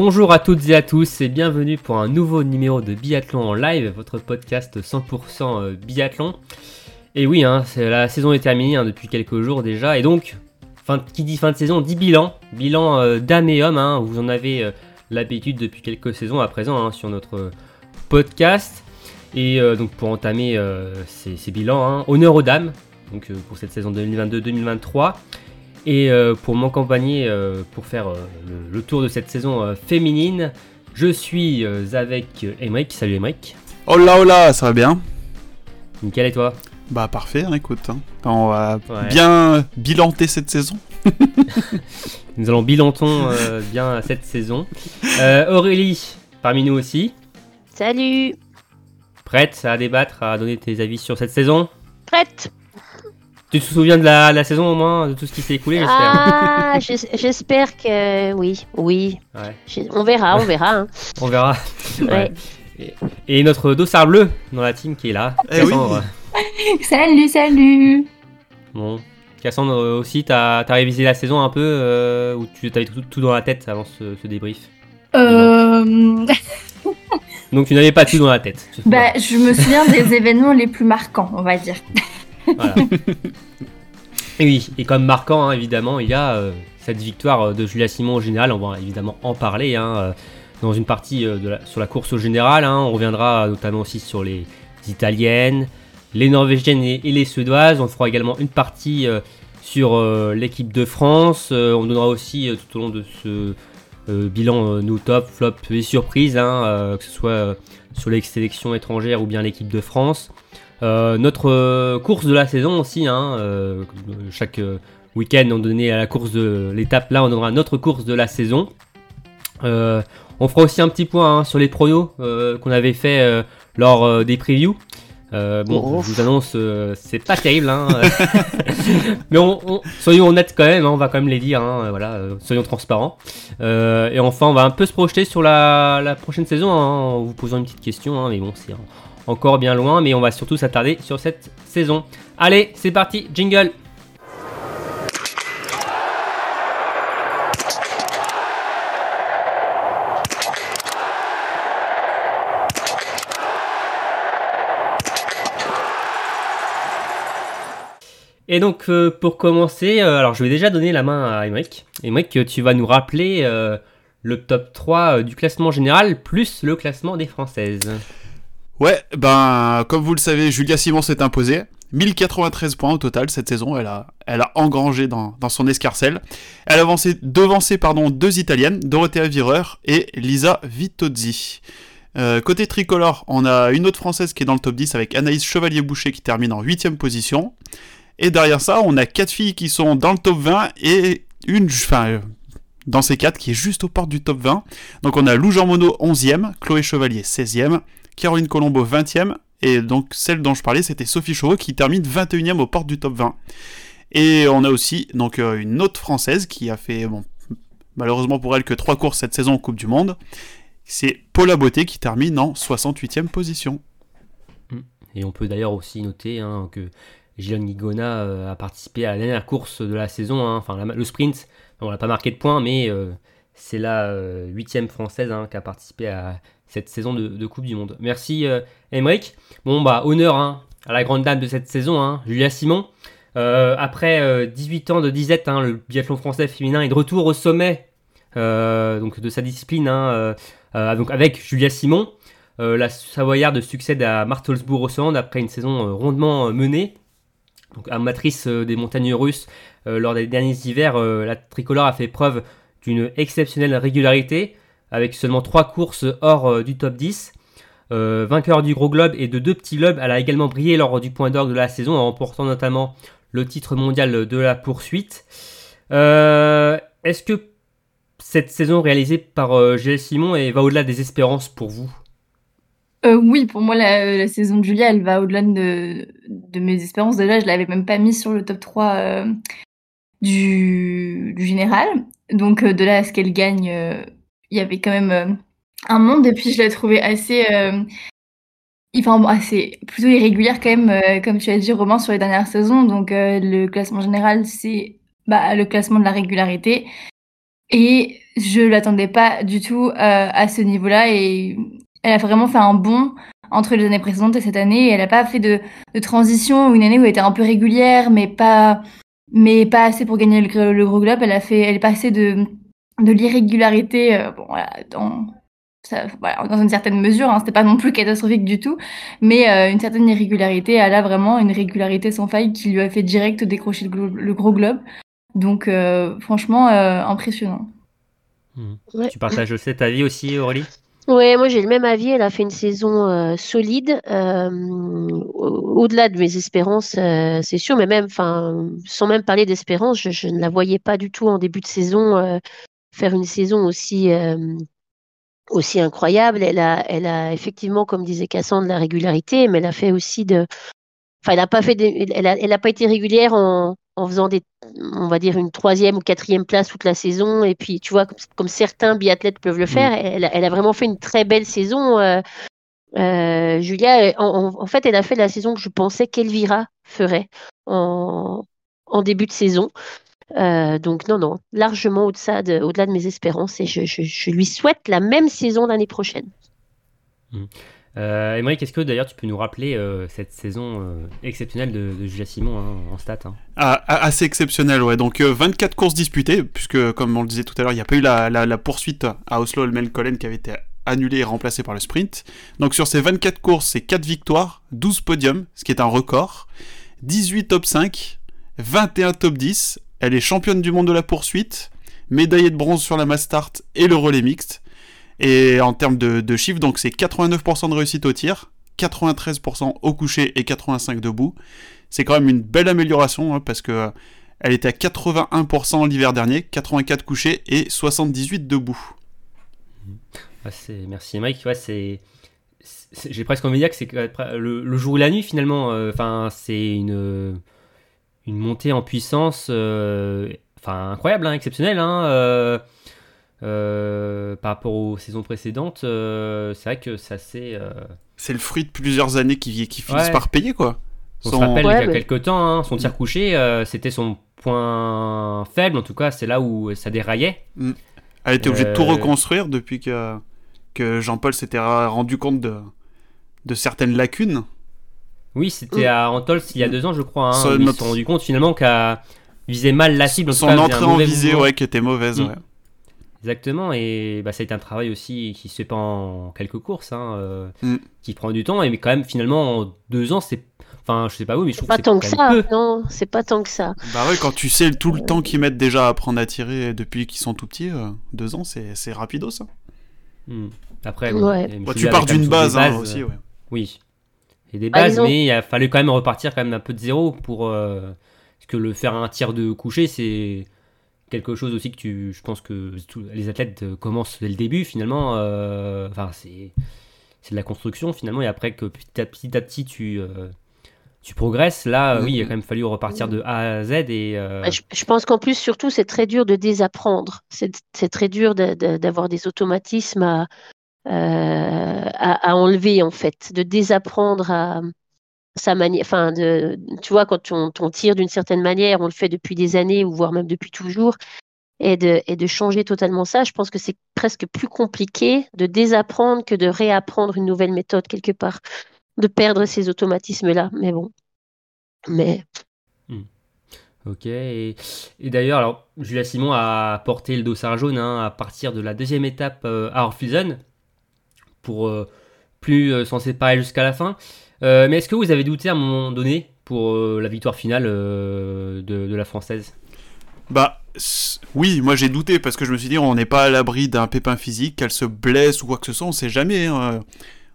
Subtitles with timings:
[0.00, 3.54] Bonjour à toutes et à tous et bienvenue pour un nouveau numéro de Biathlon en
[3.54, 6.36] live, votre podcast 100% euh, biathlon.
[7.16, 10.36] Et oui, hein, la saison est terminée hein, depuis quelques jours déjà, et donc,
[11.12, 14.28] qui dit fin de saison dit bilan, bilan euh, d'âme et homme, hein, vous en
[14.28, 14.70] avez euh,
[15.10, 17.50] l'habitude depuis quelques saisons à présent sur notre
[18.08, 18.84] podcast.
[19.34, 20.56] Et euh, donc pour entamer
[21.08, 22.70] ces, ces bilans, honneur aux dames,
[23.48, 25.14] pour cette saison 2022-2023.
[25.86, 28.14] Et euh, pour m'accompagner euh, pour faire euh,
[28.46, 30.52] le, le tour de cette saison euh, féminine,
[30.94, 32.92] je suis euh, avec Emric.
[32.92, 33.56] Salut Emric.
[33.86, 35.00] Oh là oh là, ça va bien?
[36.02, 36.52] Nickel et toi?
[36.90, 37.88] Bah parfait, hein, écoute.
[37.88, 37.98] hein.
[38.24, 39.08] On va Ouais.
[39.08, 40.76] bien bilanter cette saison.
[42.36, 44.66] Nous allons bilantons euh, bien cette saison.
[45.20, 47.12] Euh, Aurélie, parmi nous aussi.
[47.74, 48.34] Salut
[49.24, 51.68] Prête à débattre, à donner tes avis sur cette saison?
[52.06, 52.50] Prête
[53.50, 55.78] Tu te souviens de la, la saison au moins, de tout ce qui s'est écoulé,
[55.78, 59.18] j'espère Ah, j'es- j'espère que oui, oui.
[59.34, 59.86] Ouais.
[59.92, 60.70] On verra, on verra.
[60.74, 60.86] hein.
[61.22, 61.56] On verra.
[62.02, 62.30] Ouais.
[62.78, 62.94] Et,
[63.26, 65.34] et notre dossard bleu dans la team qui est là.
[65.50, 65.72] Eh oui.
[66.82, 68.04] Salut, salut
[68.74, 69.00] Bon.
[69.42, 73.20] Cassandre aussi, t'as as révisé la saison un peu euh, ou tu avais tout, tout
[73.20, 74.58] dans la tête avant ce, ce débrief?
[75.16, 76.26] Euh,
[77.52, 78.68] Donc tu n'avais pas tout dans la tête.
[78.84, 81.76] bah, Je me souviens des événements les plus marquants, on va dire.
[84.40, 87.66] Et oui, et comme marquant, hein, évidemment, il y a euh, cette victoire euh, de
[87.66, 88.52] Julia Simon au général.
[88.52, 90.12] On va évidemment en parler hein, euh,
[90.62, 91.26] dans une partie
[91.64, 92.64] sur la course au général.
[92.64, 92.78] hein.
[92.78, 94.44] On reviendra notamment aussi sur les
[94.88, 95.68] italiennes,
[96.14, 97.80] les norvégiennes et, les suédoises.
[97.80, 99.06] On fera également une partie
[99.62, 100.02] sur
[100.34, 101.52] l'équipe de France.
[101.52, 103.54] On donnera aussi tout au long de ce
[104.08, 107.54] bilan nos top, flop et surprises, que ce soit
[107.96, 110.32] sur les sélections étrangères ou bien l'équipe de France.
[110.82, 113.82] Euh, notre euh, course de la saison aussi, hein, euh,
[114.30, 114.78] chaque euh,
[115.16, 118.26] week-end on donnait à la course de l'étape, là on donnera notre course de la
[118.28, 118.68] saison.
[119.64, 120.02] Euh,
[120.38, 123.42] on fera aussi un petit point hein, sur les pronos euh, qu'on avait fait euh,
[123.76, 124.76] lors des previews.
[125.34, 127.86] Euh, bon, je vous annonce, euh, c'est pas terrible, hein,
[129.30, 131.90] mais on, on- soyons honnêtes quand même, hein, on va quand même les dire, hein,
[131.90, 133.18] voilà, soyons transparents.
[133.60, 136.76] Euh, et enfin, on va un peu se projeter sur la, la prochaine saison hein,
[136.86, 138.72] en vous posant une petite question, hein, mais bon, c'est
[139.28, 142.02] encore bien loin, mais on va surtout s'attarder sur cette saison.
[142.36, 143.70] Allez, c'est parti, jingle
[158.50, 161.84] Et donc euh, pour commencer, euh, alors je vais déjà donner la main à Emric.
[162.02, 163.44] Emric, euh, tu vas nous rappeler
[164.22, 167.90] le top 3 euh, du classement général plus le classement des françaises.
[168.80, 171.62] Ouais, ben comme vous le savez, Julia Simon s'est imposée.
[171.92, 176.20] 1093 points au total cette saison, elle a, elle a engrangé dans, dans son escarcelle.
[176.66, 181.60] Elle a avancé, devancé pardon, deux italiennes, Dorothea Virer et Lisa Vitozzi.
[182.16, 185.14] Euh, côté tricolore, on a une autre française qui est dans le top 10 avec
[185.14, 187.54] Anaïs Chevalier-Boucher qui termine en 8 position.
[188.18, 191.66] Et derrière ça, on a quatre filles qui sont dans le top 20 et une,
[191.66, 192.18] enfin, euh,
[192.86, 194.64] dans ces quatre qui est juste aux portes du top 20.
[195.02, 197.80] Donc on a Lou Jean Monod 11e, Chloé Chevalier 16e,
[198.18, 202.58] Caroline Colombo 20e, et donc celle dont je parlais c'était Sophie Chauveau qui termine 21e
[202.58, 203.34] aux portes du top 20.
[204.12, 207.06] Et on a aussi donc euh, une autre française qui a fait,
[207.96, 210.16] malheureusement pour elle, que trois courses cette saison en Coupe du Monde.
[210.84, 213.80] C'est Paula Beauté qui termine en 68e position.
[215.14, 216.88] Et on peut d'ailleurs aussi noter hein, que
[217.38, 221.04] Gillian Guigona euh, a participé à la dernière course de la saison, hein, enfin le
[221.04, 221.48] sprint.
[221.80, 223.12] On n'a pas marqué de points, mais euh,
[223.54, 227.74] c'est la euh, huitième française hein, qui a participé à cette saison de, Coupe du
[227.74, 227.96] Monde.
[228.00, 228.60] Merci euh,
[228.92, 229.34] Emeric.
[229.64, 232.86] Bon bah honneur hein, à la grande dame de cette saison, hein, Julia Simon.
[233.36, 237.26] Euh, après euh, 18 ans de disette, hein, le biathlon français féminin est de retour
[237.26, 237.88] au sommet
[238.36, 240.34] euh, donc de sa discipline, euh,
[240.74, 242.10] euh, donc avec Julia Simon.
[242.60, 246.94] Euh, la Savoyarde succède à au Sound après une saison euh, rondement euh, menée.
[247.76, 249.46] Donc, amatrice euh, des montagnes russes,
[249.86, 252.42] euh, lors des derniers hivers, euh, la tricolore a fait preuve
[252.82, 254.56] d'une exceptionnelle régularité,
[254.90, 257.32] avec seulement 3 courses hors euh, du top 10.
[257.90, 261.00] Euh, vainqueur du gros globe et de deux petits globes, elle a également brillé lors
[261.00, 262.94] du point d'orgue de la saison, en remportant notamment
[263.32, 265.24] le titre mondial de la poursuite.
[265.90, 267.48] Euh, Est-ce que
[268.18, 271.90] cette saison réalisée par GL Simon va au-delà des espérances pour vous?
[273.06, 276.06] Oui, pour moi, la, saison de Julia, elle va au-delà de,
[276.58, 277.16] mes espérances.
[277.16, 279.32] Déjà, je l'avais même pas mise sur le top 3 euh,
[280.20, 281.88] du, du général.
[282.30, 283.70] Donc, de là à ce qu'elle gagne,
[284.50, 285.26] il y avait quand même euh,
[285.88, 286.26] un monde.
[286.26, 287.82] Et puis, je l'ai trouvée assez, euh,
[288.96, 292.18] enfin, bon, assez plutôt irrégulière quand même, euh, comme tu as dit, Romain, sur les
[292.18, 292.82] dernières saisons.
[292.82, 294.96] Donc, le classement général, c'est
[295.26, 296.86] bah, le classement de la régularité.
[297.70, 299.92] Et je l'attendais pas du tout euh,
[300.32, 301.12] à ce niveau-là.
[301.12, 301.56] Et
[302.02, 303.14] elle a vraiment fait un bond
[303.50, 304.90] entre les années précédentes et cette année.
[304.90, 305.60] Elle n'a pas fait de,
[306.00, 308.82] transition une année où elle était un peu régulière, mais pas,
[309.32, 311.20] mais pas assez pour gagner le, le gros globe.
[311.22, 312.46] Elle a fait, elle est passée de,
[312.98, 315.26] de l'irrégularité, euh, bon, voilà, dans,
[315.82, 317.30] ça, voilà, dans une certaine mesure.
[317.30, 318.76] Hein, C'était pas non plus catastrophique du tout,
[319.20, 320.74] mais euh, une certaine irrégularité.
[320.74, 324.14] Elle a vraiment une régularité sans faille qui lui a fait direct décrocher le, glo-
[324.14, 324.78] le gros globe.
[325.34, 327.68] Donc, euh, franchement, euh, impressionnant.
[328.94, 329.08] Ouais.
[329.08, 330.64] Tu partages cet avis aussi, Aurélie?
[331.06, 332.10] Ouais, moi j'ai le même avis.
[332.10, 337.56] Elle a fait une saison euh, solide, euh, au- au-delà de mes espérances, euh, c'est
[337.56, 337.76] sûr.
[337.76, 341.26] Mais même, enfin, sans même parler d'espérance, je, je ne la voyais pas du tout
[341.28, 342.38] en début de saison euh,
[342.98, 344.56] faire une saison aussi euh,
[345.50, 346.42] aussi incroyable.
[346.42, 349.92] Elle a, elle a effectivement, comme disait Cassandre, de la régularité, mais elle a fait
[349.92, 350.46] aussi de,
[351.24, 354.28] enfin, elle a pas fait, elle a, elle a pas été régulière en en faisant
[354.28, 354.42] des,
[354.94, 357.44] on va dire une troisième ou quatrième place toute la saison.
[357.44, 360.50] Et puis, tu vois, comme, comme certains biathlètes peuvent le faire, elle, a- elle a
[360.50, 361.98] vraiment fait une très belle saison.
[361.98, 362.22] euh,
[362.96, 364.24] euh, Julia, en,
[364.54, 367.28] en- en fait, elle a fait la saison que je pensais qu'Elvira ferait
[367.66, 368.42] en,
[368.86, 369.70] en début de saison.
[370.36, 374.30] Euh, donc non, non, largement au-delà de, au-delà de mes espérances et je, je, je
[374.30, 376.26] lui souhaite la même saison l'année prochaine.
[377.96, 381.92] euh, Émeric, est-ce que d'ailleurs tu peux nous rappeler euh, cette saison euh, exceptionnelle de,
[381.98, 383.34] de Julia Simon hein, en stats hein?
[383.56, 384.96] Ah, ah, assez exceptionnel, ouais.
[384.96, 387.80] Donc euh, 24 courses disputées, puisque comme on le disait tout à l'heure, il n'y
[387.80, 390.52] a pas eu la, la- la poursuite à Oslo Holmenkollen qui avait été
[390.86, 392.24] annulée et remplacée par le sprint.
[392.60, 396.46] Donc sur ces 24 courses, c'est 4 victoires, 12 podiums, ce qui est un record,
[397.02, 398.18] 18 top 5,
[398.58, 399.80] 21 top 10.
[400.00, 401.70] Elle est championne du monde de la poursuite,
[402.10, 404.62] médaillée de bronze sur la mass start et le relais mixte.
[405.20, 410.38] Et en termes de, chiffres, donc c'est 89% de réussite au tir, 93% au coucher
[410.38, 411.34] et 85% debout.
[411.90, 413.90] C'est quand même une belle amélioration hein, parce que euh,
[414.40, 418.78] elle était à 81% l'hiver dernier, 84 couchés et 78 debout.
[420.50, 421.18] C'est- Merci
[422.60, 425.72] c'est- J'ai presque envie de dire que c'est que- le, jour et la nuit finalement.
[425.72, 425.92] euh,
[426.30, 427.40] c'est une,
[428.28, 431.78] une montée en puissance euh, enfin, incroyable, hein, exceptionnelle.
[431.78, 432.58] hein, euh,
[433.42, 437.54] euh, par rapport aux saisons précédentes, euh, c'est vrai que c'est assez...
[437.54, 437.70] euh,
[438.16, 440.12] C'est le fruit de plusieurs années qui, qui finissent Ouais.
[440.12, 440.80] par payer quoi.
[441.24, 443.36] On Son- se rappelle Ouais, qu'il y a mais- quelques temps, hein, son tir couché,
[443.36, 447.44] euh, c'était son point faible, en tout cas, c'est là où ça déraillait.
[448.24, 450.16] Elle était obligée de tout reconstruire depuis que,
[450.74, 452.54] que Jean-Paul s'était rendu compte de,
[453.46, 454.42] de certaines lacunes.
[455.34, 457.28] Oui, c'était à Antols il y a deux ans, je crois.
[457.36, 458.98] Hein, ils se sont rendus compte finalement qu'elle
[459.46, 460.30] visait mal la cible.
[460.30, 461.42] en Son cas, entrée en visée, mouvement.
[461.42, 462.26] ouais, qui était mauvaise, Mm.
[462.26, 462.34] ouais.
[463.22, 466.58] Exactement, et bah, ça a été un travail aussi qui se fait pas en quelques
[466.60, 467.76] courses, hein, euh, Mm.
[468.02, 470.44] qui prend du temps, et mais quand même, finalement, en deux ans, c'est.
[470.82, 472.44] Enfin, je sais pas vous, mais je trouve pas que tant c'est que ça, peu.
[472.50, 473.74] non, c'est pas tant que ça.
[473.92, 476.72] Bah ouais, quand tu sais tout le temps qu'ils mettent déjà à apprendre à tirer
[476.72, 479.44] depuis qu'ils sont tout petits, euh, deux ans, c'est c'est rapido ça.
[480.84, 481.48] Après, Ouais.
[481.58, 483.14] bon, Bah, tu pars d'une base, hein, aussi, euh, ouais.
[483.50, 483.80] Oui.
[484.52, 486.78] Et des bases, mais il a fallu quand même repartir quand même un peu de
[486.78, 487.48] zéro pour.
[487.48, 487.80] euh,
[488.38, 490.46] parce que le faire un tir de coucher, c'est
[491.10, 492.12] quelque chose aussi que tu.
[492.12, 492.72] Je pense que
[493.12, 495.16] les athlètes commencent dès le début, finalement.
[495.16, 496.50] euh, Enfin, c'est.
[497.22, 500.00] C'est de la construction, finalement, et après que petit à petit, à petit tu.
[500.00, 500.28] euh,
[501.02, 503.72] tu progresses, là, euh, oui, il a quand même fallu repartir de A à Z
[503.88, 507.20] et euh, Bah, Je, je pense qu'en plus, surtout, c'est très dur de désapprendre.
[507.30, 510.26] C'est très dur de- de- d'avoir des automatismes à,
[510.88, 514.60] à, à enlever, en fait, de désapprendre à
[515.36, 515.82] sa manière.
[515.82, 519.56] Enfin, de, tu vois, quand on, tire d'une certaine manière, on le fait depuis des
[519.56, 520.96] années, ou voire même depuis toujours,
[521.60, 525.46] et de, et de changer totalement ça, je pense que c'est presque plus compliqué de
[525.46, 528.40] désapprendre que de réapprendre une nouvelle méthode quelque part,
[528.96, 530.50] de perdre ces automatismes-là.
[530.52, 530.90] Mais bon.
[531.88, 532.24] Mais
[533.86, 534.54] Ok, et,
[535.00, 538.74] et d'ailleurs, alors Julia Simon a porté le dossard jaune hein, à partir de la
[538.74, 540.38] deuxième étape euh, à Orfilsen
[541.48, 541.88] pour euh,
[542.42, 543.96] plus euh, s'en séparer jusqu'à la fin.
[544.42, 547.34] Euh, mais est-ce que vous avez douté à un moment donné pour euh, la victoire
[547.34, 549.54] finale euh, de, la française?
[550.30, 550.60] Bah
[551.34, 553.68] oui, moi j'ai douté parce que je me suis dit on n'est pas à l'abri
[553.68, 556.46] d'un pépin physique, qu'elle se blesse ou quoi que ce soit, on sait jamais.
[556.46, 556.80] hein,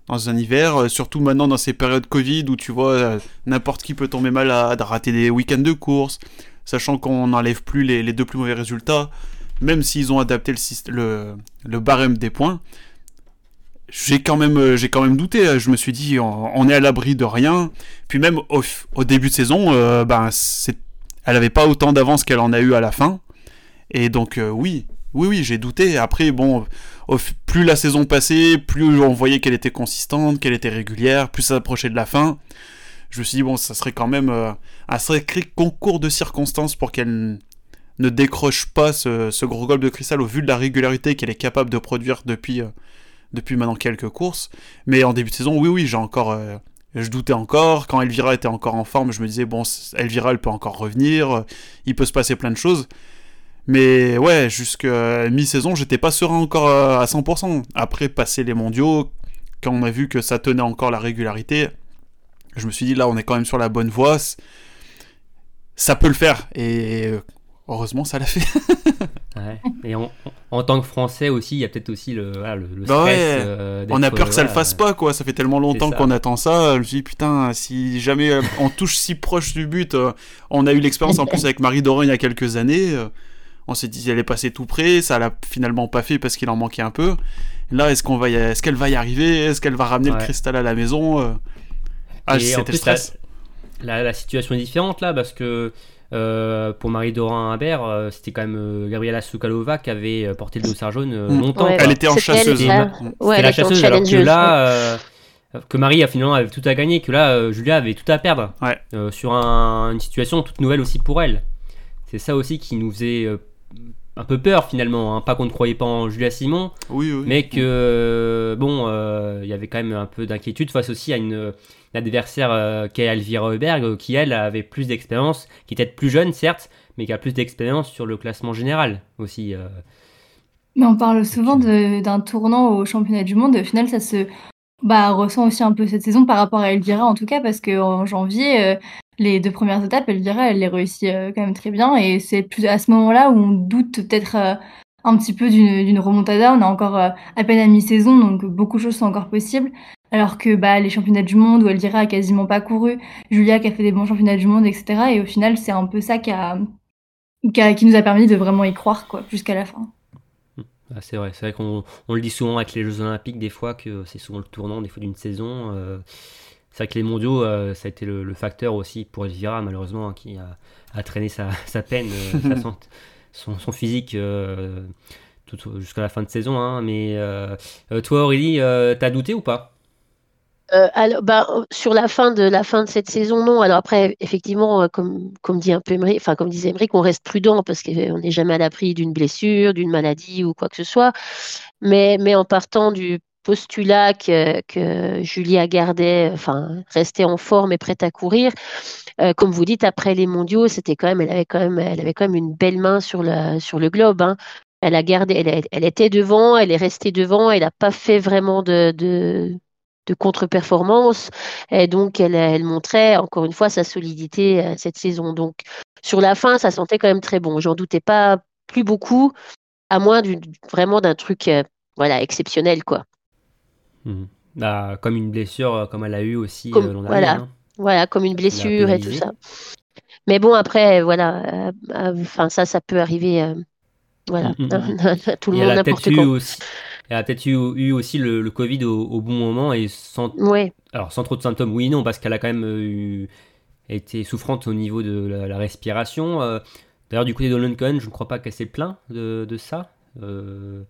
[0.07, 3.81] Dans un hiver, euh, surtout maintenant dans ces périodes Covid où tu vois euh, n'importe
[3.81, 6.19] qui peut tomber malade, rater des week-ends de course,
[6.65, 9.09] sachant qu'on n'enlève plus les, deux plus mauvais résultats,
[9.59, 10.53] même s'ils ont adapté
[10.87, 12.61] le barème des points.
[13.93, 16.79] J'ai quand même euh, j'ai quand même douté je me suis dit on, est à
[16.79, 17.71] l'abri de rien.
[18.07, 20.29] Puis même au, début de saison euh, ben
[21.25, 23.19] elle avait pas autant d'avance qu'elle en a eu à la fin.
[23.91, 25.97] Et donc euh, oui oui oui j'ai douté.
[25.97, 26.65] Après bon
[27.45, 31.57] plus la saison passait plus on voyait qu'elle était consistante qu'elle était régulière plus ça
[31.57, 32.39] approchait de la fin.
[33.11, 36.91] Je me suis dit bon ça serait quand même un sacré concours de circonstances pour
[36.91, 37.37] qu'elle
[37.99, 41.29] ne décroche pas ce, ce, gros golpe de cristal au vu de la régularité qu'elle
[41.29, 42.63] est capable de produire depuis
[43.33, 44.49] depuis maintenant quelques courses.
[44.87, 46.31] Mais en début de saison, oui, oui, j'ai encore.
[46.31, 46.57] Euh,
[46.95, 47.87] je doutais encore.
[47.87, 49.63] Quand Elvira était encore en forme, je me disais, bon,
[49.97, 51.31] Elvira, elle peut encore revenir.
[51.31, 51.45] Euh,
[51.85, 52.87] il peut se passer plein de choses.
[53.65, 57.63] Mais ouais, jusqu'à mi-saison, j'étais pas serein encore euh, à 100%.
[57.73, 59.11] Après, passer les mondiaux,
[59.61, 61.69] quand on a vu que ça tenait encore la régularité,
[62.55, 64.17] je me suis dit, là, on est quand même sur la bonne voie.
[65.75, 66.47] Ça peut le faire.
[66.53, 67.11] Et
[67.67, 68.45] heureusement, ça l'a fait.
[69.83, 73.43] Et en, tant que Français aussi, il y a peut-être aussi le, le, bah stress.
[73.45, 75.13] Euh, on a peur que ça le fasse pas, quoi.
[75.13, 76.73] Ça fait tellement longtemps qu'on attend ça.
[76.75, 80.11] Je me dis, putain, si jamais euh, on touche si proche du but, euh,
[80.49, 82.93] on a eu l'expérience en plus avec Marie Doran il y a quelques années.
[83.67, 85.01] on s'est dit, elle est passée tout près.
[85.01, 87.15] Ça l'a finalement pas fait parce qu'il en manquait un peu.
[87.71, 89.45] Là, est-ce qu'on va, est-ce qu'elle va y arriver?
[89.45, 91.37] Est-ce qu'elle va ramener le cristal à la maison
[92.27, 93.17] Ah, c'était stress.
[93.81, 95.73] La, la, situation est différente là parce que
[96.13, 100.67] euh, pour Marie-Dorin Imbert, euh, c'était quand même euh, Gabriela Soukalova qui avait porté le
[100.67, 101.41] dossard jaune mm.
[101.41, 101.67] longtemps.
[101.67, 102.59] Elle était en chasseuse.
[102.59, 104.97] C'était la chasseuse, alors que là,
[105.69, 108.53] que Marie a finalement avait tout à gagner, que là, Julia avait tout à perdre.
[109.11, 111.43] sur une situation toute nouvelle aussi pour elle.
[112.05, 113.27] C'est ça aussi qui nous faisait
[114.15, 115.17] un peu peur finalement.
[115.17, 115.21] Hein.
[115.21, 117.23] Pas qu'on ne croyait pas en Julia Simon, oui, oui.
[117.25, 118.87] mais que bon,
[119.41, 121.53] il y avait quand même un peu d'inquiétude face aussi à une
[121.93, 126.33] l'adversaire euh, qu'est Elvira Heuberg, euh, qui elle avait plus d'expérience, qui peut-être plus jeune
[126.33, 129.53] certes, mais qui a plus d'expérience sur le classement général aussi.
[129.53, 129.67] Euh.
[130.75, 134.25] Mais on parle souvent d'un tournant au championnat du monde, au final ça se
[134.81, 137.61] bah, ressent aussi un peu cette saison par rapport à Elvira en tout cas, parce
[137.61, 138.77] qu'en janvier,
[139.19, 142.65] les deux premières étapes, Elvira elle les réussit quand même très bien, et c'est plus
[142.65, 144.35] à ce moment-là où on doute peut-être
[145.03, 146.53] un petit peu d'une remontada.
[146.53, 149.71] On a encore à peine à mi-saison, donc beaucoup de choses sont encore possibles
[150.13, 152.99] alors que bah, les championnats du monde où Elvira a quasiment pas couru,
[153.31, 155.05] Julia qui a fait des bons championnats du monde, etc.
[155.11, 156.59] Et au final, c'est un peu ça qui, a,
[157.51, 159.89] qui, nous a permis de vraiment y croire quoi, jusqu'à la fin.
[160.95, 163.49] Ah, c'est vrai, c'est vrai qu'on on le dit souvent avec les Jeux Olympiques, des
[163.49, 165.71] fois que c'est souvent le tournant des fois d'une saison.
[165.73, 165.97] Euh,
[166.69, 170.09] c'est vrai que les mondiaux, euh, ça a été le, facteur aussi pour Elvira, malheureusement,
[170.09, 170.37] hein, qui
[170.93, 171.49] a, traîné sa,
[171.81, 172.09] peine,
[172.45, 172.55] euh,
[173.31, 174.15] son, son, physique
[175.79, 176.59] jusqu'à la fin de saison.
[176.59, 176.83] Hein.
[176.83, 177.17] Mais
[178.03, 178.59] toi, Aurélie,
[178.99, 179.72] t'as douté ou pas?
[180.73, 183.61] Euh, alors, bah, sur la fin de la fin de cette saison, non.
[183.61, 187.23] Alors après, effectivement, euh, comme, comme dit un peu enfin comme disait Emery, on reste
[187.23, 190.83] prudent parce qu'on n'est jamais à l'abri d'une blessure, d'une maladie ou quoi que ce
[190.83, 191.13] soit.
[191.81, 197.77] Mais, mais en partant du postulat que, que Julia gardait, enfin restait en forme et
[197.77, 198.51] prête à courir,
[199.21, 201.99] euh, comme vous dites, après les mondiaux, c'était quand même, elle avait quand même, elle
[201.99, 204.21] avait quand même une belle main sur le sur le globe.
[204.21, 204.37] Hein.
[204.81, 208.63] Elle a gardé, elle, était devant, elle est restée devant, elle n'a pas fait vraiment
[208.63, 208.91] de
[210.07, 211.29] de contre-performance.
[211.69, 215.33] Et donc, elle, elle, montrait encore une fois sa solidité euh, cette saison.
[215.33, 215.55] Donc,
[216.01, 217.59] sur la fin, ça sentait quand même très bon.
[217.59, 219.31] J'en doutais pas plus beaucoup,
[219.89, 220.21] à moins
[220.71, 221.63] vraiment d'un truc euh,
[221.95, 222.83] voilà, exceptionnel.
[222.83, 223.05] quoi.
[224.05, 224.25] Mmh.
[224.55, 227.33] Bah, comme une blessure, euh, comme elle a eu aussi voilà.
[227.33, 227.49] Hein.
[227.77, 229.31] Voilà, comme une blessure et tout ça.
[230.27, 233.55] Mais bon, après, voilà, enfin, ça, ça peut arriver.
[234.27, 236.37] voilà, mmh, mmh, tout le monde n'importe quoi.
[237.13, 240.33] Elle a peut-être eu, aussi le, Covid au, bon moment et sans,
[240.93, 243.29] alors sans trop de symptômes, oui non, parce qu'elle a quand même eu,
[243.87, 246.41] été souffrante au niveau de la, respiration.
[246.41, 246.57] Euh,
[247.11, 249.91] d'ailleurs, du côté de Cohen, je ne crois pas qu'elle s'est plaint de, ça.
[250.23, 250.81] Euh,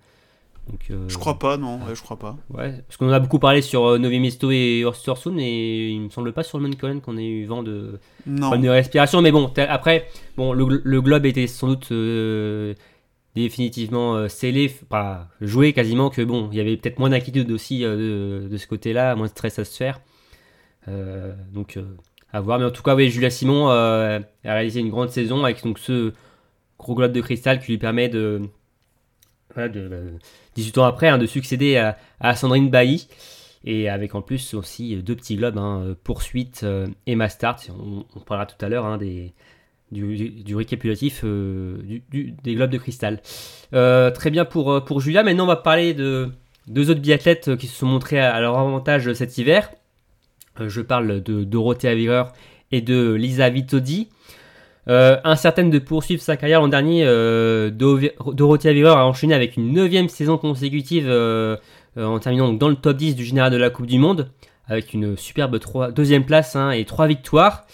[0.69, 2.37] donc, euh, je crois pas, non, je crois pas.
[2.51, 6.31] Ouais, parce qu'on a beaucoup parlé sur Novi Mesto et Östersund, et il me semble
[6.31, 9.21] pas sur le Cohen qu'on ait eu vent de, de respiration.
[9.21, 11.91] Mais bon, après, bon, le, le, globe était sans doute
[13.35, 17.83] définitivement euh, scellé, pas joué quasiment, que bon, il y avait peut-être moins d'inquiétude aussi
[17.83, 20.01] euh, de, ce côté-là, moins de stress à se faire.
[20.87, 21.79] Euh, donc
[22.31, 22.59] à voir.
[22.59, 26.13] Mais en tout cas, oui, Julia Simon a réalisé une grande saison avec donc ce
[26.77, 28.41] gros globe de cristal qui lui permet de,
[29.55, 30.13] de
[30.55, 31.77] 18 ans après, hein, de succéder
[32.19, 33.07] à, Sandrine Bailly.
[33.65, 36.65] Et avec en plus aussi deux petits globes, hein, poursuite
[37.05, 37.61] et Mastart.
[37.69, 39.33] On, on parlera tout à l'heure hein, des,
[39.93, 41.77] du, récapitulatif euh,
[42.11, 43.21] des globes de cristal.
[43.73, 45.23] Euh, très bien pour, euh, pour Julia.
[45.23, 46.29] Maintenant, on va parler de
[46.67, 49.69] deux autres biathlètes qui se sont montrés à, leur avantage cet hiver.
[50.59, 52.23] je parle de Dorothea Wierer
[52.71, 54.09] et de Lisa Vitodi.
[54.87, 60.37] incertaine de poursuivre sa carrière l'an dernier, Dorothea Wierer a enchaîné avec une neuvième saison
[60.37, 61.09] consécutive
[61.97, 64.29] en terminant dans le top 10 du général de la Coupe du Monde,
[64.67, 65.59] avec une superbe
[65.93, 67.65] deuxième place hein, et trois victoires.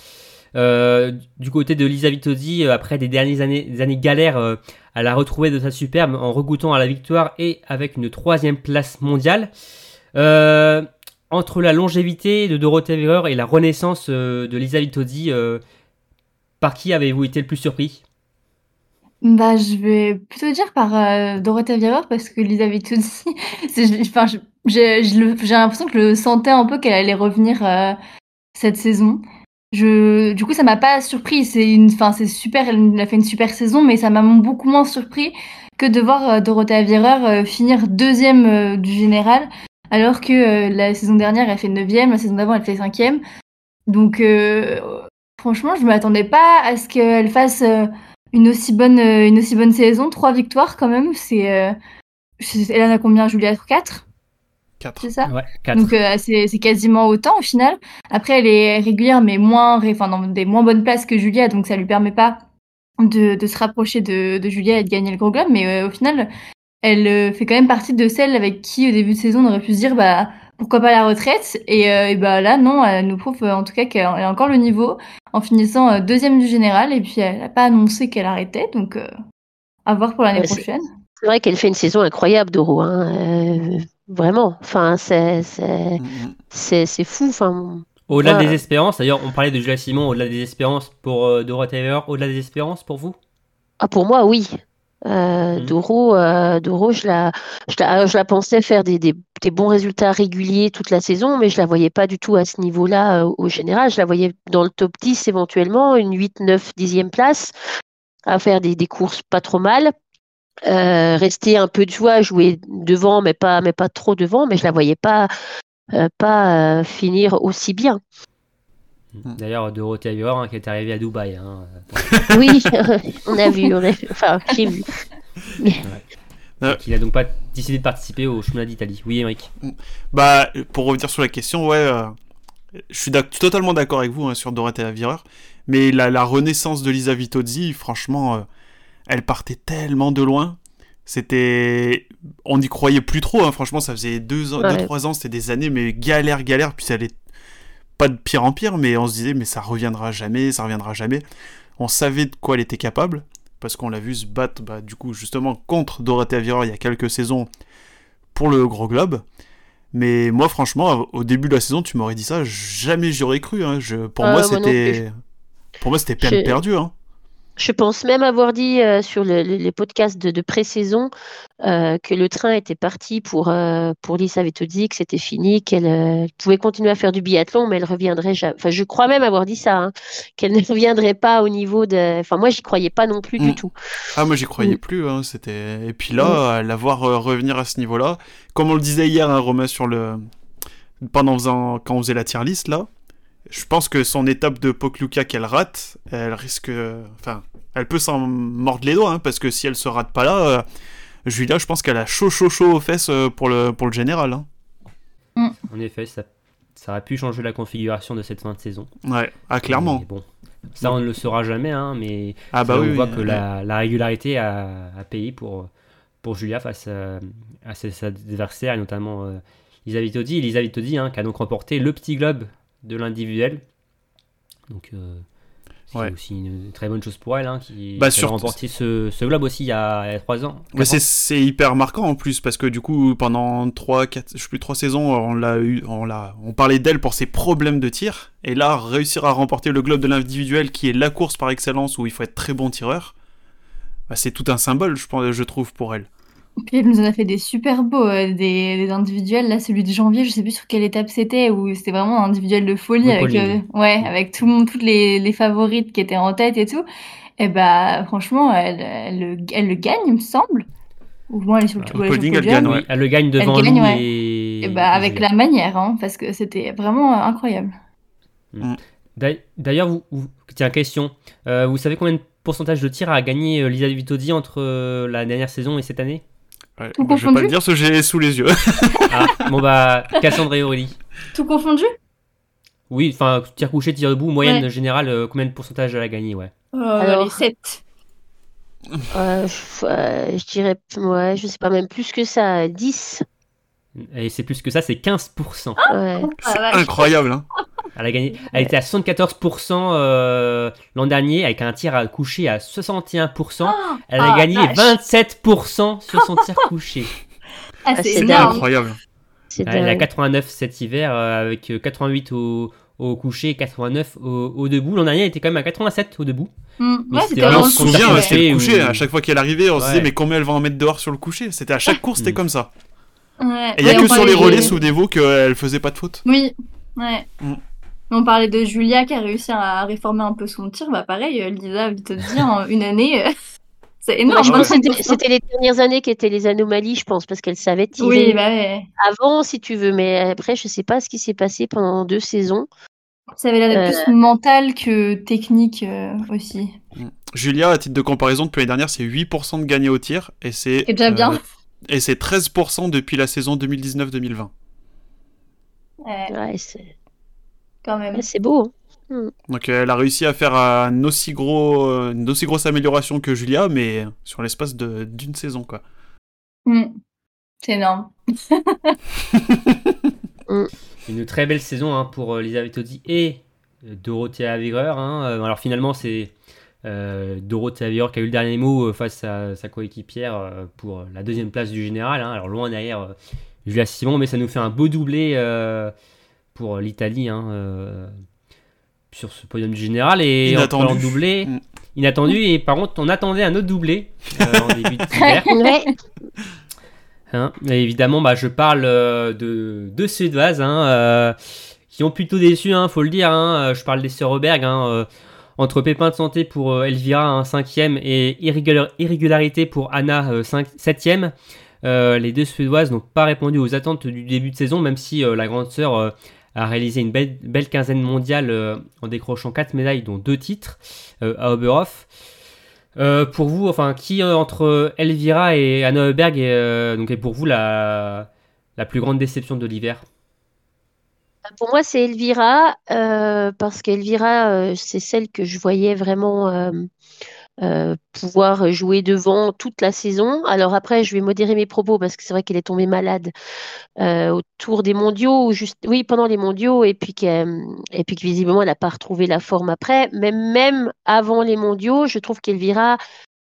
[0.55, 4.55] Euh, du côté de Lisa Vitozzi, euh, après des dernières années, des années galères, euh,
[4.95, 8.57] elle a retrouvé de sa superbe en regoûtant à la victoire et avec une troisième
[8.57, 9.51] place mondiale.
[11.31, 15.31] Entre la longévité de Dorothée Weber et la renaissance de Lisa Vitozzi,
[16.59, 18.01] par qui avez-vous été le plus surpris?
[19.21, 21.77] Bah, je vais plutôt dire par euh, Dorothée
[22.09, 22.67] parce que Lisa
[24.27, 27.61] je- j'ai l'impression que je sentais un peu qu'elle allait revenir
[28.53, 29.21] cette saison.
[29.71, 31.45] Je, du coup, ça m'a pas surpris.
[31.45, 32.67] C'est une, enfin, c'est super.
[32.67, 35.33] Elle a fait une super saison, mais ça m'a beaucoup moins surpris
[35.77, 39.47] que de voir euh, Dorothea Virer euh, finir deuxième euh, du général,
[39.91, 43.21] alors que la saison dernière elle fait neuvième, la saison d'avant elle fait cinquième.
[43.87, 44.79] Donc, euh,
[45.39, 47.63] franchement, je m'attendais pas à ce qu'elle fasse
[48.33, 50.09] une aussi bonne, une aussi bonne saison.
[50.09, 51.13] Trois victoires quand même.
[51.13, 51.71] C'est, euh,
[52.69, 53.55] elle en a combien, Julia?
[53.55, 54.08] 4
[54.79, 55.01] 4.
[55.01, 55.43] C'est ça Ouais,
[55.75, 57.77] donc euh, c'est c'est quasiment autant au final.
[58.09, 61.67] Après elle est régulière mais moins enfin dans des moins bonnes places que Julia donc
[61.67, 62.39] ça lui permet pas
[62.99, 65.87] de, de se rapprocher de, de Julia et de gagner le gros globe mais euh,
[65.87, 66.29] au final
[66.81, 69.49] elle euh, fait quand même partie de celles avec qui au début de saison on
[69.49, 71.61] aurait pu se dire bah pourquoi pas la retraite?
[71.67, 74.29] Et, euh, et bah là non elle nous prouve euh, en tout cas qu'elle a
[74.31, 74.97] encore le niveau
[75.33, 78.95] en finissant euh, deuxième du général et puis elle a pas annoncé qu'elle arrêtait donc
[78.97, 79.07] euh,
[79.85, 80.81] à voir pour l'année Ouais, c'est- prochaine.
[81.21, 82.79] C'est vrai qu'elle fait une saison incroyable, Doro.
[82.79, 83.77] Hein.
[84.09, 84.57] Vraiment.
[84.61, 87.29] Enfin, c'est c'est Mm, c'est c'est fou.
[87.29, 91.43] Enfin, Au-delà des espérances, d'ailleurs, on parlait de Julia Simon, au-delà des espérances pour euh,
[91.43, 93.15] Weber, au-delà des espérances pour vous?
[93.79, 94.47] Ah, pour moi, oui.
[95.05, 95.59] Euh.
[95.61, 97.31] Doro, euh, Doro, je la,
[97.69, 101.37] je la, je la pensais faire des, des, des bons résultats réguliers toute la saison,
[101.37, 103.91] mais je la voyais pas du tout à ce niveau-là euh, au général.
[103.91, 107.53] Je la voyais dans le top 10 éventuellement, une 8, 9, 10e place,
[108.25, 109.93] à faire des, des courses pas trop mal.
[110.67, 114.57] Euh, rester un peu de joie, jouer devant, mais pas, mais pas trop devant, mais
[114.57, 115.27] je la voyais pas,
[115.93, 118.01] euh, pas euh, finir aussi bien.
[119.13, 121.35] D'ailleurs, Dorothée Weber hein, qui est arrivée à Dubaï.
[121.35, 121.65] hein.
[122.37, 122.61] Oui,
[123.25, 124.83] on a vu, on a vu, enfin, j'ai vu.
[126.79, 127.23] qui n'a donc pas
[127.55, 129.01] décidé de participer au championnat d'Italie.
[129.05, 129.51] Oui, Émeric.
[130.13, 132.03] Bah, pour revenir sur la question, ouais, euh,
[132.89, 135.15] je suis totalement d'accord avec vous hein, sur Dorothea Virer,
[135.67, 138.39] mais la, la renaissance de Lisa Vitozzi, franchement, euh,
[139.09, 140.57] elle partait tellement de loin.
[141.03, 142.07] C'était,
[142.45, 143.43] on n'y croyait plus trop.
[143.43, 144.77] hein, franchement, ça faisait deux, ans, Ouais.
[144.77, 146.75] deux, trois ans, c'était des années, mais galère, galère.
[146.75, 147.09] Puis ça allait
[147.97, 150.93] pas de pire en pire, mais on se disait, mais ça reviendra jamais, ça reviendra
[150.93, 151.21] jamais.
[151.79, 153.23] On savait de quoi elle était capable,
[153.59, 156.73] parce qu'on l'a vu se battre, bah, du coup, justement, contre Dorothea Virer il y
[156.73, 157.47] a quelques saisons
[158.35, 159.21] pour le Gros Globe.
[159.91, 163.39] Mais moi, franchement, au début de la saison, tu m'aurais dit ça, jamais j'y aurais
[163.39, 163.63] cru.
[163.65, 163.79] hein.
[163.79, 165.11] Je, pour Ah, moi, moi c'était,
[165.81, 166.75] pour moi, c'était peine perdue.
[166.75, 166.91] Hein.
[167.59, 171.09] Je pense même avoir dit euh, sur le- le- les podcasts de, de pré-saison
[171.65, 176.27] euh, que le train était parti pour, euh, pour Lisa Vitozzi, que c'était fini, qu'elle
[176.37, 178.53] pouvait continuer à faire du biathlon, mais elle reviendrait jamais.
[178.55, 179.91] Enfin, je crois même avoir dit ça, hein,
[180.37, 182.19] qu'elle ne reviendrait pas au niveau de.
[182.21, 183.43] Enfin, moi, j'y croyais pas non plus Mm.
[183.45, 183.71] du tout.
[184.15, 184.79] Ah, moi, j'y croyais Mm.
[184.79, 185.09] plus.
[185.09, 185.21] Hein.
[185.23, 188.17] C'était, et puis là, à la voir revenir à ce niveau-là,
[188.53, 190.13] comme on le disait hier, hein, Romain, sur le,
[191.11, 192.87] pendant faisant- quand on faisait la tier list là,
[193.49, 196.71] je pense que son étape de Pokluka qu'elle rate, elle risque,
[197.19, 200.23] enfin, elle peut s'en mordre les doigts, hein, parce que si elle se rate pas
[200.23, 200.61] là, euh,
[201.25, 203.93] Julia, je pense qu'elle a chaud, chaud, chaud aux fesses euh, pour le, pour le
[203.93, 204.33] général.
[204.33, 204.45] hein.
[205.73, 206.23] En effet, ça,
[206.75, 208.87] ça aurait pu changer la configuration de cette fin de saison.
[209.03, 209.99] Ouais, ah, clairement.
[209.99, 210.23] Mais bon,
[210.73, 213.11] ça, on ne le saura jamais, hein, mais Ah bah ça, oui, on voit oui,
[213.15, 213.25] que oui.
[213.27, 215.69] la, la régularité a, a payé pour,
[216.21, 217.19] pour Julia face à,
[217.65, 219.39] à ses, adversaires, et notamment euh,
[219.85, 222.45] Vitozzi, hein, qui a donc remporté le petit globe
[222.83, 223.61] de l'individuel.
[224.69, 225.17] Donc, euh,
[225.87, 226.13] c'est Ouais.
[226.13, 229.25] aussi une très bonne chose pour elle, hein, qui, Bah, qui a remporté ce, ce
[229.25, 230.63] globe aussi il y a, 3 ans.
[230.75, 234.49] Mais c'est hyper marquant en plus parce que du coup pendant 3 4 je sais
[234.49, 237.89] plus 3 saisons on l'a eu on l'a on parlait d'elle pour ses problèmes de
[237.89, 241.49] tir et là réussir à remporter le globe de l'individuel qui est la course par
[241.49, 243.15] excellence où il faut être très bon tireur
[244.09, 246.05] bah, c'est tout un symbole je pense je trouve pour elle.
[246.67, 249.47] Puis elle nous en a fait des super beaux, euh, des, des individuels.
[249.47, 252.25] Là, celui de janvier, je sais plus sur quelle étape c'était, où c'était vraiment un
[252.29, 255.91] individuel de folie Oui, avec, euh, ouais, avec tout le monde, toutes les, les favorites
[255.93, 256.83] qui étaient en tête et tout.
[257.39, 260.65] Et bah, franchement, elle, elle, le- elle le gagne, il me semble.
[261.29, 262.33] Ou moi, elle est sur le, ou elle podium.
[262.43, 262.83] gagne, ouais.
[262.89, 264.01] elle le gagne devant Elle gagne, Lou ouais.
[264.03, 267.71] et, Et bah, avec la manière, hein, parce que c'était vraiment euh, incroyable.
[269.17, 271.11] D'a- D'ailleurs, vous, vous- tiens, question.
[271.47, 275.07] Euh, vous savez combien de pourcentage de tirs a gagné euh, Lisa Vitozzi entre euh,
[275.07, 276.21] la dernière saison et cette année?
[276.79, 278.45] Ouais, Tout bah, je vais pas le dire parce que j'ai sous les yeux.
[279.11, 280.95] Ah, bon bah, Cassandre et Aurélie.
[281.33, 281.83] Tout confondu
[282.91, 284.69] Oui, enfin, tir couché, tir debout, moyenne Ouais.
[284.69, 286.51] générale, euh, combien de pourcentage elle a gagné, ouais.
[286.73, 287.83] Alors- les 7.
[289.15, 293.23] Euh, je, euh, je dirais, ouais, je sais pas, même plus que ça, 10.
[294.15, 295.69] Et c'est plus que ça, c'est 15%.
[295.69, 296.21] Ouais.
[296.45, 297.31] Ah, C'est incroyable.
[297.31, 297.45] Hein.
[297.97, 298.33] Elle a gagné.
[298.53, 303.67] Elle était à 74% euh, l'an dernier avec un tir à coucher à 61%.
[304.07, 304.77] Elle a Ah, gagné vache.
[304.77, 307.05] 27% sur son tir couché.
[307.85, 308.51] Ah, Ah, c'est énorme.
[308.55, 308.93] incroyable.
[309.47, 309.99] C'est Elle a dingue.
[309.99, 314.95] 89 cet hiver euh, avec euh, 88 au, au coucher et 89 au, au debout.
[314.97, 316.49] L'an dernier, elle était quand même à 87 au debout.
[316.77, 316.97] Mm.
[317.11, 318.83] Ouais, c'était on se souvient, c'était le coucher.
[318.83, 320.77] ou- À chaque fois qu'elle arrivait, on se disait, mais combien elle va en mettre
[320.77, 321.51] dehors sur le coucher?
[321.51, 322.35] C'était à chaque course, c'était Mm.
[322.35, 322.71] comme ça.
[323.41, 323.73] Ouais.
[323.77, 325.91] Et il y a que on sur parlait les relais, de- souvenez-vous, qu'elle faisait pas
[325.91, 326.21] de faute.
[326.25, 326.53] Oui,
[326.97, 327.27] ouais.
[327.41, 327.53] Mm.
[328.11, 330.87] On parlait de Julia qui a réussi à réformer un peu son tir.
[330.91, 333.29] Bah pareil, euh, Lisa, vite te dire, en une année, euh,
[333.99, 334.43] c'est Ouais, énorme.
[334.43, 337.55] je pense que c'était- les dernières années qui étaient les anomalies, je pense, parce qu'elle
[337.55, 338.81] savait tirer Oui, bah ouais.
[339.07, 342.19] avant, si tu veux, mais après, je sais pas ce qui s'est passé pendant deux
[342.19, 342.65] saisons.
[343.37, 344.03] Ça avait l'air d'être Euh.
[344.05, 346.67] plus mental que technique euh, aussi.
[347.35, 350.31] Julia, à titre de comparaison, depuis l'année dernière, c'est 8% de gagné au tir.
[350.41, 351.39] Et c'est C'est déjà bien.
[351.87, 354.49] Et c'est 13% depuis la saison 2019-2020.
[355.99, 356.97] Ouais, Ouais, c'est
[357.83, 358.21] quand même.
[358.21, 358.73] c'est beau.
[359.11, 359.31] hein.
[359.47, 363.33] Donc euh, elle a réussi à faire un aussi gros, une aussi grosse amélioration que
[363.33, 365.81] Julia, mais sur l'espace de- d'une saison, quoi.
[366.65, 366.83] Mm.
[367.61, 368.09] C'est énorme.
[371.09, 373.37] Une très belle saison hein, pour euh, Lisa Vitozzi et
[373.85, 374.93] euh, Dorothea Virer.
[374.95, 375.23] hein.
[375.43, 376.31] Alors finalement, c'est
[376.85, 381.05] euh, Dorothea qui a eu le dernier mot euh, face à sa coéquipière euh, pour
[381.13, 382.21] la deuxième place du général.
[382.21, 382.31] hein.
[382.31, 383.07] Alors loin derrière euh,
[383.67, 385.91] Julia Simon, mais ça nous fait un beau doublé euh,
[386.53, 388.07] pour l'Italie hein, euh,
[389.11, 390.21] sur ce podium du général.
[390.21, 390.75] Et Inattendu.
[390.83, 391.59] en parlant de doublé, Mm.
[391.97, 392.35] inattendu.
[392.37, 394.09] Et par contre, on attendait un autre doublé
[394.41, 394.97] euh, en début.
[395.21, 395.85] Ouais,
[397.31, 401.33] Hein, évidemment, bah, je parle euh, de deux Suédoises hein, euh,
[401.87, 403.29] qui ont plutôt déçu, hein, faut le dire.
[403.29, 404.63] Je parle des sœurs Auberg.
[405.59, 410.31] Hein, entre pépin de santé pour euh, Elvira, un cinquième, et irrégular- irrégularité pour Anna,
[410.31, 410.43] euh,
[410.77, 411.31] septième.
[411.85, 415.21] Euh, les deux Suédoises n'ont pas répondu aux attentes du début de saison, même si
[415.21, 416.13] la grande sœur
[416.55, 420.77] a réalisé une belle, quinzaine mondiale en décrochant quatre médailles, dont deux titres
[421.21, 422.07] à Oberhof.
[423.31, 428.27] Pour vous, enfin, qui entre Elvira et Anna Heuberg est, donc, est pour vous la
[428.89, 430.03] plus grande déception de l'hiver?
[431.57, 436.49] Pour moi, c'est Elvira, euh, parce qu'Elvira, euh, c'est celle que je voyais vraiment
[437.61, 440.43] euh, pouvoir jouer devant toute la saison.
[440.45, 443.31] Alors après, je vais modérer mes propos parce que c'est vrai qu'elle est tombée malade
[443.97, 448.61] autour des mondiaux, ou juste, oui, pendant les mondiaux, et puis et puis que visiblement,
[448.61, 450.09] elle n'a pas retrouvé la forme après.
[450.13, 452.97] Mais même avant les mondiaux, je trouve qu'Elvira,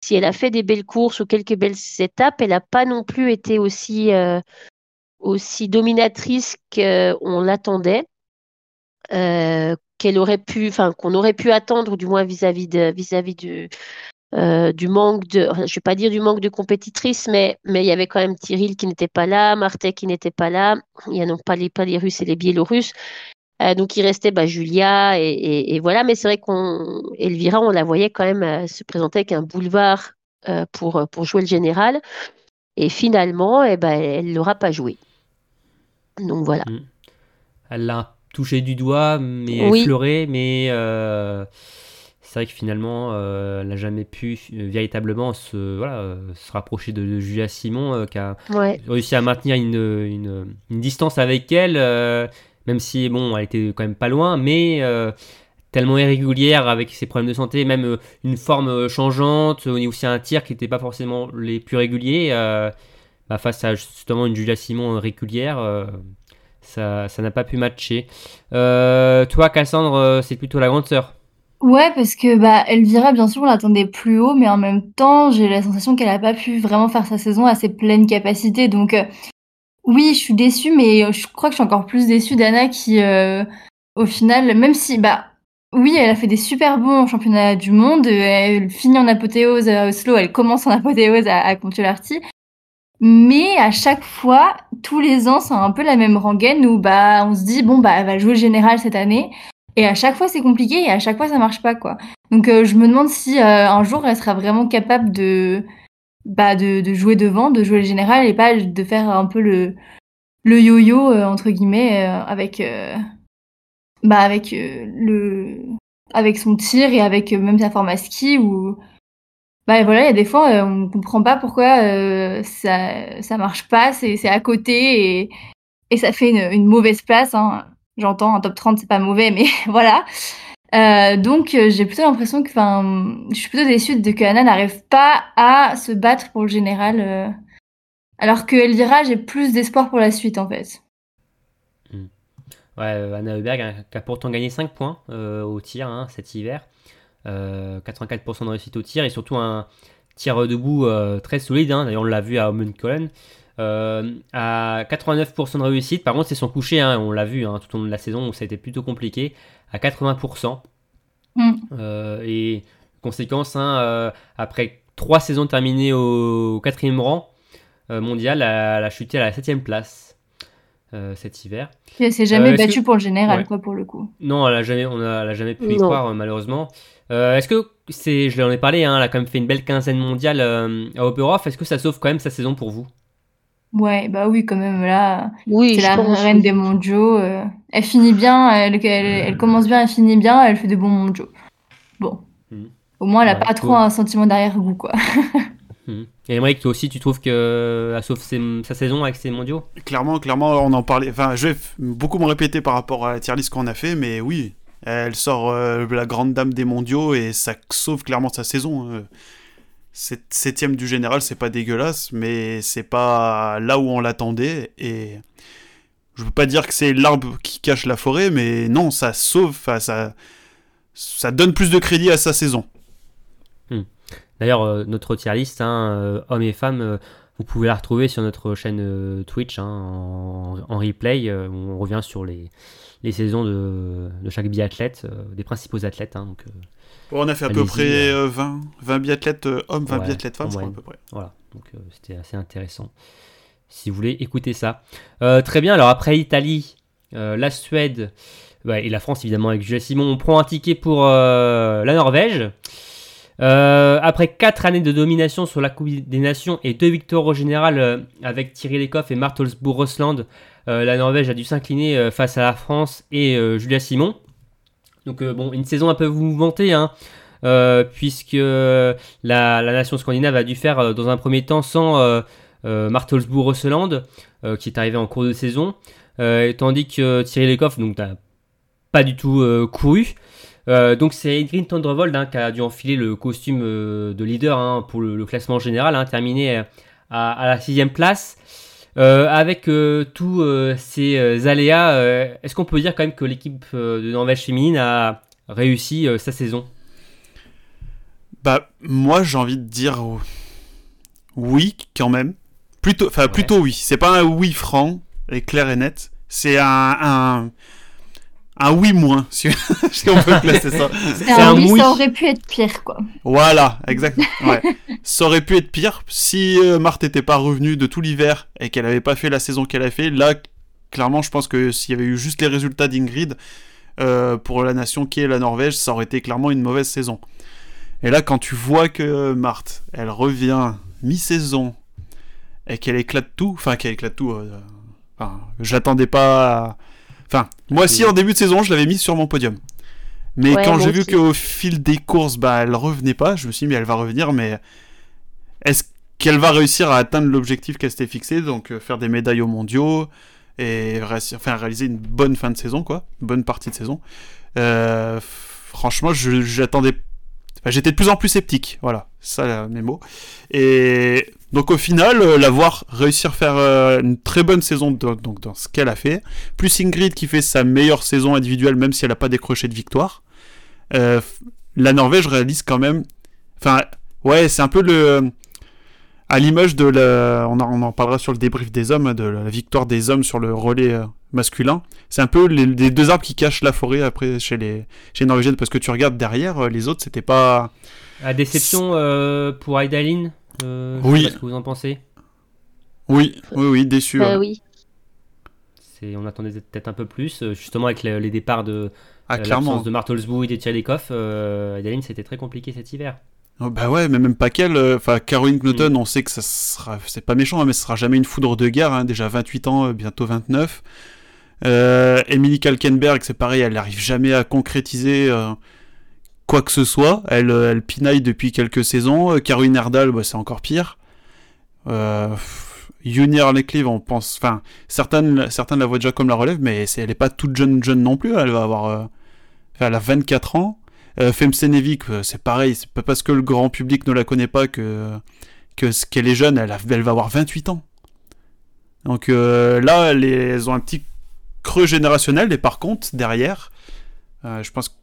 [0.04, 3.04] si elle a fait des belles courses ou quelques belles étapes, elle n'a pas non
[3.04, 4.12] plus été aussi,
[5.20, 8.06] aussi dominatrice qu'on l'attendait.
[9.12, 13.70] Euh, qu'elle aurait pu, enfin qu'on aurait pu attendre, du moins vis-à-vis vis-à-vis du,
[14.36, 17.88] euh, du manque de, je vais pas dire du manque de compétitrices, mais mais il
[17.88, 20.76] y avait quand même Tyril qui n'était pas là, Martek qui n'était pas là,
[21.08, 22.94] il y a non pas les pas les Russes et les Biélorusses,
[23.62, 27.84] Euh, donc il restait bah, Julia et, voilà, mais c'est vrai qu'on Elvira, on la
[27.84, 30.14] voyait quand même se présenter avec un boulevard
[30.72, 32.02] pour pour jouer le général,
[32.78, 34.98] et finalement, eh ben elle l'aura pas joué.
[36.28, 36.64] Donc voilà.
[37.70, 39.82] Elle l'a touché du doigt, mais Oui.
[39.82, 41.46] effleuré, mais euh,
[42.22, 46.92] c'est vrai que finalement, euh, elle n'a jamais pu euh, véritablement se, voilà, se rapprocher
[46.92, 48.80] de, de Julia Simon, qui a Ouais.
[48.88, 51.74] réussi à maintenir une, une, une distance avec elle,
[52.68, 54.82] même si bon, elle était quand même pas loin, mais
[55.72, 60.44] tellement irrégulière avec ses problèmes de santé, même une forme changeante, euh, aussi un tir
[60.44, 62.72] qui n'était pas forcément les plus réguliers, euh,
[63.30, 65.86] bah, face à justement une Julia Simon euh, régulière, euh,
[66.62, 68.08] ça ça n'a pas pu matcher.
[68.54, 71.14] Euh, toi, Cassandre, c'est plutôt la grande sœur.
[71.62, 75.30] Ouais, parce que bah Elvira, bien sûr, on l'attendait plus haut, mais en même temps,
[75.30, 78.70] j'ai la sensation qu'elle a pas pu vraiment faire sa saison à ses pleines capacités.
[78.70, 78.96] Donc
[79.84, 83.02] oui, je suis déçue, mais je crois que je suis encore plus déçue d'Anna qui,
[83.96, 85.26] au final, même si bah
[85.74, 89.88] oui, elle a fait des super bons championnats du monde, elle finit en apothéose à
[89.88, 91.56] Oslo, elle commence en apothéose à, à.
[93.02, 97.26] Mais à chaque fois, tous les ans, c'est un peu la même rengaine où bah
[97.26, 99.32] on se dit bon bah elle va jouer le général cette année.
[99.80, 101.98] Et à chaque fois, c'est compliqué et à chaque fois, ça marche pas, quoi.
[102.32, 105.64] Donc, euh, je me demande si euh, un jour, elle sera vraiment capable de,
[106.26, 109.76] bah, de, jouer devant, de jouer le général et pas de faire un peu le,
[110.44, 112.62] le yo-yo, euh, entre guillemets, avec,
[114.04, 115.62] bah, avec le,
[116.14, 118.78] avec son tir et avec même sa forme à ski où,
[119.70, 123.38] bah, voilà, il y a des fois, euh, on comprend pas pourquoi euh, ça, ça
[123.38, 125.30] marche pas, c'est, à côté et,
[125.92, 127.68] et ça fait une, mauvaise place, hein.
[127.96, 130.06] J'entends, un top 30, c'est pas mauvais, mais voilà.
[130.74, 134.44] Euh, donc, euh, j'ai plutôt l'impression que, enfin, je suis plutôt déçue de que Anna
[134.44, 137.36] n'arrive pas à se battre pour le général
[138.18, 140.82] Alors que Elvira, j'ai plus d'espoir pour la suite en fait.
[141.94, 142.00] Ouais,
[142.86, 146.66] euh, Anna Heuberg qui a pourtant gagné 5 points au tir hein, cet hiver.
[147.26, 149.68] Euh, 84% de réussite au tir et surtout un
[150.16, 151.72] tir debout euh, très solide.
[151.72, 151.86] hein.
[151.86, 153.10] D'ailleurs, on l'a vu à Collen.
[153.58, 156.80] à 89% de réussite, par contre, c'est son coucher.
[156.80, 158.58] hein, on l'a vu hein, tout au long de la saison où ça a été
[158.58, 159.34] plutôt compliqué.
[159.72, 160.62] À 80%.
[161.36, 161.52] Mm.
[161.78, 162.64] Euh, et
[163.02, 167.30] conséquence, hein, euh, après 3 saisons terminées au 4 rang
[167.92, 170.18] euh, mondial, elle a chuté à la 7 place
[170.94, 171.70] euh, cet hiver.
[172.00, 173.46] Elle s'est jamais Euh, battue que- pour le général, Ouais.
[173.46, 174.12] quoi, pour le coup.
[174.20, 176.68] Non, elle a jamais, on a, elle a jamais pu y croire euh, malheureusement.
[177.12, 179.48] Euh, Est-ce que c'est, je l'en ai parlé, hein, elle a quand même fait une
[179.48, 181.48] belle quinzaine mondiale euh, à Oberhof.
[181.48, 182.86] Est-ce que ça sauve quand même sa saison pour vous?
[183.74, 186.20] Ouais, bah oui, quand même, là, Oui, c'est la pense.
[186.22, 187.18] reine des mondiaux.
[187.18, 190.76] euh, elle finit bien, elle, elle, elle commence bien, elle finit bien, elle fait de
[190.76, 191.30] bons mondiaux.
[192.00, 192.20] Bon.
[192.52, 192.70] Mhm.
[193.00, 193.76] Au moins, elle a Ouais, pas trop cool.
[193.78, 194.92] un sentiment d'arrière-goût, quoi.
[195.88, 196.06] Mhm.
[196.30, 199.64] Et Emmerich, toi aussi, tu trouves que elle sauve ses- sa saison avec ses mondiaux?
[199.86, 201.10] Clairement, clairement, on en parlait.
[201.10, 203.96] Enfin, je vais beaucoup me répéter par rapport à la tier list qu'on a fait,
[203.96, 208.44] mais oui, elle sort euh, la grande dame des mondiaux et ça sauve clairement sa
[208.44, 208.92] saison.
[208.92, 209.02] euh.
[209.92, 214.72] Sept- Septième du général, c'est pas dégueulasse, mais c'est pas là où on l'attendait.
[214.78, 215.20] Et
[216.16, 219.58] je veux pas dire que c'est l'arbre qui cache la forêt, mais non, ça sauve,
[219.80, 220.14] ça,
[220.94, 222.66] ça donne plus de crédit à sa saison.
[224.40, 226.98] D'ailleurs, euh, notre tier list, hein, euh, hommes et femmes, euh,
[227.38, 231.28] vous pouvez la retrouver sur notre chaîne euh, Twitch hein, en, en replay.
[231.28, 232.50] euh, on revient sur les,
[233.04, 236.16] les saisons de, de chaque biathlète, euh, des principaux athlètes.
[236.16, 236.52] hein, donc, euh,
[237.12, 238.26] on a fait à peu près euh.
[238.26, 241.00] euh, 20, 20 biathlètes hommes, 20 Ouais, biathlètes femmes, je crois à peu près.
[241.12, 242.92] Voilà, donc c'était assez intéressant.
[243.70, 244.84] Si vous voulez écouter ça.
[245.20, 246.76] Très bien, alors après l'Italie,
[247.12, 248.12] la Suède
[248.66, 252.52] ouais, et la France évidemment avec Julia Simon, on prend un ticket pour la Norvège.
[253.42, 257.34] Euh, après 4 années de domination sur la Coupe des Nations et 2 victoires au
[257.34, 260.26] général euh, avec Thierry Lecoff et Martelsbourg Russland,
[260.68, 264.16] euh, la Norvège a dû s'incliner face à la France et Julia Simon.
[265.06, 266.92] Donc bon, une saison un peu mouvementée, hein,
[267.94, 272.22] puisque la, nation scandinave a dû faire dans un premier temps sans
[272.64, 274.04] Martelsbourg Rosseland,
[274.44, 275.74] euh, qui est arrivé en cours de saison,
[276.18, 278.18] tandis que Thierry Lecoff donc n'a
[278.92, 280.14] pas du tout couru.
[280.70, 284.58] Euh, donc c'est Ingrid Tendrevold hein, qui a dû enfiler le costume euh, de leader
[284.58, 286.64] hein, pour le, le classement général, hein, terminé euh,
[287.10, 288.38] à, à la sixième place.
[288.98, 289.70] Euh, avec
[290.14, 290.44] tous
[290.78, 296.08] ces aléas, est-ce qu'on peut dire quand même que l'équipe de Norvège féminine a réussi
[296.18, 296.66] sa saison?
[298.44, 300.02] Bah, moi, j'ai envie de dire
[301.36, 302.34] oui, quand même.
[302.82, 303.30] Plutôt, enfin, Ouais.
[303.30, 303.74] plutôt oui.
[303.74, 305.02] C'est pas un oui franc
[305.32, 306.12] et clair et net.
[306.28, 307.52] C'est un, un,
[308.60, 309.50] un oui moins, si,
[309.92, 310.90] si on peut placer ça.
[311.16, 311.80] C'est un un oui, oui.
[311.80, 312.98] ça aurait pu être pire, quoi.
[313.24, 314.26] Voilà, exactement.
[314.46, 314.62] Ouais.
[315.02, 318.70] Ça aurait pu être pire si euh, Marthe n'était pas revenue de tout l'hiver et
[318.70, 320.10] qu'elle avait pas fait la saison qu'elle a fait.
[320.10, 320.34] Là,
[320.92, 323.38] clairement, je pense que s'il y avait eu juste les résultats d'Ingrid
[324.00, 327.20] euh, pour la nation qui est la Norvège, ça aurait été clairement une mauvaise saison.
[328.04, 331.76] Et là, quand tu vois que Marthe, elle revient mi-saison
[332.68, 334.52] et qu'elle éclate tout, enfin qu'elle éclate tout, euh,
[335.18, 336.58] enfin, je l'attendais pas.
[336.66, 336.78] à-
[337.32, 339.56] Enfin, moi aussi en début de saison, je l'avais mise sur mon podium.
[340.36, 343.52] Mais Ouais, quand j'ai vu qu'au fil des courses, bah, elle revenait pas, je me
[343.52, 344.60] suis dit, mais elle va revenir, mais
[345.66, 345.84] est-ce
[346.18, 349.48] qu'elle va réussir à atteindre l'objectif qu'elle s'était fixé, donc euh, faire des médailles aux
[349.48, 350.08] mondiaux
[350.58, 354.02] et enfin, réaliser une bonne fin de saison, quoi, une bonne partie de saison.
[354.58, 356.94] Euh, franchement, je- j'attendais.
[357.66, 360.00] J'étais de plus en plus sceptique, voilà, ça mes mots.
[360.52, 365.42] Et donc au final, euh, la voir réussir faire euh, une très bonne saison donc,
[365.42, 366.22] dans ce qu'elle a fait,
[366.58, 369.74] plus Ingrid qui fait sa meilleure saison individuelle, même si elle n'a pas décroché de
[369.74, 370.24] victoire,
[370.94, 371.22] euh,
[371.76, 373.04] la Norvège réalise quand même.
[373.60, 373.82] Enfin,
[374.24, 375.32] ouais, c'est un peu le.
[376.32, 377.48] À l'image de la.
[377.50, 380.24] On en, on en parlera sur le débrief des hommes, de la victoire des hommes
[380.24, 381.82] sur le relais euh, masculin.
[382.10, 385.24] C'est un peu les, les deux arbres qui cachent la forêt après chez les, chez
[385.24, 387.72] les Norvégiennes, parce que tu regardes derrière, euh, les autres, c'était pas.
[388.24, 390.32] La déception euh, pour Aidaline
[390.64, 391.24] euh, je sais Oui.
[391.24, 392.00] pas ce que vous en pensez
[393.08, 394.20] Oui, oui, oui, déçu.
[394.20, 394.38] Bah ouais.
[394.38, 394.62] oui.
[396.00, 398.92] C'est, on attendait peut-être un peu plus, justement avec le- les départs de
[399.30, 399.72] Ah, clairement.
[399.72, 403.18] l'absence de Martelsbourg et de Tchalikov, euh, Aidaline c'était très compliqué cet hiver.
[403.62, 404.78] Oh, bah ouais, mais même pas qu'elle.
[404.78, 406.98] euh, Enfin, Caroline Knowton, on sait que ça sera.
[407.08, 408.94] C'est pas méchant, hein, mais ce sera jamais une foudre de guerre.
[408.94, 410.82] hein, déjà 28 ans, euh, bientôt 29.
[411.66, 415.52] Euh, Emily Kalkenberg, c'est pareil, elle n'arrive jamais à concrétiser euh,
[416.48, 417.24] quoi que ce soit.
[417.28, 419.38] Elle, elle pinaille depuis quelques saisons.
[419.40, 420.98] Caroline Erdal, bah, c'est encore pire.
[421.88, 422.30] Euh,
[423.06, 423.54] Junior
[423.86, 424.38] on pense.
[424.42, 427.84] Enfin, certaines, certaines la voient déjà comme la relève, mais elle est pas toute jeune,
[427.84, 428.36] jeune non plus.
[428.38, 429.10] Elle va avoir.
[429.80, 430.79] elle a 24 ans.
[431.22, 434.48] Euh, Femsenevic, euh, c'est pareil, c'est pas parce que le grand public ne la connaît
[434.48, 435.10] pas que,
[435.76, 437.84] que ce qu'elle est jeune, elle, a- elle va avoir 28 ans.
[439.06, 441.04] Donc euh, là, les, elles ont un petit
[441.64, 443.72] creux générationnel, et par contre, derrière,
[444.46, 444.96] euh, je pense que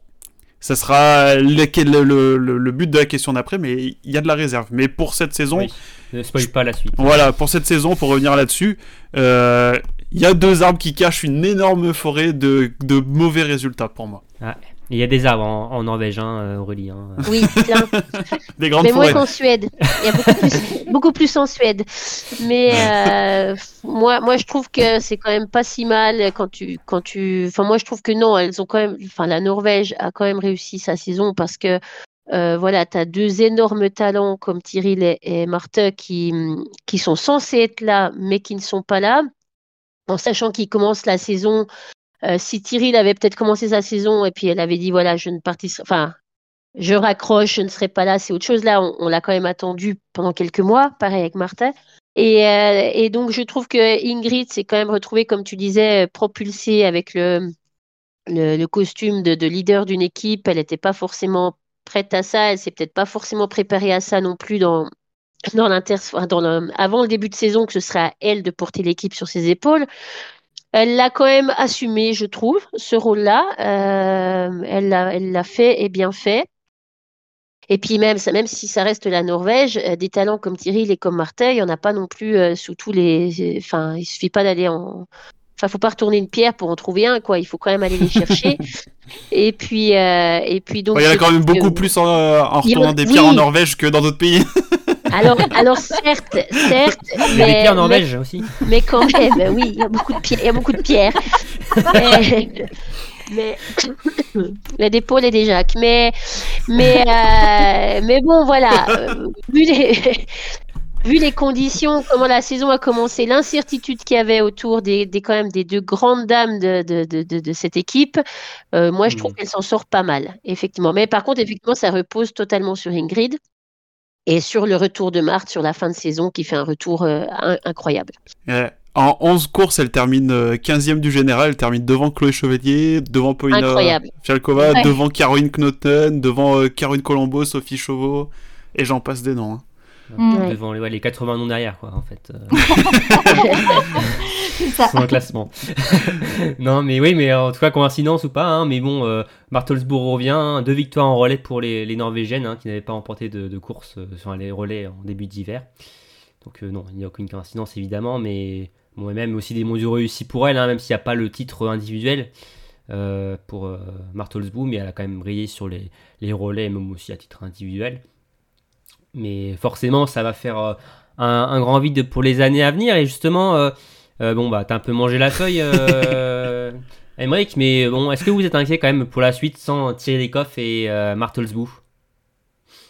[0.59, 1.65] ça sera le,
[2.03, 4.67] le, le, le but de la question d'après, mais il y a de la réserve.
[4.71, 5.73] Mais pour cette saison, Oui.
[6.13, 6.93] Ne spoil pas la suite.
[6.97, 8.77] voilà, pour cette saison, pour revenir là-dessus,
[9.17, 9.77] euh,
[10.11, 14.07] il y a deux arbres qui cachent une énorme forêt de, de mauvais résultats pour
[14.07, 14.23] moi.
[14.41, 14.45] Et
[14.89, 16.89] Il y a des arbres en, en Norvège, hein, euh, Aurélie.
[16.91, 17.09] hein.
[17.29, 17.83] Oui, plein.
[18.57, 19.69] Des grandes Mais moins qu'en Suède.
[19.81, 21.83] Il y a beaucoup plus, beaucoup plus en Suède.
[22.43, 26.79] Mais euh, moi, moi, je trouve que c'est quand même pas si mal quand tu,
[26.85, 27.45] quand tu.
[27.47, 28.97] Enfin, moi, je trouve que non, elles ont quand même.
[29.05, 31.79] Enfin, la Norvège a quand même réussi sa saison parce que.
[32.33, 36.33] Euh, voilà, tu as deux énormes talents comme Tyrell et, et Marthe qui,
[36.85, 39.21] qui sont censés être là, mais qui ne sont pas là.
[40.09, 41.67] En sachant qu'ils commencent la saison,
[42.23, 45.29] euh, si Tyrell avait peut-être commencé sa saison et puis elle avait dit voilà, je
[45.29, 46.15] ne participe, enfin,
[46.75, 48.63] je raccroche, je ne serai pas là, c'est autre chose.
[48.63, 51.71] Là, on, l'a quand même attendu pendant quelques mois, pareil avec Martin.
[52.15, 56.07] Et, euh, et donc, je trouve que Ingrid s'est quand même retrouvée, comme tu disais,
[56.07, 57.51] propulsée avec le,
[58.27, 60.47] le, costume de, de leader d'une équipe.
[60.47, 64.21] Elle n'était pas forcément prête à ça, elle s'est peut-être pas forcément préparée à ça
[64.21, 64.89] non plus dans,
[65.53, 65.69] dans
[66.27, 69.27] dans avant le début de saison, que ce serait à elle de porter l'équipe sur
[69.27, 69.85] ses épaules.
[70.73, 73.45] Elle l'a quand même assumé, je trouve, ce rôle-là.
[73.59, 76.45] Euh, elle l'a, elle l'a fait et bien fait.
[77.69, 80.89] Et puis même, ça- même si ça reste la Norvège, euh, des talents comme Tyrell
[80.91, 83.55] et comme Martin, il n'y en a pas non plus euh, sous tous les.
[83.57, 85.05] Enfin, il suffit pas d'aller en.
[85.57, 87.39] Enfin, faut pas retourner une pierre pour en trouver un, quoi.
[87.39, 88.57] Il faut quand même aller les chercher.
[89.31, 90.95] et puis, euh, et puis donc.
[90.97, 93.29] Ouais, Il y en a quand même que- beaucoup plus en, retournant des pierres oui.
[93.29, 94.43] en Norvège que dans d'autres pays.
[95.19, 96.99] Alors, alors certes, certes,
[97.31, 98.43] Il y a des mais, pierres en mais Norvège aussi.
[98.67, 100.39] Mais quand même, oui, il y a beaucoup de pierres.
[100.41, 101.13] Il y a beaucoup de pierres.
[101.93, 102.67] mais,
[103.31, 103.57] mais-
[105.23, 105.73] et des Jacques.
[105.75, 106.11] Mais,
[106.67, 108.85] mais, euh, mais bon, voilà.
[109.51, 109.91] Vu les,
[111.05, 115.21] vu les conditions, comment la saison a commencé, l'incertitude qu'il y avait autour des, des,
[115.21, 118.19] quand même des deux grandes dames de, de, de, de, de cette équipe,
[118.75, 119.35] euh, moi, je trouve Mm.
[119.35, 120.93] qu'elle s'en sort pas mal, effectivement.
[120.93, 123.37] Mais par contre, effectivement, ça repose totalement sur Ingrid.
[124.29, 127.01] Et sur le retour de Marthe sur la fin de saison qui fait un retour
[127.03, 128.13] euh, in- incroyable.
[128.47, 128.69] Ouais.
[128.93, 133.33] En 11 courses, elle termine euh, 15e du général, elle termine devant Chloé Chevalier, devant
[133.35, 133.75] Paulina.
[134.23, 134.81] Fialkova, Ouais.
[134.83, 138.29] devant Caroline Knoten, devant euh, Caroline Colombo, Sophie Chauveau,
[138.75, 139.53] et j'en passe des noms.
[139.53, 139.61] hein.
[140.15, 140.49] Mm.
[140.49, 142.31] Devant les, ouais, les 80 noms derrière, quoi, en fait.
[142.33, 142.37] euh,
[144.57, 144.87] C'est ça.
[144.87, 145.49] sur le classement.
[146.59, 150.13] non, mais oui, mais en tout cas, coïncidence ou pas, hein, mais bon, euh, Bartelsbourg
[150.13, 153.47] revient, deux victoires en relais pour les, les Norvégiennes, hein, qui n'avaient pas remporté de,
[153.47, 155.63] de course euh, sur les relais en début d'hiver.
[156.45, 159.63] Donc euh, non, il n'y a aucune coïncidence évidemment, mais bon, et même aussi des
[159.65, 162.29] mondiaux réussis pour elle, hein, même s'il n'y a pas le titre individuel
[162.89, 163.77] euh, pour euh,
[164.13, 165.91] Martelsbourg, mais elle a quand même brillé sur les,
[166.21, 168.01] les relais, même aussi à titre individuel.
[169.17, 170.73] Mais forcément, ça va faire euh,
[171.17, 173.71] un, un grand vide pour les années à venir, et justement, euh,
[174.21, 176.71] euh, bon, bah, t'as un peu mangé la feuille, euh,
[177.17, 180.27] Emmerich, mais bon, est-ce que vous êtes inquiet quand même pour la suite sans Thierry
[180.27, 181.81] Lecoff et euh, Martelsbourg?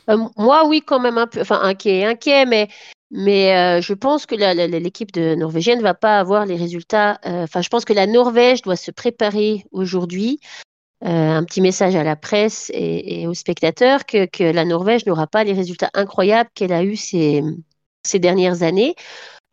[0.10, 2.68] Euh, moi, oui, quand même un peu, enfin inquiet, inquiet, mais,
[3.12, 7.20] mais euh, je pense que l'équipe de norvégienne va pas avoir les résultats.
[7.26, 10.40] euh, Enfin, je pense que la Norvège doit se préparer aujourd'hui.
[11.04, 15.06] Euh, un petit message à la presse et, et aux spectateurs que, que la Norvège
[15.06, 17.44] n'aura pas les résultats incroyables qu'elle a eu ces,
[18.04, 18.96] ces dernières années.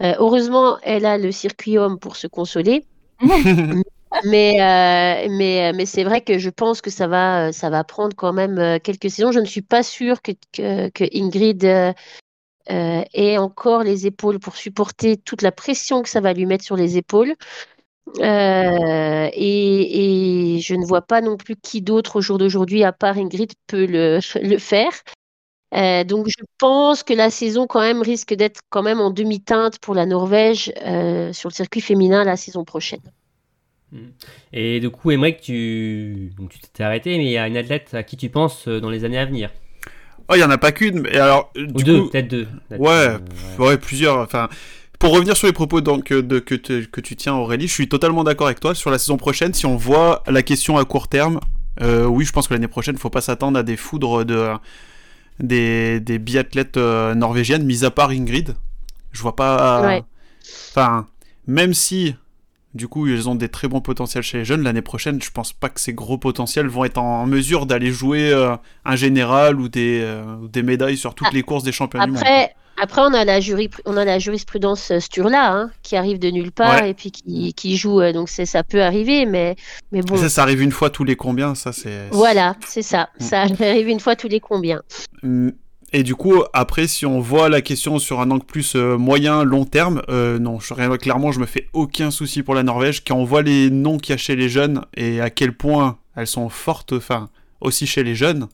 [0.02, 2.86] Euh, heureusement, elle a le circuit homme pour se consoler.
[4.24, 8.14] Mais, euh, mais, mais c'est vrai que je pense que ça va, ça va prendre
[8.14, 9.32] quand même quelques saisons.
[9.32, 11.64] Je ne suis pas sûre que, que, que Ingrid
[12.70, 16.64] euh, ait encore les épaules pour supporter toute la pression que ça va lui mettre
[16.64, 17.34] sur les épaules.
[18.20, 22.92] Euh, et, et je ne vois pas non plus qui d'autre au jour d'aujourd'hui, à
[22.92, 24.92] part Ingrid, peut le, le faire.
[25.74, 29.78] Euh, donc je pense que la saison quand même risque d'être quand même en demi-teinte
[29.80, 33.02] pour la Norvège euh, sur le circuit féminin la saison prochaine.
[34.52, 37.94] Et du coup, Emmerich, tu donc tu t'es arrêté, mais il y a une athlète
[37.94, 39.50] à qui tu penses dans les années à venir
[40.28, 42.46] Oh, il y en a pas qu'une, mais alors, Ou du deux, coup, peut-être deux.
[42.68, 43.18] peut-être, Ouais, euh,
[43.58, 43.58] ouais.
[43.58, 44.18] ouais, plusieurs.
[44.18, 44.48] Enfin,
[44.98, 47.72] pour revenir sur les propos donc, euh, de, que, te- que tu tiens, Aurélie, je
[47.72, 48.74] suis totalement d'accord avec toi.
[48.74, 51.40] Sur la saison prochaine, si on voit la question à court terme,
[51.82, 54.48] euh, oui, je pense que l'année prochaine, faut pas s'attendre à des foudres de
[55.40, 58.54] des, des biathlètes euh, norvégiennes, mis à part Ingrid.
[59.12, 59.82] Je vois pas.
[59.86, 60.02] Ouais.
[60.70, 61.06] Enfin,
[61.46, 62.14] même si.
[62.74, 64.62] Du coup, ils ont des très bons potentiels chez les jeunes.
[64.64, 68.34] L'année prochaine, je pense pas que ces gros potentiels vont être en mesure d'aller jouer
[68.84, 70.04] un général ou des,
[70.52, 72.22] des médailles sur toutes Ah, les courses des championnats du monde.
[72.80, 76.30] Après, on, a la jury, on a la jurisprudence euh, Sturla hein, qui arrive de
[76.30, 76.90] nulle part Ouais.
[76.90, 78.00] et puis qui, qui joue.
[78.00, 79.56] euh, Donc ça peut arriver, mais,
[79.92, 80.16] mais bon.
[80.16, 82.08] Ça, ça arrive une fois tous les combien, ça c'est.
[82.10, 83.08] Voilà, c'est ça.
[83.20, 83.22] Mm.
[83.24, 84.82] Ça arrive une fois tous les combien.
[85.22, 85.50] Mm.
[85.96, 89.44] Et du coup, après, si on voit la question sur un angle plus euh, moyen,
[89.44, 93.04] long terme, euh, non, je, clairement, je me fais aucun souci pour la Norvège.
[93.04, 95.98] Quand on voit les noms qu'il y a chez les jeunes et à quel point
[96.16, 97.28] elles sont fortes, enfin,
[97.60, 98.48] aussi chez les jeunes,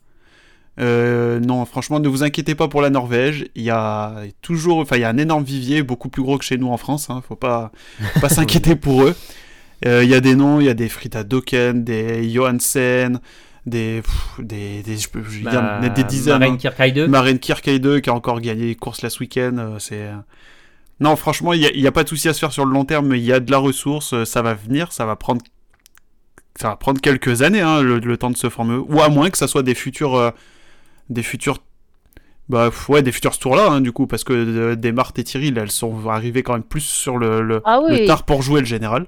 [0.78, 3.46] euh, non, franchement, ne vous inquiétez pas pour la Norvège.
[3.54, 6.44] Il y a toujours, enfin, il y a un énorme vivier, beaucoup plus gros que
[6.44, 7.10] chez nous en France.
[7.10, 7.72] Hein, faut pas,
[8.20, 9.14] pas s'inquiéter pour eux.
[9.84, 13.18] Il y a des noms, il y a des Frida Doken, des Johansen,
[13.66, 14.02] des,
[14.38, 16.38] des, des, je peux, je Bah, dire, des dizaines.
[16.38, 16.56] Maren hein.
[16.56, 17.08] Kirkheide.
[17.08, 19.56] Maren Kirkheide qui a encore gagné les courses last week-end.
[19.58, 20.08] euh, c'est
[21.00, 23.14] non, franchement, il n'y a, pas de souci à se faire sur le long terme.
[23.14, 25.40] Il y a de la ressource, euh, ça va venir, ça va prendre,
[26.56, 28.76] ça va prendre quelques années, hein, le, le temps de se former.
[28.76, 30.30] Ou à moins que ça soit des futurs, euh,
[31.10, 31.58] des futurs,
[32.48, 35.50] bah ouais, des futurs ce tour-là, hein, du coup, parce que euh, des et Thierry,
[35.50, 38.42] là, elles sont arrivées quand même plus sur le, le, Ah le oui, tard pour
[38.42, 39.06] jouer le général.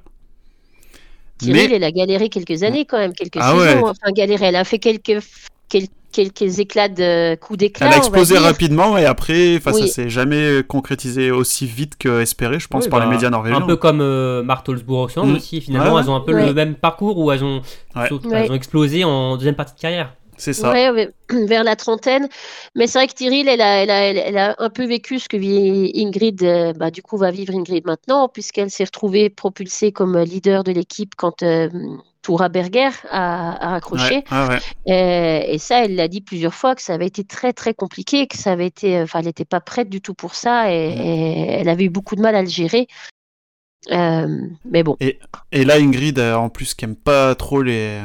[1.39, 3.61] Thierry, mais- elle a galéré quelques années quand même, quelques Ah saisons.
[3.85, 3.91] ouais.
[3.91, 5.19] Enfin, galéré, elle a fait quelques,
[5.69, 7.87] quel- quelques éclats de coups d'éclat.
[7.87, 9.89] Elle a explosé rapidement et après, enfin, ça Oui.
[9.89, 13.59] s'est jamais concrétisé aussi vite qu'espéré, je pense, Oui, par bah, les médias norvégiens.
[13.59, 15.35] Un peu comme euh, Martelsbourg Mm.
[15.35, 16.47] aussi, finalement, Ouais, elles ont un peu ouais.
[16.47, 17.63] le même parcours où elles ont,
[17.97, 18.09] Ouais.
[18.09, 18.45] sauf- Ouais.
[18.45, 20.15] elles ont explosé en deuxième partie de carrière.
[20.43, 20.73] C'est ça.
[20.73, 21.09] Ouais,
[21.47, 22.29] vers la trentaine.
[22.75, 24.85] Mais c'est vrai que Tyrell, elle a, elle a, elle a- elle a un peu
[24.85, 28.83] vécu ce que vit Ingrid, euh, bah, du coup, va vivre Ingrid maintenant, puisqu'elle s'est
[28.83, 31.69] retrouvée propulsée comme leader de l'équipe quand euh,
[32.23, 34.25] Toura Berger a, a raccroché.
[34.33, 34.59] Ouais, ouais.
[34.87, 38.27] Et, et ça, elle l'a dit plusieurs fois que ça avait été très très compliqué,
[38.27, 41.51] que ça avait été, enfin, elle n'était pas prête du tout pour ça et, et
[41.53, 42.89] elle avait eu beaucoup de mal à le gérer.
[43.91, 44.29] Euh,
[44.65, 48.01] mais bon, Et là, Ingrid, euh, en plus, qui aime pas trop les,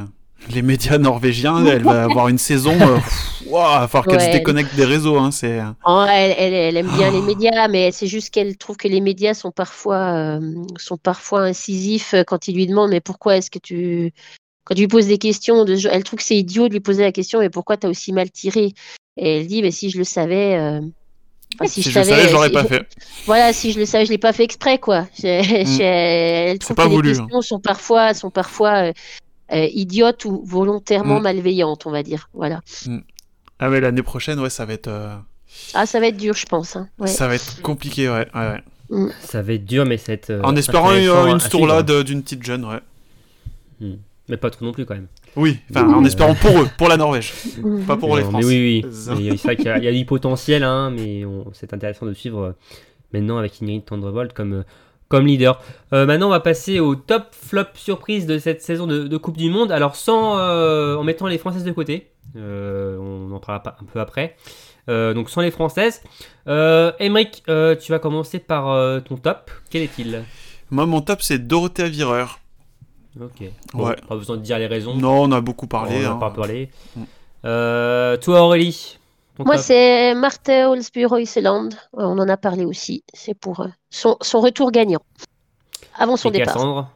[0.53, 2.71] les médias norvégiens, elle va avoir une saison.
[2.79, 2.97] euh,
[3.45, 5.17] il va falloir qu'elle se déconnecte des réseaux.
[5.17, 5.59] Hein, c'est...
[5.85, 9.01] Oh, elle, elle- elle aime bien les médias, mais c'est juste qu'elle trouve que les
[9.01, 10.39] médias sont parfois, euh,
[10.77, 14.11] sont parfois incisifs euh, quand ils lui demandent mais pourquoi est-ce que tu,
[14.65, 17.03] quand tu lui poses des questions, de, elle trouve que c'est idiot de lui poser
[17.03, 18.73] la question mais pourquoi tu as aussi mal tiré?
[19.17, 20.79] Et elle dit mais si je le savais, euh,
[21.55, 22.85] enfin, Si, je le savais, je l'aurais pas fait.
[23.25, 25.07] Voilà, si je le savais, je l'ai pas fait exprès, quoi.
[25.19, 26.75] J'ai- j'ai- Elle trouve Mm.
[26.75, 28.91] pas que voulu, les questions sont parfois, sont parfois
[29.51, 31.23] euh, euh, idiotes ou volontairement Mm.
[31.23, 32.29] malveillantes, on va dire.
[32.33, 32.61] Voilà.
[33.59, 35.15] Ah, mais l'année prochaine, ouais, ça va être, euh,
[35.73, 36.75] Ah, ça va être dur, je pense.
[36.75, 36.87] hein.
[36.99, 37.07] Ouais.
[37.07, 38.27] ça va être compliqué, ouais.
[38.35, 39.09] ouais, ouais.
[39.21, 40.29] Ça va être dur, mais ça va être.
[40.29, 42.03] euh, En espérant une, intéressant une à tourlade suivre.
[42.03, 42.79] d'une petite jeune, ouais.
[44.29, 45.07] Mais pas trop non plus, quand même.
[45.37, 47.31] Oui, enfin, en espérant pour eux, pour la Norvège,
[47.85, 48.39] pas pour les Français.
[48.39, 48.91] mais oui, oui.
[49.37, 52.05] C'est vrai qu'il y a, il y a du potentiel, hein, mais on- c'est intéressant
[52.07, 52.51] de suivre euh,
[53.13, 54.63] maintenant avec Ingrid Tendrevold comme, euh,
[55.09, 55.61] comme leader.
[55.93, 59.37] Euh, maintenant, on va passer au top flop surprise de cette saison de, de Coupe
[59.37, 59.71] du Monde.
[59.71, 63.99] Alors, sans, euh, en mettant les Françaises de côté, Euh, on en parlera un peu
[63.99, 64.35] après.
[64.87, 66.03] Donc, sans les Françaises.
[66.47, 66.91] Euh,
[67.75, 69.49] tu vas commencer par ton top.
[69.69, 70.23] Quel est-il?
[70.69, 72.39] Moi, mon top, c'est Dorothea Vireur.
[73.19, 73.49] Ok.
[73.73, 73.95] Bon, Ouais.
[74.07, 74.95] Pas besoin de dire les raisons.
[74.95, 76.05] Non, on a beaucoup parlé.
[76.05, 76.17] on a hein.
[76.17, 76.69] pas parlé.
[76.95, 77.03] Mm.
[78.21, 78.96] Toi, Aurélie?
[79.37, 81.69] Ton Moi, top c'est Marte Holsby-Royceland.
[81.93, 83.03] On en a parlé aussi.
[83.13, 85.01] C'est pour euh, son, son retour gagnant.
[85.97, 86.53] Avant son Et départ.
[86.55, 86.89] Cassandre.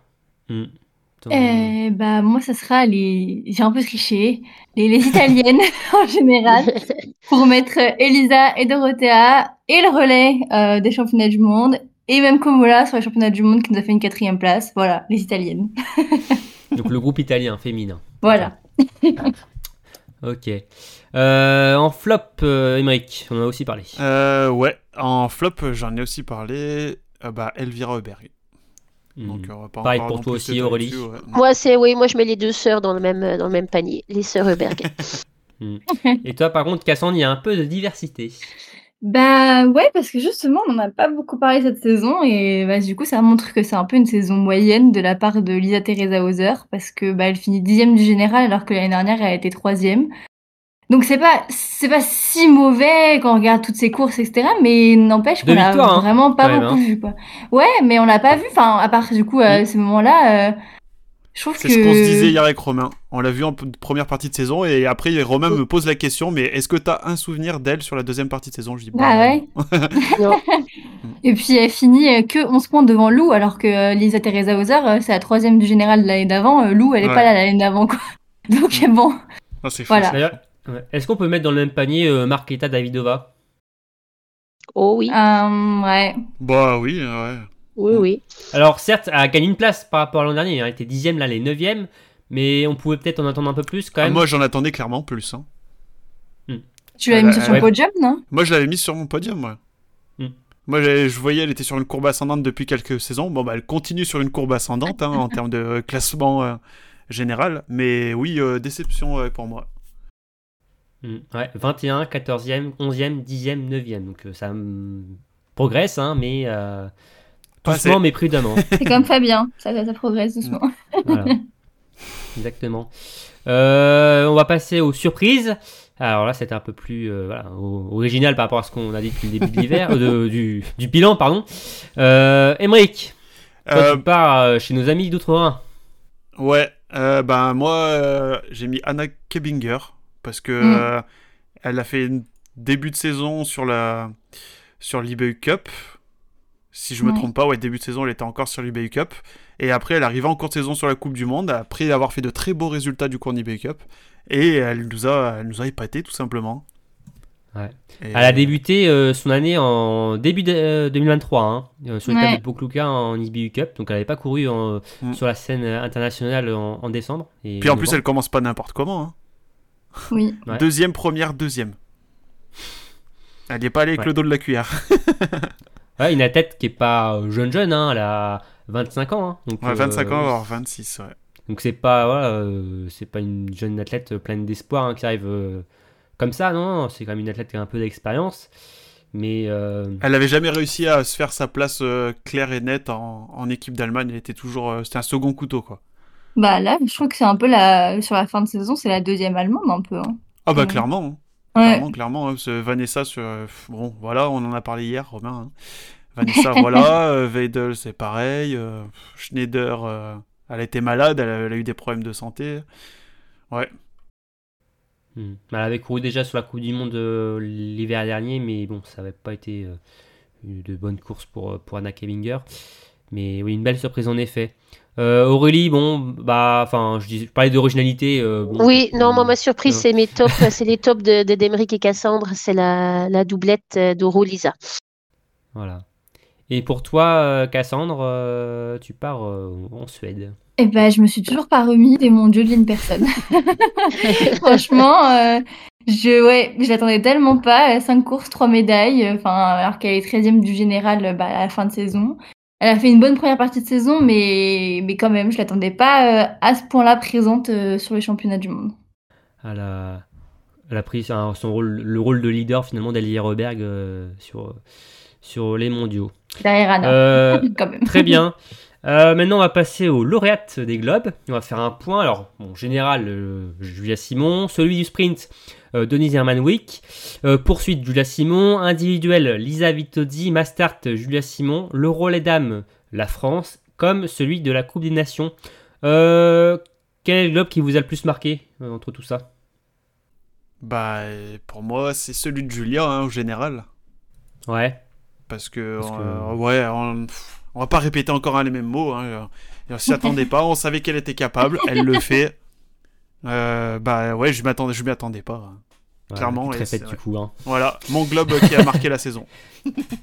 [0.49, 3.43] Ton- Euh, bah, moi, ça sera les.
[3.45, 4.41] J'ai un peu triché.
[4.75, 5.59] Les, les italiennes
[5.93, 6.65] en général.
[7.29, 11.77] Pour mettre Elisa et Dorothea et le relais euh, des championnats du monde.
[12.07, 14.71] Et même Komola sur les championnats du monde qui nous a fait une quatrième place.
[14.75, 15.69] Voilà, les italiennes.
[16.71, 18.01] Donc le groupe italien féminin.
[18.21, 18.57] Voilà.
[20.23, 20.49] Ok.
[21.15, 23.83] Euh, en flop, euh, Emmerich, on en a aussi parlé.
[23.99, 26.97] Euh, ouais, en flop, j'en ai aussi parlé.
[27.25, 28.29] euh, bah, Elvira Heuberg.
[29.17, 29.27] Hmm.
[29.27, 30.95] Donc, euh, on va pas Pareil pour toi aussi, Aurélie.
[30.95, 31.17] ouais.
[31.27, 33.67] Moi, c'est oui, moi je mets les deux sœurs dans le même dans le même
[33.67, 34.81] panier, les sœurs Heuberg.
[36.25, 38.31] Et toi, par contre, Cassandre, il y a un peu de diversité.
[39.01, 42.79] Bah ouais, parce que justement, on n'en a pas beaucoup parlé cette saison et bah,
[42.79, 45.53] du coup, ça montre que c'est un peu une saison moyenne de la part de
[45.53, 49.17] Lisa Teresa Hauser parce que bah, elle finit dixième du général alors que l'année dernière
[49.19, 50.09] elle a été troisième.
[50.91, 54.47] Donc c'est pas c'est pas si mauvais quand on regarde toutes ces courses etc.
[54.61, 56.85] Mais n'empêche qu'on a hein, vraiment pas même, beaucoup hein.
[56.85, 57.13] vu quoi.
[57.51, 58.43] Ouais, mais on l'a pas vu.
[58.51, 60.51] Enfin, à part du coup à ces moments-là, euh,
[61.33, 62.89] je trouve C'est que ce qu'on se disait hier avec Romain.
[63.09, 66.29] On l'a vu en première partie de saison et après Romain me pose la question
[66.29, 68.75] mais est-ce que t'as un souvenir d'elle sur la deuxième partie de saison?
[68.77, 69.43] Je dis Bah ouais.
[70.19, 70.39] Non.
[71.23, 74.57] Et puis elle finit euh, que 11 points devant Lou, alors que euh, Lisa Teresa
[74.57, 76.63] Hauser, euh, c'est la troisième du général de l'année d'avant.
[76.65, 77.13] Euh, Lou, elle est Ouais.
[77.13, 77.99] pas là l'année d'avant, quoi.
[78.49, 79.13] Donc bon,
[79.63, 80.41] Ah, c'est fou, Voilà.
[80.67, 80.85] Ouais.
[80.91, 83.33] est-ce qu'on peut mettre dans le même panier euh, Marketa Davidova?
[84.75, 86.15] Oh oui, euh, ouais.
[86.39, 87.37] Bah oui, ouais.
[87.75, 88.21] oui, oui.
[88.53, 90.57] Alors, certes, elle a gagné une place par rapport à l'an dernier.
[90.57, 91.87] Elle était dixième, là, elle est neuvième.
[92.29, 94.13] Mais on pouvait peut-être en attendre un peu plus quand Ah, même.
[94.13, 95.33] moi j'en attendais clairement plus.
[95.33, 95.43] hein.
[96.97, 97.47] Tu l'as Ouais, mis sur ouais.
[97.47, 97.59] son Ouais.
[97.59, 98.23] podium, non?
[98.31, 99.57] Moi je l'avais mise sur mon podium, moi.
[100.19, 100.27] Mm.
[100.67, 103.29] Moi je voyais, elle était sur une courbe ascendante depuis quelques saisons.
[103.31, 106.55] Bon, bah elle continue sur une courbe ascendante hein, en termes de classement euh,
[107.09, 107.63] général.
[107.67, 109.67] Mais oui, euh, déception euh, pour moi.
[111.03, 114.05] Mm, ouais, 21, 14e, 11e, 10e, 9e.
[114.05, 115.03] Donc euh, ça mm,
[115.55, 116.87] progresse, hein, mais euh,
[117.63, 118.55] doucement, mais prudemment.
[118.71, 120.61] C'est comme Fabien, ça, ça progresse doucement.
[121.05, 121.25] Voilà.
[122.37, 122.89] Exactement.
[123.47, 125.55] Euh, on va passer aux surprises.
[125.99, 129.01] Alors là, c'était un peu plus euh, voilà, original par rapport à ce qu'on a
[129.01, 131.45] dit depuis le début de l'hiver, euh, de- du, du bilan, pardon.
[131.99, 133.13] Euh, Emmerich,
[133.67, 135.59] toi, Euh, tu pars euh, chez nos amis d'Outre-Rhin.
[136.39, 139.77] Ouais, euh, ben moi euh, j'ai mis Anna Kebinger
[140.23, 140.75] parce que Mm.
[140.79, 141.01] euh,
[141.63, 142.09] elle a fait
[142.57, 144.11] début de saison sur la
[144.79, 145.69] sur l'eBay Cup.
[146.71, 147.17] Si je me Ouais.
[147.17, 149.13] trompe pas, ouais, début de saison, elle était encore sur l'eBay Cup
[149.59, 152.13] et après elle arrive en cours de saison sur la Coupe du monde après avoir
[152.13, 153.83] fait de très beaux résultats du en eBay Cup
[154.29, 156.65] et elle nous a elle nous a épaté tout simplement.
[157.53, 157.69] Ouais.
[158.01, 162.13] Et- Elle a débuté euh, son année en début de, euh, 2023 hein, euh, sur
[162.13, 162.37] les Ouais.
[162.37, 163.71] de Pokluka en ISBU Cup.
[163.75, 165.13] Donc elle n'avait pas couru en- Mm.
[165.13, 167.27] sur la scène internationale en, en décembre.
[167.43, 169.01] Et Puis en plus elle commence pas n'importe comment.
[169.01, 169.13] hein.
[170.11, 170.35] Oui.
[170.47, 170.57] Ouais.
[170.57, 171.73] Deuxième, première, deuxième.
[173.49, 174.05] Elle n'est pas allée avec Ouais.
[174.07, 174.69] le dos de la cuillère.
[175.99, 179.29] Ouais, une athlète qui est pas euh, jeune jeune, hein, elle a 25 ans.
[179.29, 181.13] hein, donc, Ouais, 25 euh, ans, voire 26, ouais.
[181.47, 185.25] Donc c'est pas voilà, euh, c'est pas une jeune athlète pleine d'espoir hein, qui arrive
[185.27, 185.61] euh,
[186.17, 188.49] comme ça, non, c'est quand même une athlète qui a un peu d'expérience.
[189.13, 192.89] Mais euh, Elle avait jamais réussi à se faire sa place euh, claire et nette
[192.89, 194.07] en, en équipe d'Allemagne.
[194.09, 195.81] Elle était toujours, euh, c'était un second couteau quoi.
[196.35, 198.89] Bah là, je trouve que c'est un peu la sur la fin de saison, c'est
[198.89, 199.97] la deuxième allemande un peu.
[199.97, 200.17] hein.
[200.45, 200.67] Ah bah Ouais.
[200.67, 201.17] clairement,
[201.55, 201.59] hein.
[201.59, 201.63] Ouais.
[201.67, 202.27] clairement, clairement.
[202.27, 205.47] hein, parce que Vanessa sur, euh, bon voilà, on en a parlé hier, Romain.
[205.47, 205.51] hein.
[206.15, 207.09] Vanessa, voilà.
[207.11, 208.55] euh, Weidel, c'est pareil.
[208.55, 208.83] euh,
[209.15, 210.15] Schneider, euh,
[210.49, 212.59] elle a été malade, elle a, elle a eu des problèmes de santé.
[213.51, 213.69] Ouais.
[215.15, 218.81] hmm, elle avait couru déjà sur la Coupe du Monde euh, l'hiver dernier, mais bon,
[218.83, 219.75] ça n'avait pas été euh,
[220.43, 222.39] de bonnes courses pour, pour Anna Kevinger.
[223.11, 224.55] Mais oui, une belle surprise en effet.
[224.99, 228.19] Euh, Aurélie, bon, bah, enfin, je, dis- je parlais d'originalité.
[228.19, 231.23] euh, bon, Oui, non, moi, ma surprise, euh, c'est mes tops, c'est les tops de,
[231.23, 234.53] de Demeric et Cassandre, c'est la, la doublette euh, d'Oro Lisa.
[235.53, 235.79] Voilà.
[236.49, 240.33] Et pour toi, Cassandre, euh, tu pars euh, en Suède.
[240.57, 243.05] Et bah, je me suis toujours pas remis de mon dieu de d'une personne.
[244.35, 245.39] Franchement, euh,
[245.87, 247.79] je ouais, je l'attendais tellement pas.
[247.79, 249.09] 5 courses, 3 médailles.
[249.15, 252.17] Enfin, alors qu'elle est 13e du général bah, à la fin de saison.
[252.61, 255.71] Elle a fait une bonne première partie de saison, mais, mais quand même, je l'attendais
[255.71, 258.73] pas euh, à ce point-là présente euh, sur les championnats du monde.
[259.43, 260.01] Elle a,
[260.69, 264.53] elle a pris son rôle, le rôle de leader finalement d'Elie Reberg euh, sur,
[265.21, 266.11] sur les mondiaux.
[266.43, 267.83] Derrière Anna, Euh, quand même.
[267.83, 268.35] Très bien.
[268.85, 271.11] Euh, maintenant, on va passer aux lauréates des globes.
[271.29, 272.01] On va faire un point.
[272.01, 274.47] Alors, bon, général, euh, Julia Simon.
[274.47, 275.29] Celui du sprint,
[275.75, 276.81] euh, Denise Hermanwick.
[277.25, 278.59] Euh, poursuite, Julia Simon.
[278.59, 280.31] Individuel, Lisa Vitozzi.
[280.31, 281.69] Mastart, Julia Simon.
[281.73, 283.59] Le relais dames, la France.
[283.77, 285.33] Comme celui de la Coupe des Nations.
[285.83, 286.57] Euh,
[287.03, 289.31] quel est le globe qui vous a le plus marqué euh, entre tout ça?
[290.61, 291.01] Bah
[291.47, 293.63] pour moi, c'est celui de Julia hein, au général.
[294.47, 294.79] Ouais.
[295.27, 297.07] Parce que, Parce que- ouais, on,
[297.55, 298.93] on va pas répéter encore hein, les mêmes mots.
[298.93, 299.29] Hein,
[299.69, 302.37] et on s'y attendait pas, on savait qu'elle était capable, elle le fait.
[303.25, 305.35] Euh, bah ouais, je m'attendais, je m'y attendais pas.
[305.35, 305.57] hein.
[306.11, 307.17] Ouais, Clairement, faite c'est du coup.
[307.17, 307.31] hein.
[307.45, 309.25] Voilà, mon globe qui a marqué la saison.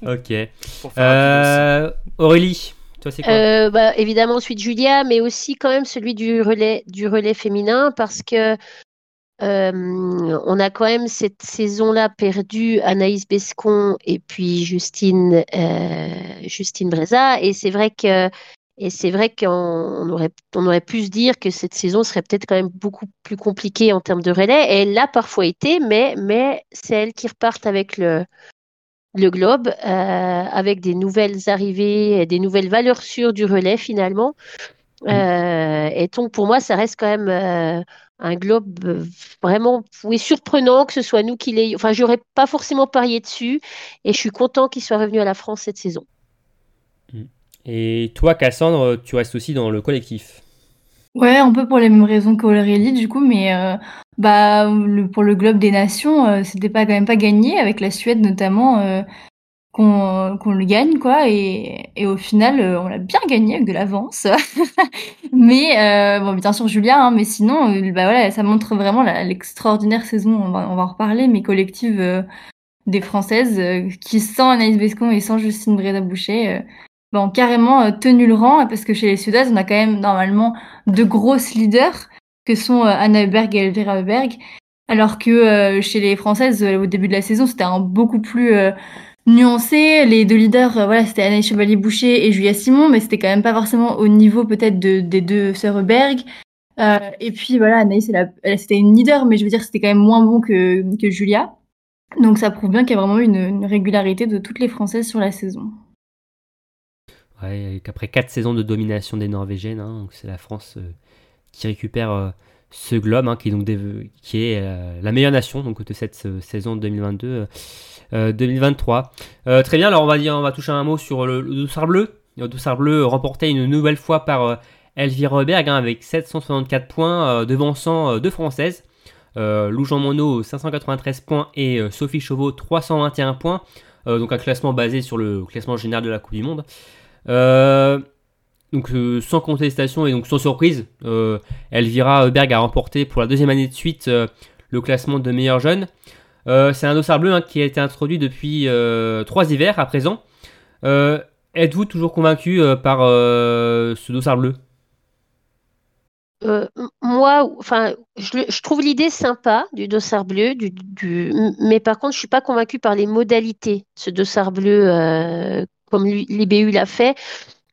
[0.05, 0.31] Ok.
[0.97, 6.15] Euh, Aurélie, toi c'est quoi Euh, bah, évidemment, ensuite Julia, mais aussi quand même celui
[6.15, 8.57] du relais, du relais féminin, parce que
[9.41, 9.71] euh,
[10.45, 16.09] on a quand même cette saison-là perdu Anaïs Bescon et puis Justine, euh,
[16.43, 18.29] Justine Breza, et c'est vrai que
[18.79, 22.21] et c'est vrai qu'on on aurait, on aurait pu se dire que cette saison serait
[22.21, 25.79] peut-être quand même beaucoup plus compliquée en termes de relais, et elle l'a parfois été,
[25.79, 28.25] mais, mais c'est elle qui repartent avec le,
[29.15, 34.35] le globe euh, avec des nouvelles arrivées, des nouvelles valeurs sûres du relais finalement.
[35.07, 37.83] Euh, et donc pour moi, ça reste quand même euh,
[38.19, 39.05] un globe
[39.41, 41.75] vraiment oui, surprenant que ce soit nous qui l'ayons.
[41.75, 43.61] Enfin, j'aurais pas forcément parié dessus
[44.03, 46.05] et je suis content qu'il soit revenu à la France cette saison.
[47.71, 50.41] Et toi, Cassandre, tu restes aussi dans le collectif.
[51.13, 53.75] Ouais, un peu pour les mêmes raisons qu'Aurélie, du coup, mais euh,
[54.17, 54.67] bah,
[55.13, 58.79] pour le Globe des Nations, euh, c'était quand même pas gagné, avec la Suède notamment,
[58.79, 59.03] euh,
[59.71, 64.25] qu'on le gagne, quoi, et, au final, euh, on l'a bien gagné avec de l'avance.
[65.31, 70.31] mais, bon, bien sûr, Julia, hein, mais sinon, bah voilà, ça montre vraiment l'extraordinaire saison,
[70.31, 72.25] on va, en reparler, mais collective
[72.87, 73.61] des Françaises,
[74.01, 76.63] qui sans Anaïs Bescon et sans Justine Breda-Boucher,
[77.11, 79.75] bah, ont carrément euh, tenu le rang, parce que chez les Suédoises, on a quand
[79.75, 80.53] même normalement
[80.87, 82.09] de grosses leaders
[82.45, 84.33] que sont euh, Anna Heuberg et Elvira Heuberg,
[84.87, 88.53] alors que euh, chez les Françaises, au début de la saison, c'était un beaucoup plus
[89.27, 90.05] nuancé.
[90.05, 93.53] Les deux leaders, voilà, c'était Anaïs Chevalier-Boucher et Julia Simon, mais c'était quand même pas
[93.53, 96.21] forcément au niveau peut-être de, des deux sœurs Heuberg.
[96.79, 98.11] Euh, et puis voilà, Anaïs,
[98.57, 101.53] c'était une leader, mais je veux dire, c'était quand même moins bon que, que Julia.
[102.21, 105.07] Donc ça prouve bien qu'il y a vraiment une, une régularité de toutes les Françaises
[105.07, 105.71] sur la saison.
[107.83, 110.91] Qu'après 4 saisons de domination des Norvégiennes, hein, c'est la France euh,
[111.51, 112.29] qui récupère euh,
[112.71, 117.47] ce globe, hein, qui est donc euh, la meilleure nation de cette saison 2022.
[118.13, 119.11] euh, 2023.
[119.47, 121.87] Euh, très bien, alors on va dire, on va toucher un mot sur le, le
[121.87, 122.21] bleu.
[122.37, 124.59] Le dossard bleu remporté une nouvelle fois par
[124.95, 128.83] Elvire Berg hein, avec 764 points, devançant deux Françaises.
[129.35, 133.61] Lou Jean Monod 593 points et Sophie Chauveau 321 points.
[134.05, 136.63] Donc un classement basé sur le classement général de la Coupe du Monde.
[137.29, 137.99] Euh,
[138.73, 141.39] donc euh, sans contestation et donc sans surprise, euh,
[141.71, 145.87] Elvira Berg a remporté pour la deuxième année de suite le classement de meilleure jeune.
[146.45, 148.67] C'est un dossard bleu hein, qui a été introduit depuis
[149.25, 150.23] trois hivers à présent.
[150.83, 154.53] Êtes-vous toujours convaincu par ce dossard bleu?
[157.01, 157.49] Moi,
[158.17, 160.53] je, trouve l'idée sympa du dossard bleu,
[161.59, 163.85] mais par contre, je suis pas convaincue par les modalités.
[163.95, 167.15] Ce dossard bleu, comme l'IBU l'a fait,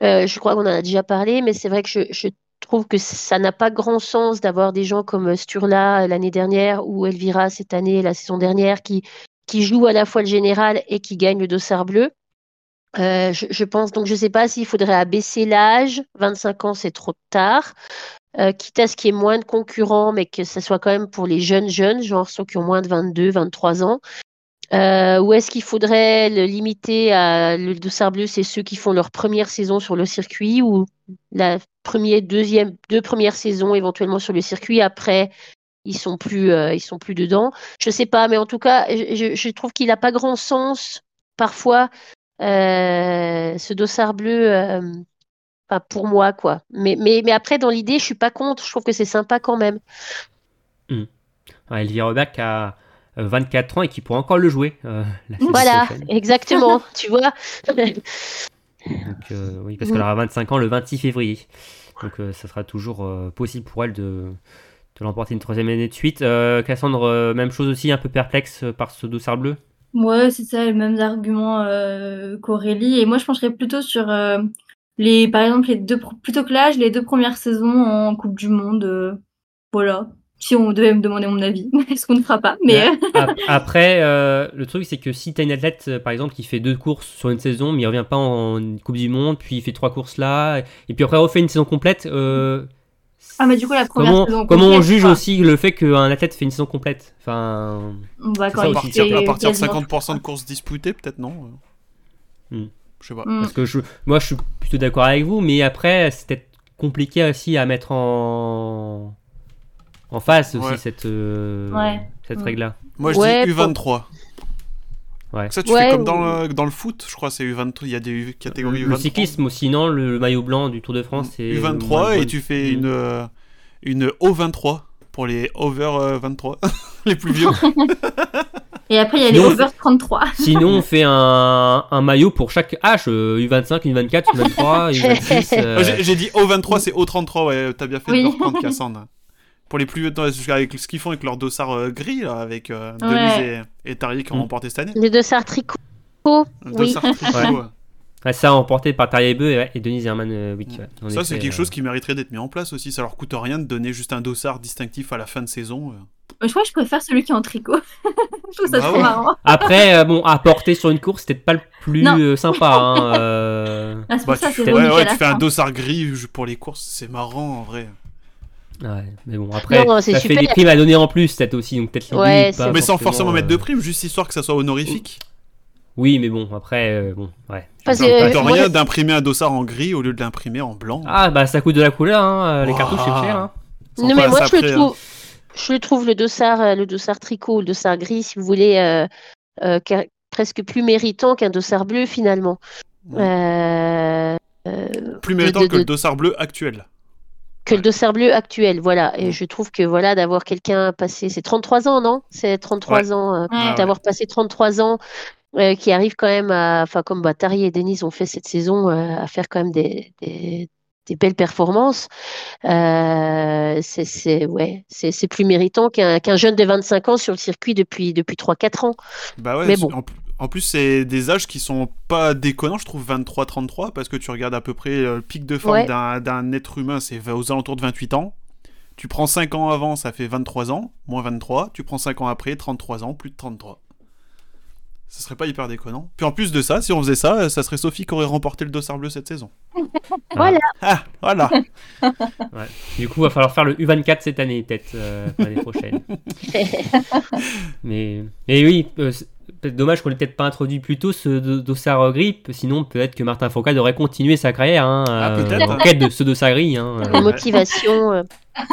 [0.02, 2.28] Euh, je crois qu'on en a déjà parlé, mais c'est vrai que je,
[2.60, 6.86] trouve que ça n'a pas grand sens d'avoir des gens comme Sturla euh, l'année dernière
[6.86, 9.02] ou Elvira cette année, la saison dernière, qui,
[9.46, 12.10] qui jouent à la fois le général et qui gagnent le dossard bleu.
[12.98, 16.02] Euh, je, pense donc, je sais pas s'il faudrait abaisser l'âge.
[16.18, 17.74] 25 ans, c'est trop tard.
[18.38, 20.90] Euh, quitte à ce qu'il y ait moins de concurrents, mais que ce soit quand
[20.90, 24.00] même pour les jeunes jeunes, genre ceux qui ont moins de 22, 23 ans.
[24.72, 28.92] Euh, ou est-ce qu'il faudrait le limiter à le dossard bleu, c'est ceux qui font
[28.92, 30.86] leur première saison sur le circuit ou
[31.32, 34.80] la première, deuxième, deux premières saisons éventuellement sur le circuit.
[34.80, 35.30] Après,
[35.84, 37.52] ils sont plus, euh, ils sont plus dedans?
[37.80, 41.02] Je sais pas, mais en tout cas, je, trouve qu'il n'a pas grand sens
[41.36, 41.90] parfois
[42.42, 44.52] euh, ce dossard bleu.
[44.52, 44.80] euh,
[45.68, 46.62] Enfin, pour moi, quoi.
[46.70, 48.64] Mais, mais, après, dans l'idée, je suis pas contre.
[48.64, 49.80] Je trouve que c'est sympa quand même.
[50.90, 52.76] Ouais, Elvira qui a
[53.16, 54.76] 24 ans et qui pourra encore le jouer.
[54.84, 56.04] euh, la saison Voilà, prochaine.
[56.08, 56.82] exactement.
[56.94, 57.32] tu vois?
[59.04, 61.38] Donc, euh, oui, parce qu'elle aura 25 ans le 26 février.
[62.02, 64.32] Donc euh, ça sera toujours euh, possible pour elle de,
[65.00, 66.22] de l'emporter une troisième année de suite.
[66.22, 69.56] Euh, Cassandre, euh, même chose aussi, un peu perplexe par ce dossard bleu?
[69.94, 73.00] Ouais, c'est ça, les mêmes arguments euh, qu'Aurélie.
[73.00, 74.42] Et moi, je pencherais plutôt sur euh,
[74.98, 78.48] les, par exemple, les deux, plutôt que l'âge, les deux premières saisons en Coupe du
[78.48, 78.84] Monde.
[78.84, 79.14] euh,
[79.72, 80.10] voilà.
[80.38, 82.56] Si on devait me demander mon avis, ce qu'on ne fera pas.
[82.64, 85.98] Mais euh, Ap- Après, euh, le truc, c'est que si tu as une athlète, euh,
[85.98, 88.96] par exemple, qui fait deux courses sur une saison, mais il revient pas en Coupe
[88.96, 90.58] du Monde, puis il fait trois courses là,
[90.88, 92.04] et puis après refait une saison complète.
[92.04, 92.66] euh,
[93.38, 95.12] Ah, mais du coup, la première comment, saison comment on juge quoi.
[95.12, 97.14] aussi le fait qu'un athlète fait une saison complète?
[97.22, 101.18] Enfin, on va quand ça partir, à partir de quasiment- 50% de courses disputées, peut-être
[101.18, 101.32] non.
[102.50, 102.66] Hmm.
[103.00, 103.24] Je sais pas.
[103.26, 103.40] Mm.
[103.40, 107.28] Parce que je, moi, je suis plutôt d'accord avec vous, mais après, c'est peut-être compliqué
[107.28, 109.14] aussi à mettre en,
[110.10, 110.76] en face aussi Ouais.
[110.76, 112.00] cette, euh, Ouais.
[112.26, 112.44] cette Mm.
[112.44, 112.74] règle-là.
[112.98, 114.08] Moi, je Ouais, dis pour- U23.
[115.32, 115.48] Ouais.
[115.50, 117.86] Ça, tu Ouais, fais comme ou- dans le, dans le foot, je crois, c'est U23.
[117.86, 118.98] Il y a des U- catégories Le U23.
[119.02, 122.26] cyclisme aussi, non le, le maillot blanc du Tour de France, c'est U23 moins et
[122.26, 122.74] tu fais Mm.
[122.74, 123.26] une, euh,
[123.82, 124.82] une O23
[125.12, 126.58] pour les over euh, 23,
[127.04, 127.48] les plus vieux.
[128.88, 130.22] Et après, il y a les Sinon, over 33.
[130.38, 132.76] Sinon, on fait un, un maillot pour chaque
[133.08, 135.58] euh, U25, U24, U23, U26.
[135.58, 138.18] euh, Euh, J'ai j'ai dit O23, c'est O33, ouais, t'as bien fait Oui.
[138.20, 139.06] de le reprendre, Cassandre.
[139.68, 140.12] Pour les plus vieux,
[140.52, 143.08] avec ce qu'ils font avec leur dossard euh, gris, là, avec euh, Ouais.
[143.08, 144.40] Denise et, et Tariq qui ont Mm.
[144.42, 144.92] remporté cette année.
[144.94, 145.76] Les dossards tricot.
[146.24, 146.74] Un Oui.
[146.76, 147.62] dossard tricot,
[148.24, 148.32] Ouais.
[148.32, 150.78] ça, emporté par Thierry Beu et, et Denise Herman euh, Wick.
[150.78, 150.88] ouais.
[151.02, 152.90] En Ça, c'est quelque euh, chose qui mériterait d'être mis en place aussi.
[152.92, 155.90] Ça leur coûte rien de donner juste un dossard distinctif à la fin de saison.
[155.92, 155.94] euh.
[156.42, 157.76] Je crois que je préfère celui qui est en tricot.
[158.04, 159.02] je trouve ça Bah trop ouais.
[159.02, 159.36] marrant.
[159.44, 162.68] Après, euh, bon, à porter sur une course, c'est peut-être pas le plus euh, sympa.
[162.74, 166.84] hein, euh, Ah, Bah, tu fais, ouais, tu fais un dossard gris pour les courses,
[166.88, 167.88] c'est marrant en vrai.
[168.82, 170.40] Ouais, mais bon, après, Non, ça fait super.
[170.40, 173.30] des primes à donner en plus, peut-être aussi, donc peut-être Ouais, pas Mais sans forcément
[173.30, 175.18] euh, mettre de prime, juste histoire que ça soit honorifique.
[175.96, 177.66] Oui, mais bon, après, euh, bon, ouais.
[177.84, 180.74] Parce Ça que, euh, rien d'imprimer un dossard en gris au lieu de l'imprimer en
[180.74, 181.02] blanc.
[181.06, 182.78] Ah, bah ça coûte de la couleur, hein, euh, les Ouah.
[182.78, 183.36] cartouches, c'est cher.
[183.36, 183.50] Hein.
[183.98, 184.72] Non, mais moi, je le hein.
[184.74, 184.96] trouve,
[185.54, 188.76] je le trouve le dossard, euh, le dossard tricot, le dossard gris, si vous voulez,
[188.76, 189.06] euh,
[189.64, 189.80] euh,
[190.30, 192.58] presque plus méritant qu'un dossard bleu finalement.
[193.08, 193.22] Ouais.
[193.22, 194.36] Euh,
[194.68, 194.88] euh,
[195.22, 196.84] Plus méritant de- que le dossard bleu actuel.
[197.66, 199.12] Que le dossard bleu actuel, voilà.
[199.18, 199.32] Et Mm.
[199.32, 202.22] je trouve que voilà, d'avoir quelqu'un passé, c'est 33 ans, non?
[202.30, 203.46] C'est 33 ans, euh, Ouais.
[203.50, 203.74] Ah ouais.
[203.76, 204.98] d'avoir passé 33 ans,
[205.56, 208.48] euh, qui arrive quand même à, enfin, comme bah, Tari et Denise ont fait cette
[208.48, 210.68] saison, euh, à faire quand même des, des,
[211.06, 212.08] des belles performances.
[212.64, 217.74] Euh, c'est, ouais, c'est, c'est plus méritant qu'un, jeune de 25 ans sur le circuit
[217.74, 218.94] depuis, depuis 3-4 ans.
[219.38, 219.92] Bah ouais, Mais c'est- bon.
[219.92, 220.02] en,
[220.38, 224.30] en plus, c'est des âges qui sont pas déconnants, je trouve, 23-33, parce que tu
[224.30, 225.86] regardes à peu près euh, le pic de forme Ouais.
[225.86, 228.34] d'un, être humain, c'est aux alentours de 28 ans.
[228.96, 231.70] Tu prends 5 ans avant, ça fait 23 ans, moins 23.
[231.74, 233.80] Tu prends 5 ans après, 33 ans, plus de 33.
[235.08, 236.10] Ce serait pas hyper déconnant.
[236.16, 238.64] Puis en plus de ça, si on faisait ça, ça serait Sophie qui aurait remporté
[238.64, 239.50] le dossard bleu cette saison.
[240.34, 240.58] Voilà.
[240.82, 241.50] Ah, voilà.
[242.98, 246.00] Du coup, il va falloir faire le U24 cette année, peut-être, euh, l'année prochaine.
[247.84, 249.12] mais, mais oui, euh,
[249.60, 252.84] peut-être dommage qu'on l'ait peut-être pas introduit plus tôt ce do- dossard euh, grippe, sinon
[252.84, 255.70] peut-être que Martin Fourcade aurait continué sa carrière hein, Ah, euh, peut-être.
[255.70, 256.76] en quête de ce dossard gris.
[256.76, 258.12] Hein, Une euh, motivation.
[258.12, 258.22] euh,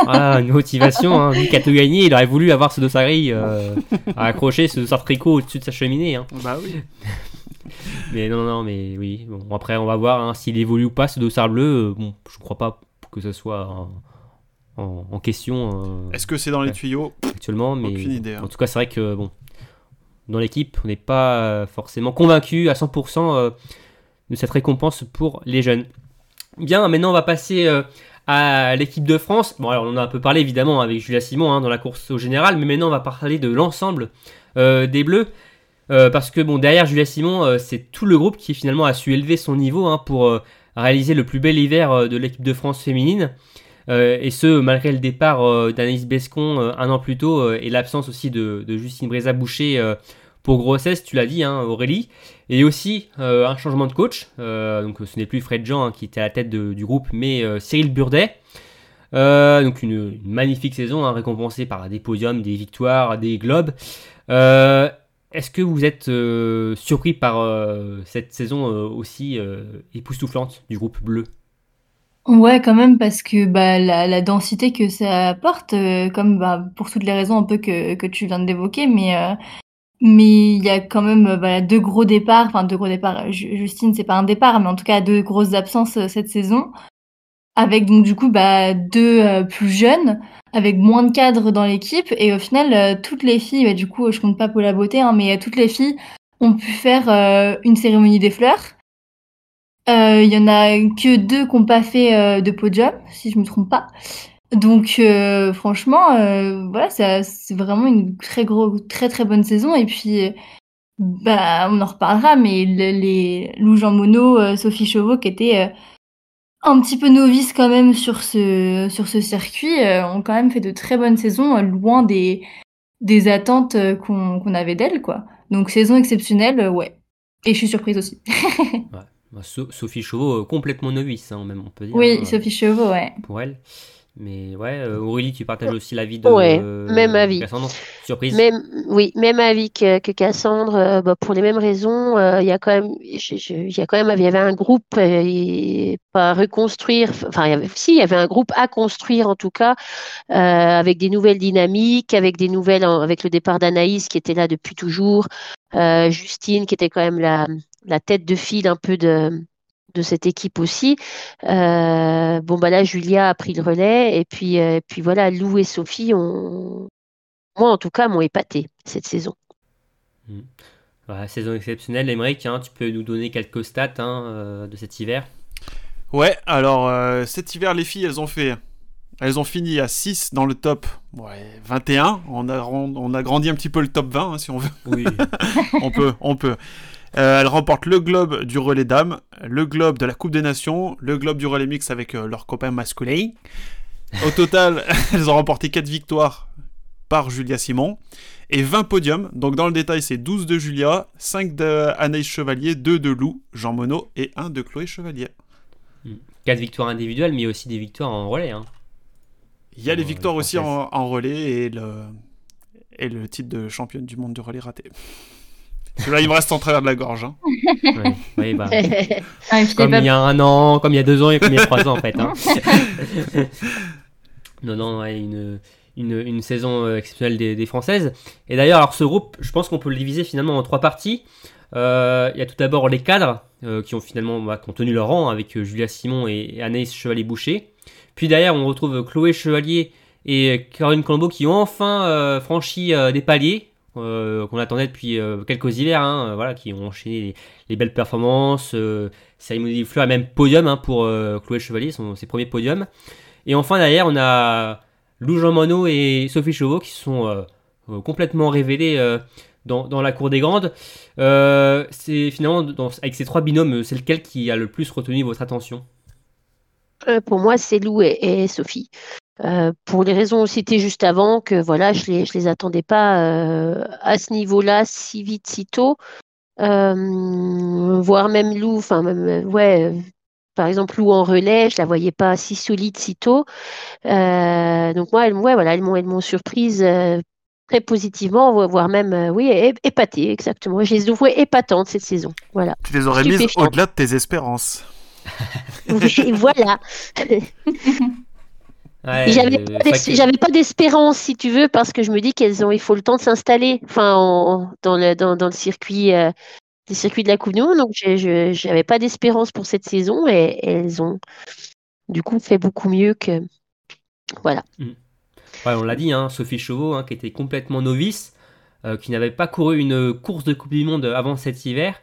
[0.04, 3.32] voilà, une motivation, hein, vu qu'à tout gagner, il aurait voulu avoir ce dossard gris
[3.32, 3.76] euh,
[4.18, 6.16] à accrocher ce dossard tricot au-dessus de sa cheminée.
[6.16, 6.26] Hein.
[6.44, 6.76] bah oui.
[8.14, 9.26] Mais non, non, mais oui.
[9.28, 11.90] Bon, après, on va voir hein, s'il évolue ou pas ce dossard bleu.
[11.90, 12.80] euh, bon, je crois pas
[13.12, 13.90] que ce soit en,
[14.78, 17.14] en- en question euh, Est-ce que c'est dans les tuyaux?
[17.28, 17.76] Actuellement.
[17.76, 18.42] Mais Aucune idée, hein.
[18.44, 19.32] en tout cas, c'est vrai que bon,
[20.30, 23.50] dans l'équipe, on n'est pas euh, forcément convaincu à 100% euh,
[24.30, 25.86] de cette récompense pour les jeunes.
[26.58, 27.84] Bien, maintenant, on va passer euh,
[28.28, 29.56] à l'équipe de France.
[29.60, 31.78] Bon, alors, on en a un peu parlé évidemment avec Julia Simon hein, dans la
[31.78, 34.10] course au général, mais maintenant, on va parler de l'ensemble
[34.56, 35.28] des Bleus.
[35.88, 39.36] Parce que bon, derrière Julia Simon, c'est tout le groupe qui finalement a su élever
[39.36, 40.40] son niveau hein, pour
[40.76, 43.32] réaliser le plus bel hiver de l'équipe de France féminine.
[43.90, 45.74] Euh, et ce, malgré le départ euh,
[46.06, 49.96] Bescon euh, un an plus tôt euh, et l'absence aussi de, Justine Bréza-Boucher euh,
[50.42, 52.10] pour grossesse, tu l'as dit, hein, Aurélie.
[52.50, 54.28] Et aussi un changement de coach.
[54.38, 57.42] Donc ce n'est plus Fred Jean hein, qui était à la tête du groupe, mais
[57.62, 58.36] Cyril Burdet.
[59.14, 63.72] Donc une, magnifique saison, hein, récompensée par des podiums, des victoires, des globes.
[64.28, 66.12] Est-ce que vous êtes
[66.78, 67.38] surpris par
[68.04, 69.40] cette saison aussi
[69.96, 71.24] époustouflante du groupe bleu?
[72.26, 76.64] Ouais, quand même, parce que bah, la, la densité que ça apporte, euh, comme bah,
[76.78, 79.34] pour toutes les raisons un peu que, que tu viens d'évoquer, mais euh,
[80.02, 83.32] mais il y a quand même bah, deux gros départs, enfin deux gros départs.
[83.32, 86.72] Ju- Justine, c'est pas un départ, mais en tout cas deux grosses absences cette saison,
[87.56, 90.22] avec donc du coup bah, deux plus jeunes,
[90.54, 94.12] avec moins de cadres dans l'équipe, et au final toutes les filles, bah, du coup
[94.12, 95.98] je compte pas pour la beauté, hein, mais toutes les filles
[96.42, 97.10] ont pu faire
[97.64, 98.62] une cérémonie des fleurs.
[99.90, 103.32] Euh, Il y en a que deux qui n'ont pas fait euh, de podium, si
[103.32, 103.88] je me trompe pas.
[104.54, 109.76] Donc euh, franchement, euh, voilà, c'est vraiment une très gros, très très bonne saison.
[109.76, 110.32] Et puis,
[111.00, 115.74] bah, on en reparlera, mais le- les Lou Jean Monod, euh, Sophie Chauveau, qui étaient
[116.64, 119.74] un petit peu novices quand même sur ce sur ce circuit,
[120.06, 122.44] ont quand même fait de très bonnes saisons, loin des
[123.02, 125.26] des attentes qu'on avait d'elles, quoi.
[125.52, 126.98] Donc saison exceptionnelle, ouais.
[127.46, 128.22] Et je suis surprise aussi.
[129.42, 131.96] Sophie Chauveau, euh, complètement novice, hein, même on peut dire.
[131.96, 133.14] Oui, hein, Sophie Chauveau, ouais.
[133.24, 133.58] Pour elle.
[134.16, 137.40] Mais ouais, euh, Aurélie, tu partages aussi l'avis de Ouais, euh, même avis.
[137.40, 137.68] Cassandre
[138.06, 142.16] Surprise Même, oui, même avis que, que Cassandre, euh, bah, pour les mêmes raisons.
[142.16, 144.54] euh, Il y a quand même, il y a quand même, il y avait un
[144.54, 147.10] groupe euh, et à reconstruire.
[147.28, 149.74] Enfin, il y avait, si, il y avait un groupe à construire en tout cas,
[150.30, 154.48] euh, avec des nouvelles dynamiques, avec des nouvelles, avec le départ d'Anaïs qui était là
[154.48, 155.26] depuis toujours,
[155.74, 157.48] euh, Justine qui était quand même la,
[157.86, 159.44] la tête de file un peu de
[159.94, 160.96] de cette équipe aussi.
[161.44, 165.60] Euh, bon bah là Julia a pris le relais et puis euh, puis voilà Lou
[165.60, 166.90] et Sophie ont
[167.58, 169.36] moi en tout cas m'ont épaté cette saison.
[171.08, 175.00] Voilà, saison exceptionnelle, Emmerich, hein, tu peux nous donner quelques stats hein, euh, de cet
[175.02, 175.28] hiver?
[176.14, 178.56] Ouais, alors euh, cet hiver, les filles, elles ont fait.
[179.20, 182.22] Elles ont fini à 6 dans le top ouais, 21.
[182.30, 184.70] On a, on a grandi un petit peu le top 20, hein, si on veut.
[184.86, 185.06] Oui.
[185.82, 186.56] on peut, on peut.
[187.18, 190.98] Euh, elles remportent le globe du relais dames, le globe de la Coupe des Nations,
[191.00, 193.30] le globe du relais mix avec euh, leurs copains masculins.
[194.26, 194.84] Au total,
[195.14, 196.48] elles ont remporté 4 victoires
[197.10, 197.98] par Julia Simon
[198.50, 199.30] et 20 podiums.
[199.34, 203.42] Donc dans le détail, c'est 12 de Julia, 5 de Anaïs Chevalier, 2 de Lou,
[203.54, 205.28] Jean Monod et 1 de Chloé Chevalier.
[206.46, 208.52] 4 victoires individuelles, mais aussi des victoires en relais.
[208.52, 208.66] Hein.
[209.78, 212.04] Il y a les Ouais, victoires aussi en relais et le,
[212.98, 214.84] et le titre de championne du monde du relais raté.
[215.98, 217.24] Celui-là, il me reste en travers de la gorge.
[217.24, 217.36] hein.
[218.56, 218.70] Bah,
[219.52, 221.54] Ah, comme il y a un an, comme il y a deux ans et comme
[221.54, 222.16] il y a trois ans en fait.
[222.20, 222.34] hein.
[224.64, 225.60] non, non, ouais, une,
[225.98, 228.14] une, une saison euh, exceptionnelle des, des Françaises.
[228.50, 231.24] Et d'ailleurs, alors ce groupe, je pense qu'on peut le diviser finalement en trois parties.
[231.76, 234.74] Euh, Il y a tout d'abord les cadres euh, qui ont finalement bah, qui ont
[234.74, 237.70] tenu leur rang avec euh, Julia Simon et, et Anaïs Chevalier-Boucher.
[238.16, 239.92] Puis derrière, on retrouve Chloé Chevalier
[240.26, 245.20] et Caroline Colombo qui ont enfin euh, franchi euh, des paliers euh, qu'on attendait depuis
[245.20, 247.36] euh, quelques hivers, hein, euh, voilà, qui ont enchaîné les,
[247.70, 248.76] les belles performances,
[249.38, 251.08] cérémonie des fleurs et même podium hein, pour
[251.46, 252.88] Chloé Chevalier, son, ses premiers podiums.
[253.46, 254.80] Et enfin derrière, on a
[255.20, 257.46] Lou Jean Monod et Sophie Chauveau qui sont
[258.04, 259.20] complètement révélés
[259.66, 260.74] dans, la cour des grandes.
[261.18, 262.66] C'est finalement
[263.02, 265.86] avec ces trois binômes, c'est lequel qui a le plus retenu votre attention?
[267.26, 268.90] Pour moi c'est Lou et Sophie.
[269.86, 273.16] Pour les raisons citées juste avant, que voilà, je les, je les attendais pas
[274.02, 275.98] à ce niveau-là si vite, si tôt.
[276.58, 279.94] voire même Lou, enfin même ouais,
[280.56, 283.46] par exemple Lou en relais, je la voyais pas si solide si tôt.
[284.04, 286.86] donc moi, elles, ouais, voilà, elles m'ont, elles m'ont surprise
[287.68, 289.52] très positivement, voire même, euh, oui,
[289.84, 290.84] épatée, exactement.
[290.84, 292.34] Je les ai épatantes cette saison.
[292.54, 292.76] Voilà.
[292.84, 294.84] Tu les aurais mises au-delà de tes espérances.
[295.88, 296.80] voilà.
[299.06, 302.96] J'avais pas d'espérance, si tu veux, parce que je me dis qu'elles ont, il faut
[302.96, 306.32] le temps de s'installer, enfin, dans le dans, dans le circuit, euh,
[306.90, 311.20] de la Coupe Donc, je n'avais pas d'espérance pour cette saison et, elles ont,
[312.10, 313.42] du coup, fait beaucoup mieux que,
[314.42, 314.64] voilà.
[314.78, 314.92] Mm
[315.66, 318.34] on l'a dit, hein, Sophie Chauveau, hein, qui était complètement novice,
[318.86, 322.02] euh, qui n'avait pas couru une course de Coupe du Monde avant cet hiver,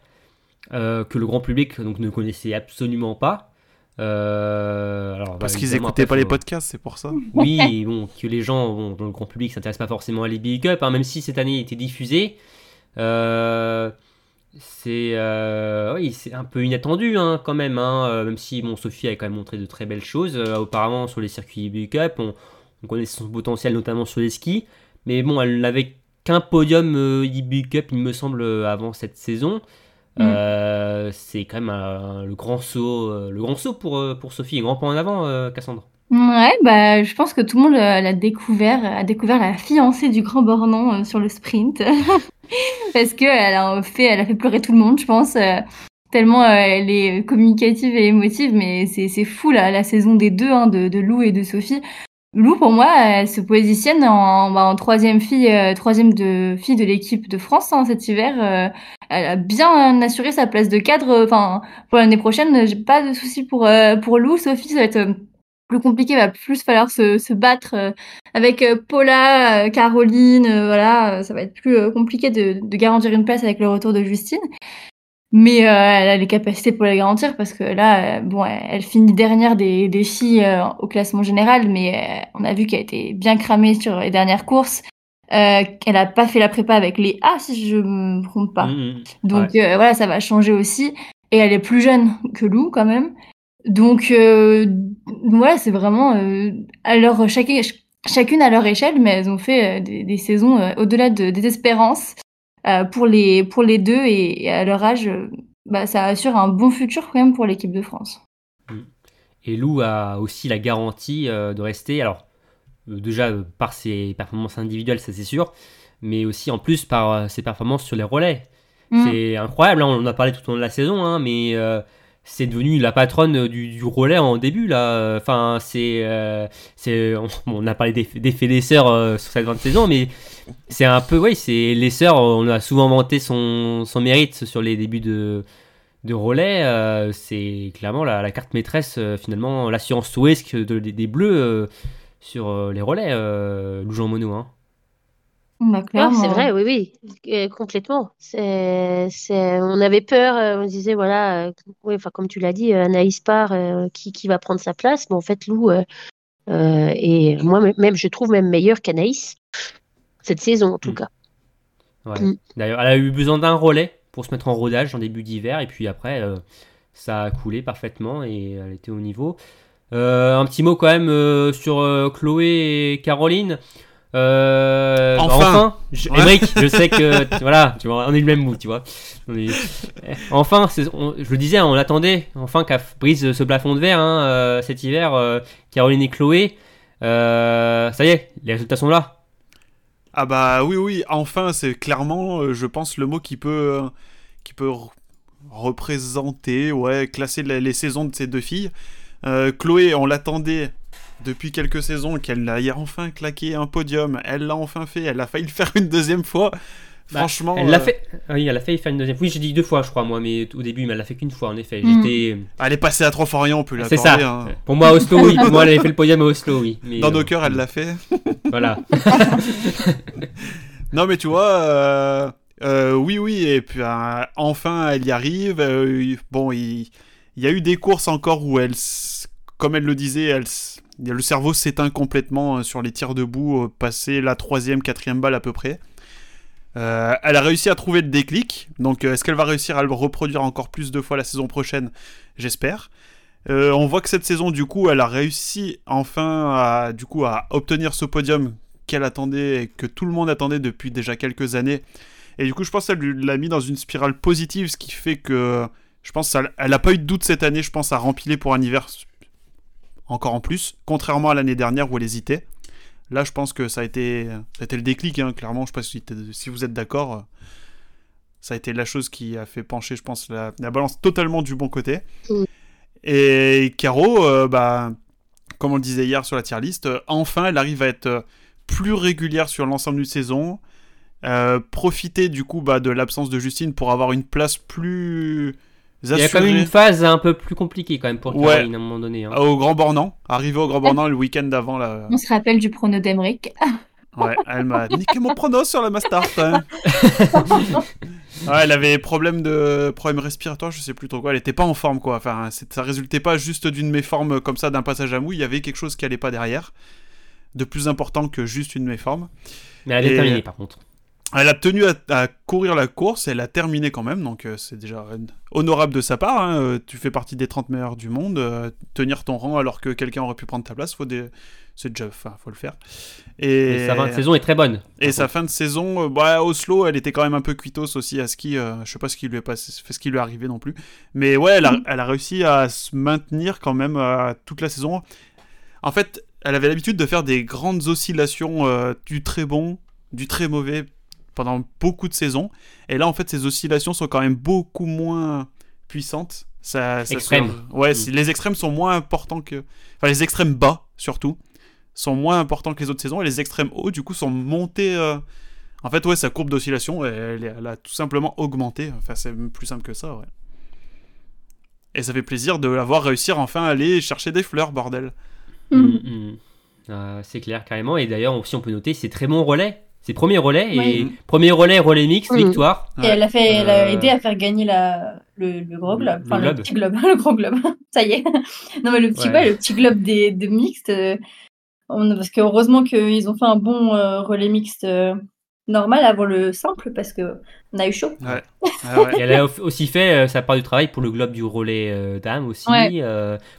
[0.73, 3.50] euh, que le grand public donc, ne connaissait absolument pas.
[4.01, 7.13] Euh, alors, Parce qu'ils n'écoutaient pas les podcasts, c'est pour ça.
[7.35, 10.67] Oui, bon, que les gens, bon, le grand public, s'intéresse pas forcément à les Big
[10.67, 12.37] Up, hein, même si cette année il était diffusé.
[12.97, 13.55] c'est
[15.95, 19.59] oui, c'est un peu inattendu quand même, même si bon, Sophie a quand même montré
[19.59, 22.15] de très belles choses auparavant sur les circuits Big Up.
[22.19, 22.35] On,
[22.83, 24.65] on connaît son potentiel notamment sur les skis.
[25.07, 29.61] Mais bon, elle n'avait qu'un podium euh, e Cup, il me semble, avant cette saison.
[30.21, 30.27] Mm.
[30.27, 34.59] Euh, c'est quand même le grand saut, euh, le grand saut pour, euh, pour Sophie,
[34.59, 35.89] un grand point en avant, Cassandre.
[36.11, 40.23] Ouais, bah, je pense que tout le monde l'a découvert, a découvert la fiancée du
[40.23, 41.79] Grand Bornand sur le sprint,
[42.93, 45.37] parce que elle a fait, elle a fait pleurer tout le monde, je pense,
[46.11, 50.67] tellement elle est communicative et émotive, mais c'est fou la, la saison des deux, hein,
[50.67, 51.81] de, de Lou et de Sophie.
[52.33, 56.77] Lou, pour moi, elle se positionne en, bah, en troisième fille, euh, troisième de fille
[56.77, 58.35] de l'équipe de France hein, cet hiver.
[58.41, 58.69] Euh,
[59.09, 61.25] elle a bien assuré sa place de cadre.
[61.25, 64.39] Enfin, pour l'année prochaine, j'ai pas de soucis pour euh, pour Lou.
[64.39, 65.09] Sophie, ça va être
[65.69, 67.95] plus compliqué, va plus falloir se, se battre
[68.35, 70.43] avec Paula, Caroline.
[70.45, 74.03] voilà, ça va être plus compliqué de, de garantir une place avec le retour de
[74.03, 74.41] Justine.
[75.33, 78.83] Mais euh, elle a les capacités pour la garantir parce que là, euh, bon, elle,
[78.83, 82.83] finit dernière des, des filles euh, au classement général, mais on a vu qu'elle a
[82.83, 84.83] été bien cramée sur les dernières courses.
[85.29, 88.67] elle a pas fait la prépa avec les A, si je me trompe pas.
[88.67, 89.29] Mmh, mmh.
[89.29, 90.95] Donc voilà, ça va changer aussi.
[91.31, 93.15] Et elle est plus jeune que Lou quand même.
[93.67, 96.21] Donc voilà, c'est vraiment
[96.83, 97.61] à leur chacune,
[98.09, 102.17] chacune à leur échelle, mais elles ont fait des, des saisons au-delà de, des espérances.
[102.67, 105.31] Euh, pour, les, pour les deux et, à leur âge, euh,
[105.67, 108.21] bah, ça assure un bon futur quand même pour l'équipe de France.
[108.71, 108.81] Mm.
[109.45, 112.27] Et Lou a aussi la garantie euh, de rester, alors
[112.87, 115.53] déjà par ses performances individuelles, ça c'est sûr,
[116.03, 118.43] mais aussi en plus par ses performances sur les relais.
[118.91, 119.05] Mm.
[119.05, 121.55] C'est incroyable, hein, on en a parlé tout au long de la saison, hein, mais
[122.31, 125.17] c'est devenu la patronne du, relais en début là.
[125.17, 126.05] Enfin, c'est,
[126.77, 127.15] c'est,
[127.47, 130.09] on, a parlé des, des sœurs sur cette fin de saison, mais
[130.69, 132.17] c'est un peu, oui, c'est les sœurs.
[132.17, 135.45] On a souvent vanté son, mérite sur les débuts de,
[136.05, 136.65] de relais.
[136.65, 141.67] Euh, c'est clairement la, carte maîtresse, euh, finalement, l'assurance touesque des Bleus euh,
[142.21, 143.11] sur les relais,
[143.83, 144.33] Lou Jean Monod.
[144.33, 144.47] Hein.
[145.61, 146.93] Bah, c'est vrai, oui,
[147.27, 148.11] oui, complètement.
[148.19, 151.53] C'est, on avait peur, on disait, voilà,
[151.83, 153.55] oui, enfin, comme tu l'as dit, Anaïs part,
[153.93, 155.11] qui, qui va prendre sa place.
[155.11, 155.71] Mais en fait, Lou,
[156.49, 159.37] et moi, même, je trouve même meilleur qu'Anaïs
[160.23, 160.95] cette saison en tout mm.
[160.95, 161.09] cas.
[162.07, 162.33] Mm.
[162.57, 165.61] D'ailleurs, elle a eu besoin d'un relais pour se mettre en rodage en début d'hiver,
[165.61, 166.37] et puis après, euh,
[166.93, 169.37] ça a coulé parfaitement et elle était au niveau.
[169.93, 173.59] Euh, un petit mot quand même euh, sur Chloé et Caroline.
[174.13, 176.09] Enfin, enfin je,
[176.57, 178.83] je sais que voilà, tu vois, on est le même mot, tu vois.
[180.31, 184.83] enfin, je le disais, on attendait enfin qu'elle brise ce plafond de verre hein, cet
[184.83, 185.41] hiver.
[185.71, 186.57] Caroline et Chloé,
[187.01, 189.21] ça y est, les résultats sont là.
[190.13, 193.89] Ah bah oui, oui, enfin, c'est clairement, euh, je pense, le mot qui peut, euh,
[194.43, 194.71] qui peut
[195.51, 198.71] représenter, ouais, classer les, saisons de ces deux filles.
[199.27, 200.73] Euh, Chloé, on l'attendait
[201.25, 204.21] depuis quelques saisons qu'elle ait enfin claqué un podium.
[204.25, 206.51] Elle l'a enfin fait, elle a failli le faire une deuxième fois.
[207.13, 207.57] Bah, Franchement.
[207.59, 208.03] Elle l'a euh, fait.
[208.29, 209.17] Oui, elle a failli faire une deuxième.
[209.21, 211.17] Oui, j'ai dit deux fois, je crois, moi, mais au début, mais elle l'a fait
[211.17, 211.83] qu'une fois, en effet.
[211.83, 212.03] Hmm.
[212.03, 212.39] J'étais.
[212.59, 214.17] Elle est passée à Trois-Forion, on peut C'est ça.
[214.21, 214.49] Hein.
[214.65, 215.35] Pour moi, Oslo, oui.
[215.35, 216.79] Pour moi, elle avait fait le podium à Oslo, oui.
[216.85, 217.97] Mais, Dans nos cœurs, elle l'a fait.
[218.51, 218.79] voilà.
[220.93, 221.51] non, mais tu vois.
[221.51, 222.31] Euh,
[222.63, 223.81] euh, oui, oui, et puis
[224.37, 225.57] enfin, elle y arrive.
[226.31, 226.91] bon, il,
[227.37, 228.75] y a eu des courses encore où elle,
[229.57, 230.45] comme elle le disait, elle,
[231.05, 235.53] le cerveau s'éteint complètement sur les tirs debout, passer la troisième, quatrième balle à peu
[235.53, 235.81] près.
[236.77, 239.83] Euh, elle a réussi à trouver le déclic, donc euh, est-ce qu'elle va réussir à
[239.83, 241.91] le reproduire encore plus de fois la saison prochaine?
[242.37, 242.91] J'espère.
[243.49, 247.25] Euh, on voit que cette saison, du coup, elle a réussi enfin à, du coup,
[247.25, 248.55] à obtenir ce podium
[248.87, 251.83] qu'elle attendait et que tout le monde attendait depuis déjà quelques années.
[252.39, 255.17] Et du coup, je pense qu'elle l'a mis dans une spirale positive, ce qui fait
[255.17, 255.67] que
[256.03, 258.55] je pense qu'elle n'a pas eu de doute cette année, je pense, à remplir pour
[258.55, 258.89] un hiver
[260.11, 262.47] encore en plus, contrairement à l'année dernière où elle hésitait.
[263.11, 265.61] Là, je pense que ça a été, ça a été le déclic, hein, clairement.
[265.61, 266.03] Je ne sais pas si,
[266.33, 267.27] si vous êtes d'accord.
[268.41, 271.55] Ça a été la chose qui a fait pencher, je pense, la, balance totalement du
[271.55, 272.01] bon côté.
[272.29, 272.45] Mm.
[273.03, 274.93] Et Caro, euh, bah,
[275.59, 278.07] comme on le disait hier sur la tier list, euh, enfin, elle arrive à être
[278.07, 278.21] euh,
[278.67, 280.59] plus régulière sur l'ensemble d'une saison.
[281.71, 285.57] profiter du coup bah, de l'absence de Justine pour avoir une place plus
[286.03, 288.75] il y a quand même une phase un peu plus compliquée quand même pour Caroline
[288.75, 289.25] à un moment donné.
[289.25, 289.33] Hein.
[289.37, 291.79] Au Grand Bornand, arrivé au Grand Bornand le week-end d'avant.
[291.79, 292.09] La...
[292.11, 293.53] On se rappelle du prono d'Emeric.
[294.17, 296.27] ouais, elle m'a niqué mon prono sur la Mastart.
[296.39, 296.65] Hein.
[298.47, 301.33] ouais, elle avait problème de problème respiratoire, je sais plus trop quoi.
[301.33, 302.17] Elle était pas en forme quoi.
[302.17, 305.37] Enfin, ça résultait pas juste d'une méforme comme ça d'un passage à mouille.
[305.37, 306.73] Il y avait quelque chose qui allait pas derrière,
[307.55, 309.29] de plus important que juste une méforme.
[309.85, 310.79] Mais elle est terminée par contre.
[311.33, 314.77] Elle a tenu à, courir la course, elle a terminé quand même, donc euh, c'est
[314.77, 315.07] déjà
[315.53, 316.43] honorable de sa part.
[316.43, 316.61] Hein.
[316.61, 318.39] Euh, tu fais partie des 30 meilleurs du monde.
[318.39, 321.27] Euh, tenir ton rang alors que quelqu'un aurait pu prendre ta place, faut des...
[321.77, 322.75] c'est déjà, enfin, faut le faire.
[323.39, 323.87] Et...
[323.87, 324.83] sa fin de saison est très bonne.
[325.01, 328.21] Et sa fin de saison, bah, Oslo, elle était quand même un peu cuitos aussi
[328.21, 328.55] à ski.
[328.55, 330.75] je sais pas ce qui lui est passé, ce qui lui est arrivé non plus.
[331.15, 331.85] Mais ouais, elle a, mm.
[331.87, 333.99] elle a réussi à se maintenir quand même
[334.47, 335.03] toute la saison.
[335.83, 339.79] En fait, elle avait l'habitude de faire des grandes oscillations du très bon,
[340.13, 340.87] du très mauvais
[341.43, 342.51] pendant beaucoup de saisons.
[342.91, 345.49] Et là, en fait, ces oscillations sont quand même beaucoup moins
[345.89, 346.45] puissantes.
[346.61, 347.03] Ça,
[347.71, 348.11] Ouais, mm.
[348.11, 349.65] les extrêmes sont moins importants que.
[349.97, 351.39] Enfin, les extrêmes bas, surtout,
[351.95, 353.23] sont moins importants que les autres saisons.
[353.23, 354.95] Et les extrêmes hauts, du coup, sont montés.
[354.95, 355.17] Euh,
[355.83, 358.93] en fait, ouais, sa courbe d'oscillation, elle, elle, a tout simplement augmenté.
[358.99, 360.27] Enfin, c'est plus simple que ça, ouais.
[361.95, 365.15] Et ça fait plaisir de l'avoir réussi enfin à aller chercher des fleurs, bordel.
[365.71, 365.79] Mm.
[365.79, 366.37] Mm,
[366.91, 367.97] euh, c'est clair, carrément.
[367.97, 371.51] Et d'ailleurs, aussi, on peut noter, c'est très bon relais c'est premier relais et premier
[371.51, 372.89] relais relais mix victoire.
[373.03, 375.97] Et elle a fait, elle a euh, aidé à faire gagner la le, le gros
[375.97, 377.57] globe, enfin le, petit globe, le gros globe.
[377.91, 378.25] Ça y est.
[378.85, 380.89] non mais le petit le petit globe des de mixte.
[380.89, 381.17] Euh,
[381.89, 384.87] parce que heureusement qu'ils ont fait un bon euh, relais mixte
[385.67, 387.37] normal avant le simple parce que
[387.73, 388.13] on a eu chaud.
[388.23, 388.43] Ouais.
[389.19, 392.47] et elle a aussi fait sa part du travail pour le globe du relais dame
[392.47, 392.67] aussi,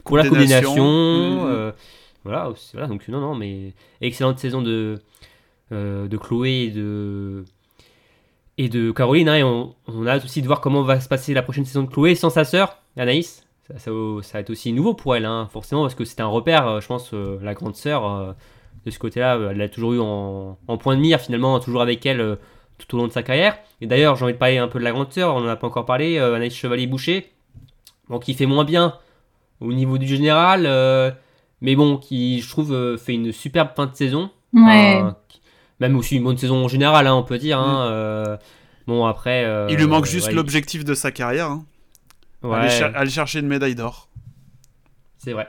[0.04, 1.46] pour la combination.
[1.46, 1.72] Mm.
[2.24, 4.98] voilà, voilà, donc non non mais excellente saison de euh,
[5.72, 7.44] de Chloé et de,
[8.58, 9.28] et de Caroline.
[9.28, 9.74] Hein, et on,
[10.06, 12.30] a hâte aussi de voir comment va se passer la prochaine saison de Chloé sans
[12.30, 13.46] sa sœur, Anaïs.
[13.68, 16.66] Ça, ça, va être aussi nouveau pour elle, hein, forcément, parce que c'était un repère,
[16.66, 18.34] euh, je pense, euh, la grande sœur,
[18.84, 22.38] de ce côté-là, elle l'a toujours eu en, point de mire, finalement, toujours avec elle
[22.78, 23.56] tout au long de sa carrière.
[23.80, 25.56] Et d'ailleurs, j'ai envie de parler un peu de la grande sœur, on n'en a
[25.56, 27.30] pas encore parlé, Anaïs Chevalier-Boucher,
[28.08, 28.98] bon, qui fait moins bien
[29.60, 30.62] au niveau du général,
[31.60, 34.30] mais bon, qui, je trouve, fait une superbe fin de saison.
[34.52, 35.00] Ouais
[35.88, 37.58] même aussi une bonne saison en général, hein, on peut dire.
[37.58, 37.92] Hein, mm.
[37.92, 38.36] euh,
[38.86, 39.44] bon, après.
[39.44, 41.50] Euh, il lui manque juste l'objectif de sa carrière.
[41.50, 41.64] Hein.
[42.44, 44.08] Aller, chercher une médaille d'or.
[45.18, 45.48] C'est vrai.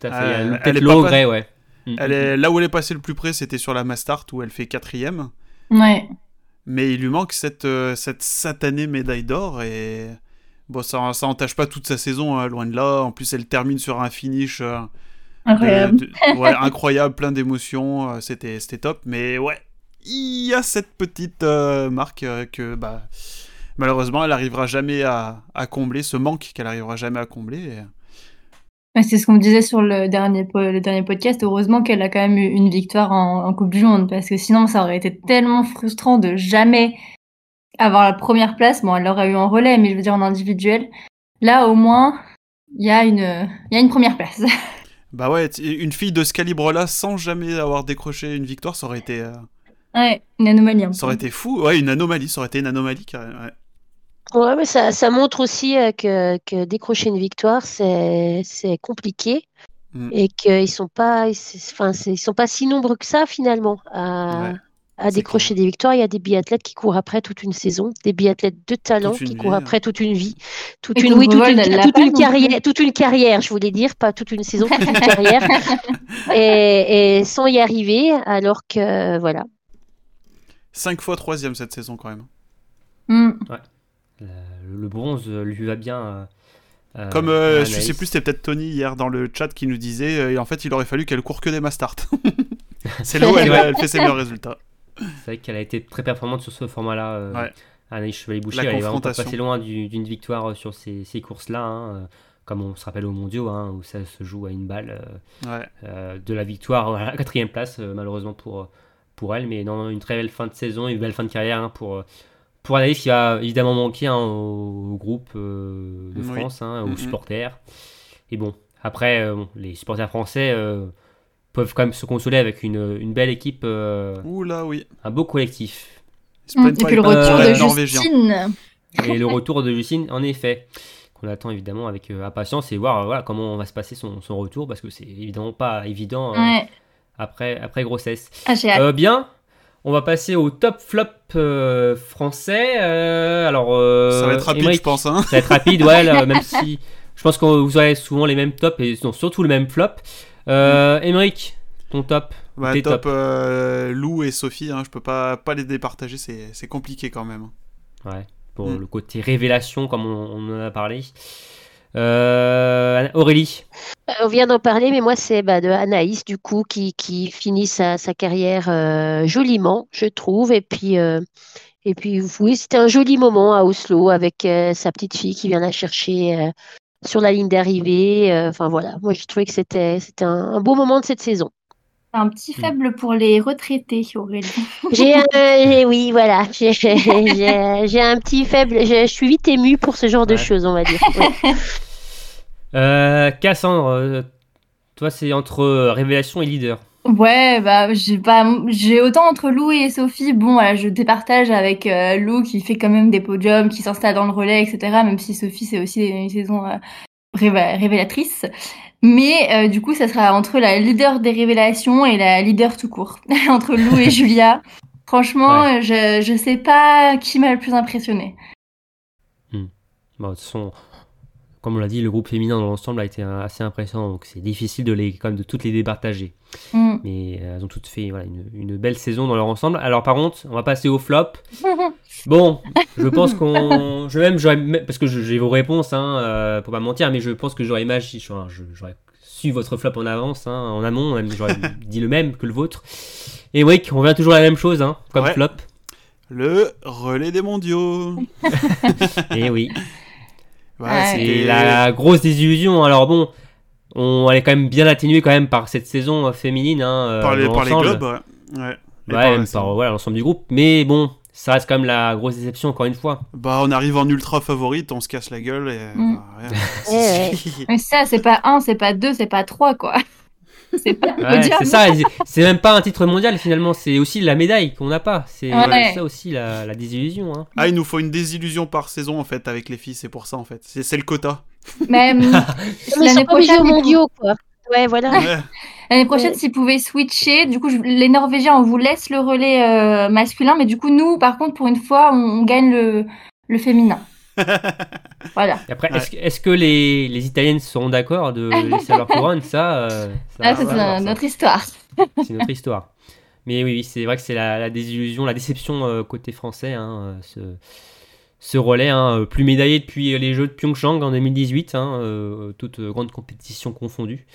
[0.00, 0.24] Tout à fait.
[0.24, 1.48] Euh, elle est regret, ouais.
[1.86, 3.84] Mm, elle est, mm, là où elle est passée le plus près, c'était sur la
[3.84, 5.30] Mastart où elle fait quatrième.
[5.70, 6.08] Ouais.
[6.66, 10.08] Mais il lui manque cette, cette satanée médaille d'or et
[10.68, 13.02] bon, ça, ça entache pas toute sa saison, hein, loin de là.
[13.02, 14.62] En plus, elle termine sur un finish
[15.46, 16.08] Incroyable.
[16.36, 19.00] ouais, incroyable, plein d'émotions, euh, c'était, c'était top.
[19.04, 19.58] Mais ouais,
[20.04, 23.02] il y a cette petite euh, marque euh, que bah,
[23.78, 27.82] malheureusement elle n'arrivera jamais à, à, combler, ce manque qu'elle n'arrivera jamais à combler.
[29.02, 31.42] C'est ce qu'on disait sur le dernier, le dernier podcast.
[31.44, 34.36] Heureusement qu'elle a quand même eu une victoire en, en, Coupe du Monde, parce que
[34.36, 36.96] sinon ça aurait été tellement frustrant de jamais
[37.78, 38.82] avoir la première place.
[38.82, 40.88] Bon, elle l'aurait eu en relais, mais je veux dire en individuel.
[41.40, 42.20] Là, au moins,
[42.78, 44.42] il y, a une, y a une première place.
[45.12, 49.00] Bah ouais, une fille de ce calibre-là, sans jamais avoir décroché une victoire, ça aurait
[49.00, 49.20] été.
[49.20, 49.32] Euh,
[49.94, 50.84] ouais, une anomalie.
[50.92, 51.62] Ça aurait été fou.
[51.62, 53.40] Ouais, une anomalie, ça aurait été une anomalie carrément.
[53.40, 53.52] Ouais.
[54.34, 58.44] Ouais, mais ça, ça montre aussi euh, que, que, décrocher une victoire, c'est
[58.80, 59.42] compliqué
[59.94, 60.10] mm.
[60.12, 64.52] et qu'ils sont pas, enfin, ils sont pas si nombreux que ça finalement à,
[65.00, 65.94] à décrocher des victoires.
[65.94, 69.12] Il y a des biathlètes qui courent après toute une saison, des biathlètes de talent
[69.12, 70.34] qui courent après toute une vie,
[70.82, 74.44] toute une, oui, toute une, carrière, toute une carrière, je voulais dire, pas toute une
[74.44, 75.42] saison, toute une carrière,
[76.34, 79.44] et, sans y arriver, alors que voilà.
[80.72, 82.26] Cinq fois troisième cette saison quand même.
[83.08, 83.32] Mm.
[84.20, 86.00] Le, bronze lui va bien.
[86.00, 86.24] Euh,
[86.98, 89.76] euh, Comme euh, je sais plus, c'était peut-être Tony hier dans le chat qui nous
[89.76, 91.96] disait, en fait, il aurait fallu qu'elle court que des mastart.
[93.02, 94.58] C'est là où elle, elle fait ses meilleurs résultats.
[95.00, 97.14] C'est vrai qu'elle a été très performante sur ce format-là.
[97.14, 97.48] Euh,
[97.90, 101.60] Anaïs Chevalier-Boucher, elle est vraiment pas passée loin d'une victoire sur ces, ces courses-là.
[101.62, 102.08] Hein.
[102.44, 105.00] comme on se rappelle aux mondiaux, hein, où ça se joue à une balle
[105.46, 105.66] Ouais.
[105.84, 108.68] euh, de la victoire à la quatrième place, euh, malheureusement pour,
[109.16, 109.46] pour elle.
[109.46, 112.04] Mais non, une très belle fin de saison, une belle fin de carrière hein, pour,
[112.64, 116.24] pour Anaïs qui va évidemment manquer hein, au, groupe euh, de Oui.
[116.40, 116.96] France, hein, aux Mhm.
[116.96, 117.58] supporters.
[118.32, 120.86] Et bon, après, euh, bon, les supporters français euh,
[121.52, 124.86] peuvent quand même se consoler avec une, une belle équipe, euh, Ouh là, oui.
[125.04, 125.88] un beau collectif.
[126.56, 127.84] Et puis le retour de.
[127.86, 128.52] Justine.
[129.06, 130.66] Et le retour de Justine, en effet,
[131.14, 134.20] qu'on attend évidemment avec euh, impatience et voir euh, voilà, comment va se passer son,
[134.20, 136.68] son retour, parce que c'est évidemment pas évident euh, Ouais.
[137.18, 138.30] après, après grossesse.
[138.46, 138.54] Ah.
[138.80, 139.28] Euh, bien,
[139.84, 141.04] on va passer au top flop
[141.36, 142.80] euh, français.
[142.80, 145.06] Euh, alors, euh, Ça va être rapide, je pense.
[145.06, 145.22] Hein.
[145.22, 146.80] Ça va être rapide, ouais, là, même si
[147.14, 149.86] je pense que vous aurez souvent les mêmes tops et non, surtout le même flop.
[150.50, 151.56] Euh, Émeric,
[151.90, 155.64] ton top Bah, Tes top euh, Lou et Sophie, hein, je peux pas, pas les
[155.64, 157.48] départager, c'est c'est compliqué quand même.
[158.04, 158.78] Ouais, pour Mm.
[158.78, 161.04] le côté révélation, comme on, on en a parlé.
[161.96, 163.64] Euh, Aurélie,
[164.08, 167.30] Euh, On vient d'en parler, mais moi, c'est bah, de Anaïs, du coup, qui, qui
[167.30, 170.52] finit sa, sa carrière euh, joliment, je trouve.
[170.52, 171.20] Et puis, euh,
[171.84, 175.48] et puis oui, c'était un joli moment à Oslo avec euh, sa petite fille qui
[175.48, 176.50] vient la chercher euh,
[177.04, 178.32] sur la ligne d'arrivée.
[178.32, 181.20] Euh, Enfin, voilà, moi, j'ai trouvé que c'était, c'était un, un beau moment de cette
[181.22, 181.50] saison.
[182.12, 184.44] Un petit faible pour les retraités, Aurélie.
[184.92, 189.78] J'ai un, j'ai- oui, voilà, j'ai, j'ai, j'ai un petit faible, je, suis vite émue
[189.78, 191.00] pour ce genre de choses, on va dire.
[191.14, 191.54] Ouais.
[192.74, 194.22] euh, Cassandre, euh,
[194.96, 196.78] toi c'est entre révélation et leader.
[197.04, 200.32] Ouais, bah j'ai pas, j'ai autant entre Lou et Sophie.
[200.34, 204.14] Bon, voilà, je départage avec euh, Lou qui fait quand même des podiums, qui s'installe
[204.14, 204.78] dans le relais, etc.
[205.02, 206.76] Même si Sophie c'est aussi une saison euh,
[207.36, 208.44] révé- révélatrice.
[209.02, 212.90] Mais euh, du coup, ça sera entre la leader des révélations et la leader tout
[212.90, 214.60] court, entre Lou et Julia.
[215.06, 215.82] Franchement, Ouais.
[215.82, 218.36] je je sais pas qui m'a le plus impressionné.
[219.52, 220.70] Bon, de toute façon,
[221.60, 224.40] comme on l'a dit, le groupe féminin dans l'ensemble a été assez impressionnant, donc c'est
[224.40, 226.32] difficile de, les, quand même, de toutes les départager.
[226.72, 226.96] Mm.
[227.04, 229.78] Mais euh, elles ont toutes fait voilà, une, une belle saison dans leur ensemble.
[229.78, 231.32] Alors par contre, on va passer au flop.
[232.26, 232.60] Bon,
[232.98, 234.08] je pense qu'on.
[234.10, 237.30] Je même, j'aurais parce que j'ai vos réponses, hein, euh, pour pas mentir, mais je
[237.30, 238.22] pense que j'aurais imaginé.
[238.22, 241.56] J'aurais su votre flop en avance, hein, en amont, même j'aurais
[241.86, 242.82] dit le même que le vôtre.
[243.54, 245.32] Et oui, on revient toujours à la même chose, hein, comme Ouais.
[245.32, 245.48] flop.
[246.28, 248.16] Le relais des mondiaux.
[249.34, 249.70] Et oui.
[250.80, 252.82] Ouais, c'était- la grosse désillusion.
[252.84, 253.28] Alors bon,
[253.94, 256.82] on elle est quand même bien atténuée quand même par cette saison euh, féminine.
[256.82, 257.98] Hein, euh, par les, par les l'ensemble.
[257.98, 258.60] globes, ouais.
[258.62, 258.76] Ouais.
[259.08, 260.44] Et Ouais, par même la- par voilà, l'ensemble du groupe.
[260.50, 263.20] Mais bon, ça reste quand même la grosse déception encore une fois.
[263.34, 265.98] Bah, on arrive en ultra favorite, on se casse la gueule et.
[265.98, 266.16] Mm.
[266.16, 266.96] bah, rien.
[266.98, 267.30] Ouais,
[267.68, 269.94] Mais ça, c'est pas un, c'est pas deux, c'est pas trois, quoi.
[270.76, 271.86] C'est pas le Ouais, c'est ça,
[272.24, 275.24] c'est même pas un titre mondial finalement, c'est aussi la médaille qu'on n'a pas.
[275.26, 275.92] C'est Ouais.
[275.94, 277.32] ça aussi la, la désillusion.
[277.36, 277.46] Hein.
[277.56, 280.26] Ah, il nous faut une désillusion par saison en fait avec les filles, c'est pour
[280.26, 280.60] ça en fait.
[280.64, 281.42] C'est c'est le quota.
[281.88, 282.20] Même
[283.00, 284.34] l'année prochaine, mondiaux, quoi.
[284.70, 285.10] Ouais, voilà.
[285.10, 285.38] Ouais.
[285.90, 289.62] L'année prochaine, s'ils pouvaient switcher, du coup, je- les Norvégiens, on vous laisse le relais
[289.64, 293.04] euh, masculin, mais du coup, nous, par contre, pour une fois, on, on gagne le,
[293.48, 293.98] le féminin.
[295.34, 295.58] Voilà.
[295.68, 295.98] Et après, Ouais.
[295.98, 300.08] est-ce que- est-ce que les, les Italiennes seront d'accord de laisser leur couronne Ça, euh,
[300.30, 301.00] ça Ah, c'est ça.
[301.00, 301.62] notre histoire.
[302.24, 302.92] c'est notre histoire.
[303.46, 306.74] Mais oui, oui, c'est vrai que c'est la, la désillusion, la déception euh, côté français,
[306.74, 307.40] hein, euh, ce,
[308.38, 312.80] ce relais, hein, plus médaillé depuis les Jeux de Pyeongchang en 2018, hein, euh, toutes
[312.80, 314.26] grandes compétitions confondues.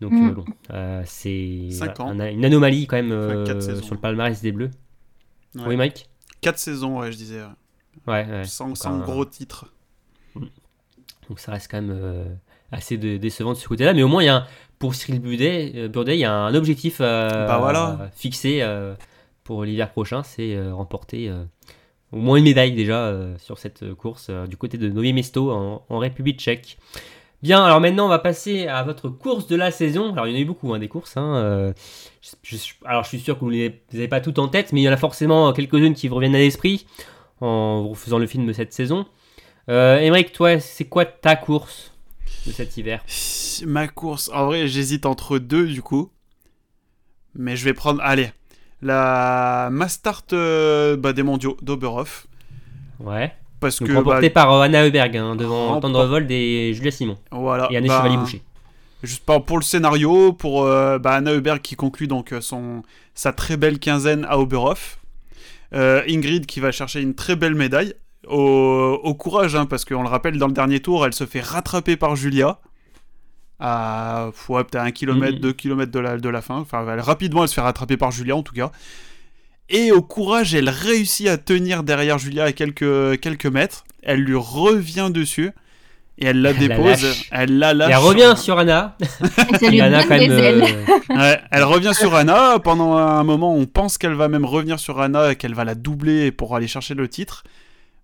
[0.00, 0.28] Donc Mm.
[0.28, 4.40] euh, bon, euh, c'est voilà, un- une anomalie quand même Enfin, euh, sur le palmarès
[4.42, 4.70] des Bleus.
[5.54, 5.62] Ouais.
[5.68, 6.08] Oui, Mike?
[6.42, 7.40] Quatre saisons, ouais, je disais.
[8.06, 8.44] Ouais, ouais.
[8.44, 9.72] Sans, sans un- gros titres.
[11.28, 12.24] Donc ça reste quand même euh,
[12.70, 13.94] assez dé- décevant de ce côté-là.
[13.94, 14.46] Mais au moins, il y a un-
[14.78, 18.10] pour Cyril Burdet, euh, Burdet, il y a un objectif euh, Bah voilà.
[18.14, 18.62] fixé
[19.44, 21.32] pour l'hiver prochain, c'est remporter
[22.12, 25.98] au moins une médaille déjà sur cette course du côté de Novi Mesto en, en
[25.98, 26.78] République tchèque.
[27.42, 30.12] Bien, alors maintenant on va passer à votre course de la saison.
[30.12, 31.16] Alors il y en a eu beaucoup hein, des courses.
[31.16, 31.72] hein,
[32.42, 34.72] je- je- alors je suis sûr que vous ne les avez pas toutes en tête,
[34.72, 36.86] mais il y en a forcément quelques-unes qui vous reviennent à l'esprit
[37.40, 39.06] en faisant le film de cette saison.
[39.68, 41.92] Euh, toi, c'est quoi ta course
[42.46, 43.04] de cet hiver
[43.66, 46.10] Ma course, en vrai, j'hésite entre deux du coup.
[47.34, 48.30] Mais je vais prendre, allez,
[48.82, 52.26] la Mastart euh, bah, des mondiaux d'Oberhof.
[53.00, 53.34] Ouais.
[53.60, 56.90] Parce Donc que, remporté bah, par euh, Anna Heuberg hein, devant Remport- Tendrevold et Julia
[56.90, 57.18] Simon.
[57.30, 58.42] voilà, Et Anne bah, Chevalier-Boucher.
[59.02, 62.82] Juste pour le scénario, pour euh, bah, Anna Heuberg qui conclut donc son,
[63.14, 64.98] sa très belle quinzaine à Oberhof.
[65.76, 67.94] Euh, Ingrid qui va chercher une très belle médaille.
[68.26, 71.40] Au, au courage, hein, parce qu'on le rappelle, dans le dernier tour, elle se fait
[71.40, 72.58] rattraper par Julia.
[73.58, 75.40] À ouais, peut-être un kilomètre, Mhm.
[75.40, 76.56] deux kilomètres de la, de la fin.
[76.58, 78.70] Enfin, elle- rapidement, elle se fait rattraper par Julia en tout cas.
[79.68, 83.84] Et au courage, elle réussit à tenir derrière Julia à quelques, quelques mètres.
[84.02, 85.50] Elle lui revient dessus.
[86.18, 87.26] Et elle la Elle dépose.
[87.30, 87.90] Elle la Et lâche.
[87.92, 88.96] elle revient sur Anna.
[89.62, 90.60] Et quand même, euh,
[91.10, 92.58] Ouais, elle revient sur Anna.
[92.58, 95.74] Pendant un moment, on pense qu'elle va même revenir sur Anna et qu'elle va la
[95.74, 97.44] doubler pour aller chercher le titre.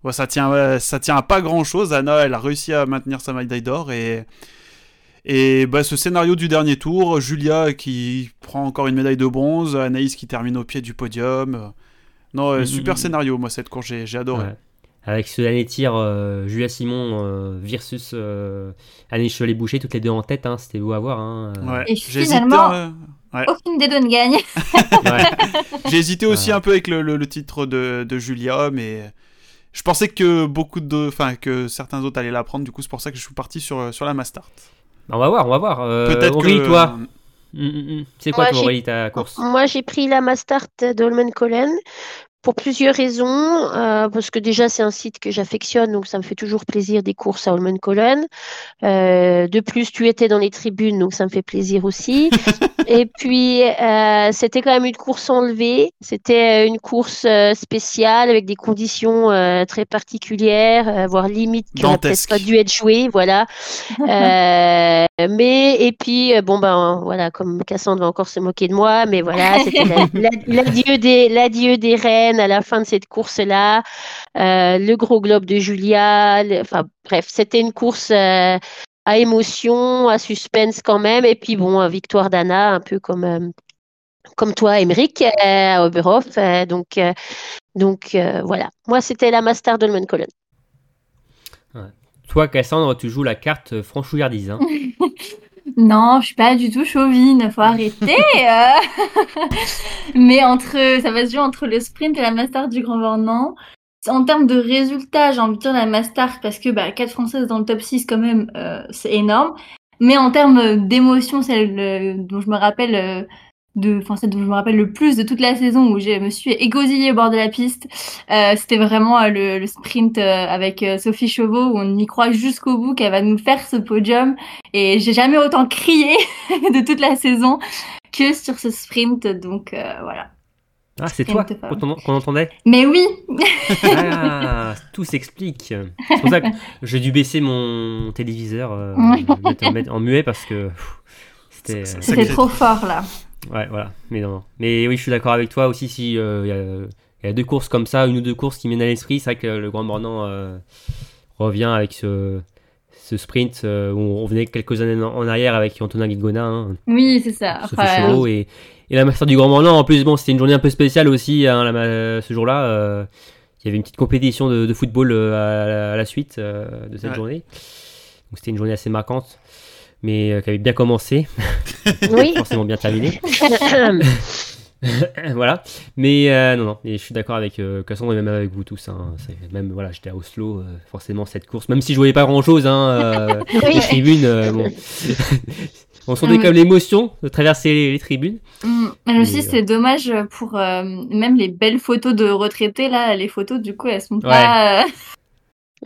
[0.03, 1.93] Ouais, ça tient, ça tient à pas grand chose.
[1.93, 4.25] Anna, elle a réussi à maintenir sa médaille d'or et
[5.25, 9.75] et bah, ce scénario du dernier tour, Julia qui prend encore une médaille de bronze,
[9.77, 11.71] Anaïs qui termine au pied du podium.
[12.33, 12.65] Non, euh, Mhm.
[12.65, 14.47] super scénario, moi cette course, j'ai j'ai adoré.
[14.47, 14.55] Ouais.
[15.05, 18.71] Avec ce dernier tir, euh, Julia Simon euh, versus euh,
[19.11, 21.19] Annie Cholet-Boucher, toutes les deux en tête, hein, c'était beau à voir.
[21.19, 21.77] Hein, euh.
[21.79, 21.83] Ouais.
[21.87, 22.87] Et finalement- euh,
[23.33, 23.43] ouais.
[23.47, 24.37] Aucune des deux ne gagne.
[25.03, 25.25] Ouais.
[25.89, 26.55] J'ai hésité aussi Ouais.
[26.55, 29.11] un peu avec le, le- le titre de, de Julia, mais
[29.73, 32.63] je pensais que beaucoup de, enfin que certains autres allaient la prendre.
[32.63, 34.49] Du coup, c'est pour ça que je suis parti sur sur la Mastart.
[35.09, 35.81] On va voir, on va voir.
[35.81, 36.95] Euh, Peut-être Aurélie, que toi,
[37.55, 38.05] Mm, mm, mm.
[38.17, 40.65] c'est quoi Moi, toi, Aurélie, ta course Moi, j'ai pris la Mastart
[40.95, 41.69] d'Holmen Collen
[42.43, 43.25] pour plusieurs raisons.
[43.25, 47.01] euh, parce que déjà, c'est un site que j'affectionne, donc ça me fait toujours plaisir
[47.01, 48.25] des courses à Holmen Collen.
[48.83, 52.29] Euh, de plus, tu étais dans les tribunes, donc ça me fait plaisir aussi.
[52.87, 55.91] Et puis, euh, c'était quand même une course enlevée.
[56.01, 59.29] C'était une course spéciale avec des conditions
[59.67, 63.07] très particulières, voire limite qui n'aurait peut-être pas dû être jouée.
[63.11, 63.45] Voilà.
[64.09, 69.21] Mais et puis bon ben voilà comme Cassandre va encore se moquer de moi mais
[69.21, 70.29] voilà c'était la- la-
[70.63, 73.83] l'adieu des l'adieu des reines à la fin de cette course là
[74.35, 78.57] le gros globe de Julia le- enfin bref c'était une course euh,
[79.05, 83.23] à émotion à suspense quand même et puis bon euh, victoire d'Anna un peu comme
[83.23, 83.49] euh,
[84.35, 87.13] comme toi Emeric euh, à Oberhof euh, donc euh,
[87.75, 90.25] donc euh, voilà moi c'était la Master Dolmen Colon
[92.27, 94.49] Toi, Cassandre, tu joues la carte franchouillardise.
[94.49, 94.59] Hein.
[95.77, 98.15] Non, je suis pas du tout chauvine, faut arrêter.
[98.37, 99.47] euh.
[100.15, 103.55] Mais entre, ça va se jouer entre le sprint et la Master du Grand Bornand.
[104.07, 107.47] En termes de résultats, j'ai envie de dire la Master parce que bah, 4 Françaises
[107.47, 109.55] dans le top 6 quand même, euh, c'est énorme.
[109.99, 113.23] Mais en termes d'émotion, celle euh, dont je me rappelle, euh,
[113.75, 116.19] de, enfin celle dont je me rappelle le plus de toute la saison où je
[116.19, 117.87] me suis égosillée au bord de la piste,
[118.29, 122.05] euh, c'était vraiment euh, le, le sprint euh, avec euh, Sophie Chauveau où on y
[122.05, 124.35] croit jusqu'au bout qu'elle va nous faire ce podium.
[124.73, 126.15] Et j'ai jamais autant crié
[126.49, 127.57] de toute la saison
[128.11, 129.25] que sur ce sprint.
[129.27, 130.27] Donc euh, voilà.
[131.01, 132.51] Ah, c'est toi qu'on entendait?
[132.67, 133.03] Mais oui,
[133.83, 135.73] Ah, tout s'explique.
[136.07, 136.47] C'est pour ça que
[136.83, 138.93] j'ai dû baisser mon téléviseur, euh,
[139.89, 140.69] en- muet parce que
[141.49, 141.83] c'était.
[142.25, 143.03] Trop fort là.
[143.51, 143.91] Ouais, voilà.
[144.09, 144.43] Mais non, non.
[144.59, 145.87] Mais oui, je suis d'accord avec toi aussi.
[145.89, 146.87] Si euh, il y, a-
[147.23, 149.19] il y a deux courses comme ça, une ou deux courses qui mènent à l'esprit,
[149.19, 150.57] c'est vrai que le Grand Bornand euh,
[151.39, 152.39] revient avec ce,
[152.91, 157.21] ce sprint euh, où on revenait quelques années en arrière avec Antonin Guigona, hein, Oui,
[157.23, 157.59] c'est ça.
[157.63, 158.47] Enfin, et,
[158.89, 159.77] et la Master du Grand Bornand.
[159.77, 163.07] En plus, bon, c'était une journée un peu spéciale aussi hein, la ce jour-là.
[163.61, 166.97] il y avait une petite compétition de, de football à, la, à la suite de
[166.97, 167.15] cette Ouais.
[167.15, 167.35] journée.
[168.31, 169.37] Donc c'était une journée assez marquante,
[170.03, 171.27] mais euh, qui avait bien commencé,
[172.11, 173.19] oui forcément bien terminé.
[175.33, 175.63] voilà.
[175.95, 178.63] Mais euh, non, non, et je suis d'accord avec euh, Cassandre et même avec vous
[178.63, 178.89] tous.
[178.89, 179.15] hein.
[179.51, 182.41] Même voilà, j'étais à Oslo, euh, forcément cette course, même si je voyais pas grand
[182.41, 183.73] chose, hein, euh, Oui.
[183.75, 184.65] les tribunes, euh, bon.
[186.07, 188.39] on sentait quand même l'émotion de traverser les, les tribunes.
[189.07, 193.15] mais aussi c'est dommage pour euh, même les belles photos de retraités là.
[193.15, 194.83] Les photos du coup elles sont pas.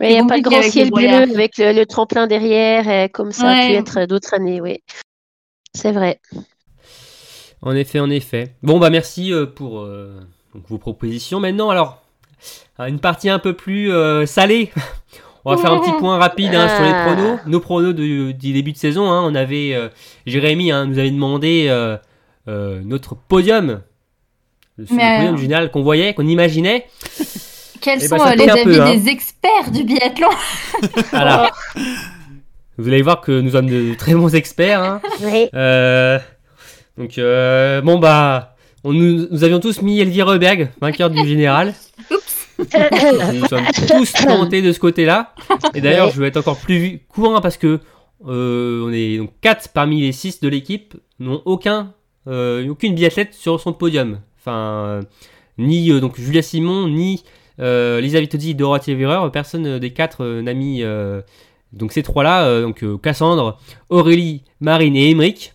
[0.00, 1.26] Mais il n'y a pas le compliqué grand ciel brouillard.
[1.26, 3.74] bleu avec le, le tremplin derrière, euh, comme ça a pu Ouais.
[3.74, 4.82] être d'autres années, oui.
[5.74, 6.20] C'est vrai.
[7.62, 8.54] En effet, en effet.
[8.62, 10.20] Bon, bah merci euh, pour euh,
[10.54, 11.40] donc, vos propositions.
[11.40, 12.02] Maintenant, alors,
[12.78, 14.70] une partie un peu plus euh, salée.
[15.44, 17.04] On va faire un petit point rapide hein, sur les Ah.
[17.06, 17.38] pronos.
[17.46, 19.10] Nos pronos du, du début de saison.
[19.10, 19.22] hein.
[19.24, 19.88] on avait euh,
[20.26, 21.96] Jérémy hein, nous avait demandé euh,
[22.48, 23.80] euh, notre podium.
[24.76, 26.86] Le Mais podium général qu'on voyait, qu'on imaginait.
[27.88, 28.94] Quels Eh sont ben, euh, les avis peu, hein.
[28.94, 30.28] des experts du biathlon?
[31.10, 31.50] Voilà.
[32.76, 34.82] Vous allez voir que nous sommes de très bons experts.
[34.82, 35.00] hein.
[35.22, 35.48] Oui.
[35.54, 36.18] Euh,
[36.98, 41.72] donc, euh, bon, bah, on, nous, nous avions tous mis Elvire Reberg, vainqueur du général.
[42.58, 45.32] Nous sommes tous plantés de ce côté-là.
[45.74, 47.78] Et d'ailleurs, je vais être encore plus court parce que
[48.26, 51.92] euh, on est donc 4 parmi les 6 de l'équipe n'ont aucun,
[52.26, 54.18] euh, aucune biathlète sur son podium.
[54.40, 55.02] Enfin, euh,
[55.56, 57.22] ni euh, donc Julia Simon, ni
[57.58, 60.82] Lisa Vitozzi, Dorothée Verreur, personne euh, des 4 n'a mis.
[60.82, 61.22] euh,
[61.72, 63.58] donc ces trois-là, euh, donc euh, Cassandre,
[63.90, 65.54] Aurélie, Marine et Emeric.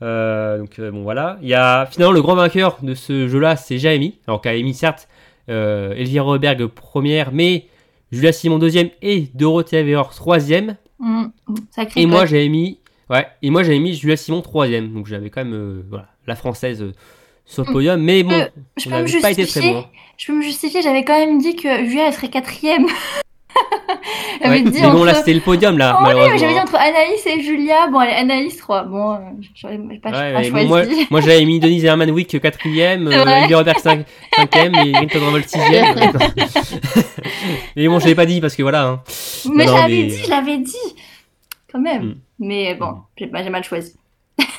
[0.00, 3.56] Euh, donc euh, bon voilà, il y a finalement le grand vainqueur de ce jeu-là,
[3.56, 4.18] c'est Jaemi.
[4.26, 5.08] Alors émis certes
[5.48, 7.66] euh, Elvire Roberg première, mais
[8.10, 10.76] Julia Simon deuxième et Dorothée Verreur troisième.
[11.70, 12.78] Sacré Et moi j'avais mis,
[13.10, 14.92] ouais, et moi j'avais mis Julia Simon troisième.
[14.92, 16.92] Donc j'avais quand même euh, voilà la française euh,
[17.44, 17.72] sur le Mm.
[17.72, 18.30] podium, mais bon,
[18.76, 19.72] je on peux me n'avait pas été très justifier.
[19.72, 19.84] bon.
[20.18, 22.86] Je peux me justifier, j'avais quand même dit que Julia elle serait quatrième.
[24.42, 24.62] J'avais Ouais.
[24.70, 26.38] dit Mais bon, entre- là, c'était le podium, là, Oh, oui, malheureusement.
[26.38, 27.88] j'avais dit entre Anaïs et Julia.
[27.88, 28.84] Bon, allez, Anaïs 3.
[28.84, 29.18] Bon, euh,
[29.54, 30.66] j'aurais pas, Ouais, pas choisi.
[30.66, 34.92] moi, moi j'avais mis Denise Hermanwick quatrième, C'est euh, vrai Ellie Robert 5 cinquième et
[34.96, 35.94] Rinton Revolt sixième.
[37.76, 38.84] mais bon, je l'avais pas dit parce que voilà.
[38.86, 39.02] hein.
[39.52, 40.76] mais l'avais mais- dit, je l'avais dit.
[41.70, 42.02] Quand même.
[42.02, 42.14] Hmm.
[42.38, 43.94] Mais bon, j'ai mal choisi.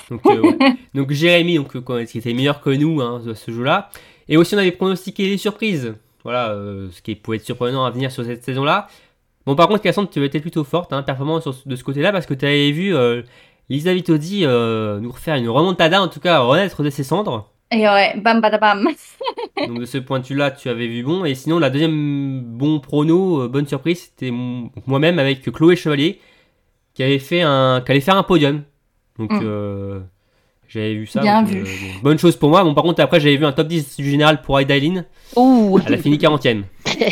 [0.10, 0.57] Donc, euh, ouais.
[0.93, 3.89] donc Jérémy, donc, euh, qui était meilleur que nous hein, à ce jeu-là.
[4.27, 5.93] Et aussi, on avait pronostiqué les surprises.
[6.23, 8.88] Voilà, euh, ce qui pouvait être surprenant à venir sur cette saison-là.
[9.45, 12.26] Bon, par contre, Cassandre, tu étais plutôt forte, hein, performant sur- de ce côté-là, parce
[12.26, 13.22] que tu avais vu euh,
[13.69, 17.49] Lisa euh, nous refaire une remontada, en tout cas renaître de ses cendres.
[17.72, 18.88] Et ouais, bam, badabam.
[19.68, 21.26] Donc de ce point de vue-là, tu avais vu bon.
[21.26, 26.19] Et sinon, la deuxième bon prono, bonne surprise, c'était moi-même avec Chloé Chevalier,
[26.93, 28.64] qui avait fait un, qui allait faire un podium.
[29.19, 29.40] Donc Mm.
[29.44, 29.99] euh,
[30.68, 31.22] j'avais vu ça.
[31.22, 31.61] Bien donc, vu.
[31.61, 32.64] euh, bon, bonne chose pour moi.
[32.64, 35.06] Bon, par contre, après, j'avais vu un top 10 du général pour Aida Eileen.
[35.35, 35.80] Ouh.
[35.85, 36.64] Elle a fini 40ème.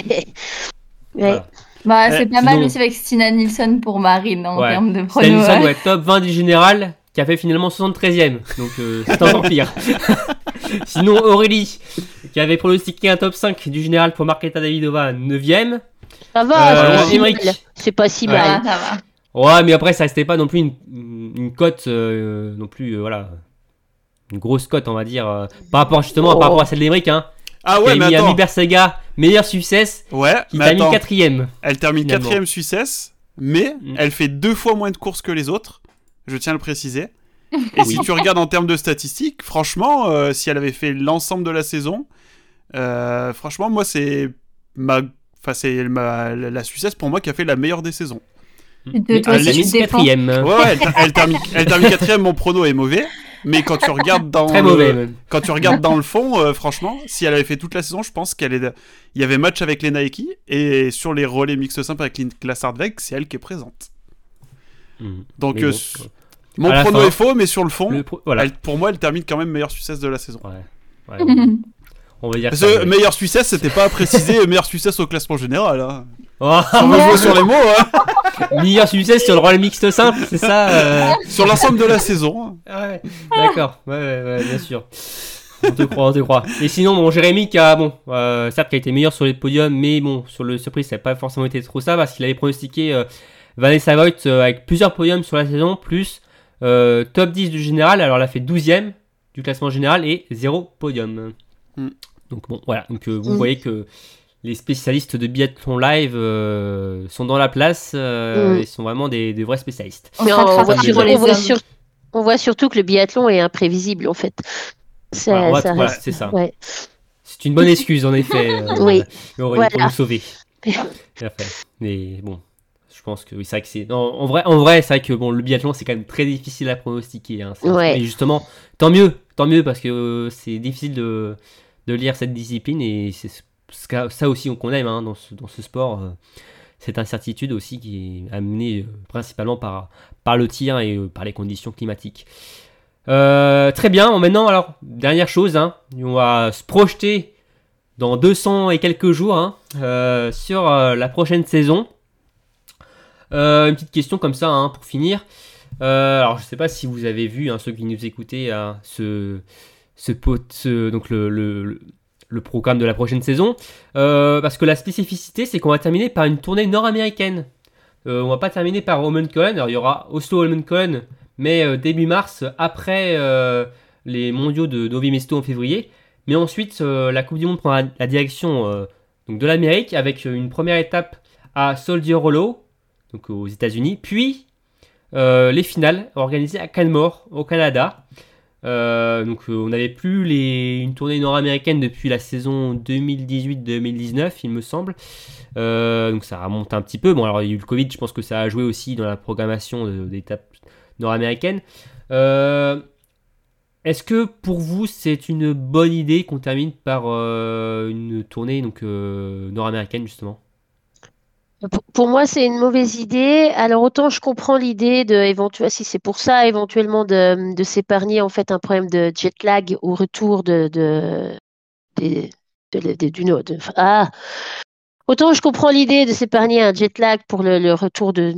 [1.14, 1.22] Ouais.
[1.24, 1.48] Voilà.
[1.84, 4.70] Bah, Euh, c'est pas sinon- mal aussi avec Stina Nilsson pour Marine en Ouais.
[4.70, 5.28] termes de pronos.
[5.30, 5.64] Nilsson, ouais.
[5.66, 8.40] ouais, top 20 du général, qui a fait finalement 73ème.
[8.58, 9.72] Donc euh, c'est encore pire.
[10.86, 11.80] Sinon, Aurélie,
[12.32, 15.80] qui avait pronostiqué un top 5 du général pour Marketa Davidova, 9ème.
[16.34, 17.34] Ça va, Euh, c'est pas si mal.
[17.76, 18.36] C'est pas si Ouais.
[18.38, 18.98] Ah, ça va.
[19.34, 20.74] Ouais, mais après, ça restait pas non plus une,
[21.38, 23.30] une cote, euh, non plus, euh, voilà,
[24.32, 26.40] une grosse cote, on va dire, euh, par rapport justement Oh.
[26.40, 27.26] par rapport à celle d'Emeric, hein,
[27.64, 28.34] Ah ouais, a mais mis attends.
[28.34, 30.92] Bersega, meilleur success, Ouais, qui mais attends.
[30.92, 31.48] quatrième.
[31.62, 32.24] Elle termine finalement.
[32.24, 33.96] quatrième Suissesse, mais Mm.
[33.98, 35.82] elle fait deux fois moins de courses que les autres.
[36.28, 37.08] Je tiens à le préciser.
[37.76, 41.52] Et si tu regardes en termes de statistiques, franchement, si elle avait fait l'ensemble de
[41.52, 42.06] la saison,
[43.34, 44.30] franchement, moi, c'est
[44.76, 45.02] ma,
[45.42, 48.22] enfin, c'est ma, la Suissesse pour moi qui a fait la meilleure des saisons.
[48.86, 49.98] De- toi elle aussi, a tu mis te défends.
[49.98, 50.30] quatrième.
[50.30, 52.22] Ouais, elle, ter- elle termine, elle termine quatrième.
[52.22, 53.06] Mon prono est mauvais,
[53.46, 56.54] mais quand tu regardes dans Très le- mauvais, quand tu regardes dans le fond, euh,
[56.54, 58.74] franchement, si elle avait fait toute la saison, je pense qu'elle est.
[59.16, 62.60] Il y avait match avec les Nike et sur les relais mixtes simples avec Niklas
[62.64, 63.92] Hardweg, c'est elle qui est présente.
[65.00, 65.26] Mhm.
[65.40, 65.72] Donc euh,
[66.58, 68.44] mon prono fin, est faux, mais sur le fond, Le pro- voilà.
[68.44, 70.40] elle- pour moi, elle termine quand même meilleure Suissesse de la saison.
[70.44, 71.16] Ouais.
[71.18, 71.58] Ouais, on-
[72.24, 75.38] on va dire Parce que meilleure Suissesse, c'était pas à préciser meilleure Suissesse au classement
[75.38, 75.82] général.
[75.82, 76.06] Hein.
[76.40, 77.86] Oh, On veut jouer sur les mots, hein.
[78.62, 82.58] meilleur succès sur le rôle mixte simple, c'est ça euh, sur l'ensemble de la saison.
[82.68, 83.02] Ah Ouais,
[83.36, 84.84] d'accord, ouais, ouais, ouais, bien sûr.
[85.64, 86.44] On te croit, on te croit.
[86.62, 89.34] Et sinon, bon, Jérémy qui a, bon, euh, certes, qui a été meilleur sur les
[89.36, 92.26] podiums, mais bon, sur le surprise, ça n'a pas forcément été trop ça, parce qu'il
[92.26, 93.04] avait pronostiqué euh,
[93.58, 96.22] Vanessa Voigt euh, avec plusieurs podiums sur la saison, plus
[96.64, 98.94] euh, top 10 du général, alors elle a fait 12ème
[99.36, 101.32] du classement général et 0 podium.
[101.78, 101.88] Mm.
[102.32, 103.38] Donc bon, voilà, donc euh, vous Mm.
[103.38, 103.86] voyez que
[104.44, 108.60] les spécialistes de biathlon live euh, sont dans la place, euh, Mm.
[108.62, 110.12] et sont vraiment des, des vrais spécialistes.
[110.20, 110.34] On voit,
[110.76, 111.36] sur sur- pour les on voit hommes.
[111.36, 111.60] sur-
[112.14, 114.34] on voit surtout que le biathlon est imprévisible en fait.
[115.26, 116.54] Voilà, ça voilà, c'est ouais.
[117.46, 118.50] Une bonne excuse en effet.
[118.52, 119.04] euh, Oui.
[119.04, 119.06] Aurélie,
[119.38, 119.70] pour Voilà.
[119.86, 120.22] nous sauver.
[121.80, 122.40] Mais bon,
[122.96, 123.92] je pense que oui, c'est vrai que c'est.
[123.92, 126.70] en vrai, en vrai, c'est vrai que bon, le biathlon c'est quand même très difficile
[126.70, 127.42] à pronostiquer.
[127.44, 127.54] hein.
[127.64, 128.00] Ouais.
[128.00, 128.46] Et justement,
[128.78, 131.36] tant mieux, tant mieux parce que euh, c'est difficile de,
[131.88, 133.30] de lire cette discipline et c'est
[133.72, 136.02] ça aussi qu'on aime hein, dans, ce, sport.
[136.02, 136.10] euh,
[136.80, 139.90] cette incertitude aussi qui est amenée euh, principalement par,
[140.24, 142.26] par le tir et euh, par les conditions climatiques.
[143.06, 147.34] Très bien, maintenant, alors, dernière chose, hein, on va se projeter
[147.98, 149.56] dans 200 et quelques jours hein,
[150.32, 151.88] sur la prochaine saison.
[153.32, 155.26] Une petite question comme ça pour finir.
[155.80, 158.52] Alors, je sais pas si vous avez vu, ceux qui nous écoutaient,
[158.84, 159.40] ce,
[159.96, 161.80] ce, pot- donc le-
[162.32, 163.56] le- programme de la prochaine saison.
[163.96, 167.46] Euh, parce que la spécificité, c'est qu'on va terminer par une tournée nord-américaine.
[168.08, 169.56] Euh, on va pas terminer par Holmenkollen.
[169.56, 171.04] Alors, il y aura Oslo-Holmenkollen,
[171.38, 173.18] mais euh, début mars, après
[174.06, 175.92] les mondiaux de Novi Mesto en février.
[176.28, 178.88] Mais ensuite, la Coupe du Monde prend la, direction
[179.28, 181.18] de l'Amérique avec une première étape
[181.56, 182.64] à Soldier Hollow,
[183.12, 184.48] donc aux États-Unis, puis
[185.14, 188.06] les finales organisées à Canmore, au Canada.
[188.64, 190.30] Euh, donc euh, on n'avait plus
[190.82, 194.96] une tournée nord-américaine depuis la saison 2018-2019, il me semble.
[195.58, 197.14] Euh, donc ça remonte un petit peu.
[197.14, 198.96] Bon, alors il y a eu le Covid, je pense que ça a joué aussi
[198.96, 200.56] dans la programmation d'étapes
[201.00, 201.62] nord-américaines.
[203.84, 210.40] Est-ce que pour vous c'est une bonne idée qu'on termine par une tournée nord-américaine justement?
[211.94, 213.52] Pour- moi, c'est une mauvaise idée.
[213.56, 218.20] Alors autant je comprends l'idée de éventuellement, si c'est pour ça, éventuellement de, de s'épargner
[218.22, 221.38] en fait un problème de jet lag au retour de, de,
[222.74, 223.44] de- du nord.
[223.44, 224.10] de- ah,
[225.08, 228.36] autant je comprends l'idée de s'épargner un jet lag pour le, le retour de-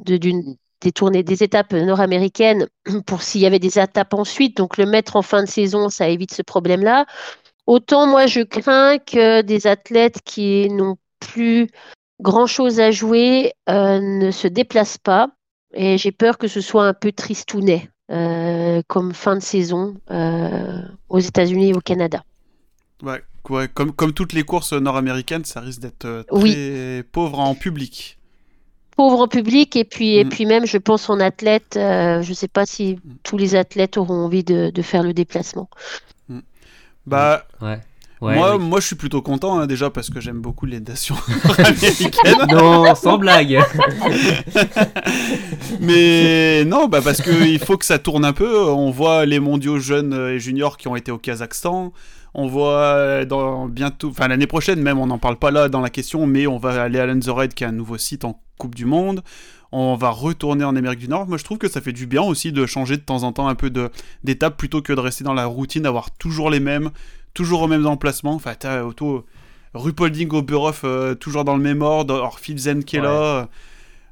[0.00, 2.66] d'une des tournées, des étapes nord-américaines
[3.06, 4.56] pour s'il y avait des étapes ensuite.
[4.58, 7.06] Donc le mettre en fin de saison, ça évite ce problème-là.
[7.66, 11.68] Autant moi je crains que des athlètes qui n'ont plus
[12.20, 15.28] grand chose à jouer, euh, ne se déplace pas.
[15.74, 20.80] Et j'ai peur que ce soit un peu tristounet euh, comme fin de saison euh,
[21.08, 22.22] aux États-Unis et au Canada.
[23.02, 27.02] Ouais, ouais, comme, comme toutes les courses nord-américaines, ça risque d'être très Oui.
[27.10, 28.18] pauvre en public.
[28.96, 30.28] Pauvre en public et puis, et Mm.
[30.28, 31.76] puis même, je pense en athlète.
[31.76, 33.14] euh, je ne sais pas si Mm.
[33.24, 35.68] tous les athlètes auront envie de, de faire le déplacement.
[37.06, 37.80] Bah, Ouais.
[38.24, 38.64] Ouais, moi, oui.
[38.64, 42.46] moi, je suis plutôt content, hein, déjà, parce que j'aime beaucoup les nations nord-américaines.
[42.50, 43.58] Non, sans blague.
[45.80, 48.64] Mais non, bah parce qu'il faut que ça tourne un peu.
[48.64, 51.92] On voit les mondiaux jeunes et juniors qui ont été au Kazakhstan.
[52.32, 55.80] On voit euh, dans bientôt, enfin l'année prochaine même, on n'en parle pas là dans
[55.80, 58.74] la question, mais on va aller à Lenzerheide qui est un nouveau site en Coupe
[58.74, 59.22] du Monde.
[59.70, 61.26] On va retourner en Amérique du Nord.
[61.26, 63.48] Moi, je trouve que ça fait du bien aussi de changer de temps en temps
[63.48, 63.90] un peu de
[64.22, 66.90] d'étapes plutôt que de rester dans la routine, d'avoir toujours les mêmes,
[67.34, 68.34] toujours aux mêmes emplacements.
[68.34, 69.24] Enfin, t'as auto
[69.74, 72.14] Rupolding au Burhoff, euh, toujours dans le même ordre.
[72.14, 73.06] Alors, Philzen qui est Ouais.
[73.06, 73.48] là.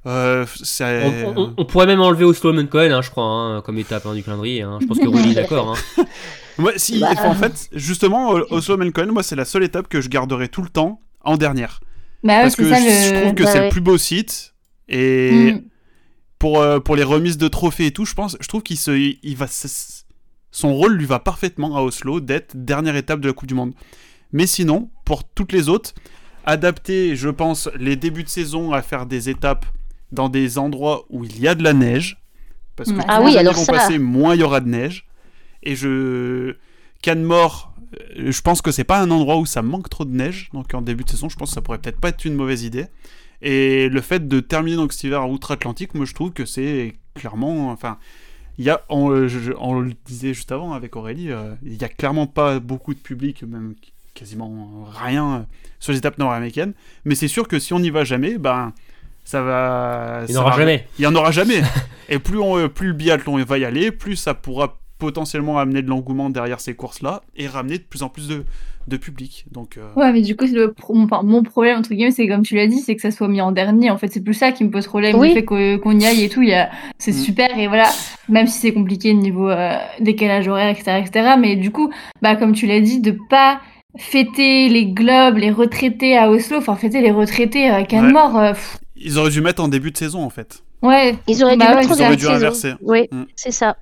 [0.05, 0.45] Euh,
[0.81, 4.15] On, on- on pourrait même enlever Oslo Cohen, hein, je crois, hein, comme étape hein,
[4.15, 4.63] du calendrier.
[4.63, 4.79] hein.
[4.81, 5.77] Je pense que Rudy est d'accord.
[5.99, 6.05] hein.
[6.59, 7.11] Moi, si, Bah.
[7.25, 10.61] en fait, justement, euh, Oslo Melkon, moi, c'est la seule étape que je garderai tout
[10.63, 11.81] le temps en dernière.
[12.25, 13.65] Bah Parce que ça je trouve que Bah c'est ouais.
[13.67, 14.55] le plus beau site.
[14.89, 15.63] Et Mm.
[16.41, 18.91] pour, euh, pour les remises de trophées et tout, je pense, je trouve qu'il se,
[18.91, 19.47] il va,
[20.53, 23.73] son rôle lui va parfaitement à Oslo d'être dernière étape de la Coupe du Monde.
[24.33, 25.93] Mais sinon, pour toutes les autres,
[26.45, 29.67] adapter, je pense, les débuts de saison à faire des étapes
[30.13, 32.23] dans des endroits où il y a de la neige.
[32.77, 33.73] Parce que Ah les oui, années alors vont ça.
[33.73, 35.07] passer, moins il y aura de neige.
[35.63, 36.55] Et je.
[37.03, 37.75] Canmore,
[38.19, 40.51] euh, je pense que c'est pas un endroit où ça manque trop de neige.
[40.53, 42.63] Donc en début de saison, je pense que ça pourrait peut-être pas être une mauvaise
[42.63, 42.87] idée.
[43.41, 46.95] Et le fait de terminer donc cet hiver en outre-Atlantique, moi je trouve que c'est
[47.15, 47.71] clairement.
[47.71, 47.99] Enfin,
[48.59, 51.81] il y a, on, euh, je- on le disait juste avant avec Aurélie, euh, il
[51.81, 53.75] y a clairement pas beaucoup de public, même
[54.15, 55.39] quasiment rien euh,
[55.81, 56.75] sur les étapes nord-américaines.
[57.05, 58.73] Mais c'est sûr que si on n'y va jamais, ben
[59.25, 60.25] ça va.
[60.29, 60.87] Il n'y en aura jamais.
[60.99, 61.63] il y en aura jamais.
[62.09, 65.89] Et plus, on, plus le biathlon va y aller, plus ça pourra potentiellement amener de
[65.89, 68.45] l'engouement derrière ces courses-là et ramener de plus en plus de,
[68.89, 69.45] de public.
[69.51, 72.27] Donc, euh, Ouais, mais du coup, c'est le pro- enfin, mon problème, entre guillemets, c'est
[72.29, 73.91] comme tu l'as dit, c'est que ça soit mis en dernier.
[73.91, 75.17] En fait, c'est plus ça qui me pose problème.
[75.17, 75.29] Oui.
[75.29, 75.45] Le fait
[75.79, 76.71] qu'on y aille et tout, il y a...
[76.99, 77.15] c'est Mm.
[77.25, 77.59] super.
[77.59, 77.89] Et voilà,
[78.29, 81.35] même si c'est compliqué niveau euh, décalage horaire, etc., etc.
[81.39, 81.91] Mais du coup,
[82.23, 83.61] bah, comme tu l'as dit, de pas
[83.97, 88.53] fêter les globes, les retraités à Oslo, enfin, fêter les retraités à Canmore, euh,
[88.97, 90.63] ils auraient dû mettre en début de saison en fait.
[90.83, 91.15] ouais.
[91.29, 92.35] Ils auraient dû Bah ouais, mettre en ils auraient début dû de saison.
[92.37, 92.73] inverser.
[92.83, 93.25] Oui, Mm.
[93.37, 93.77] c'est ça.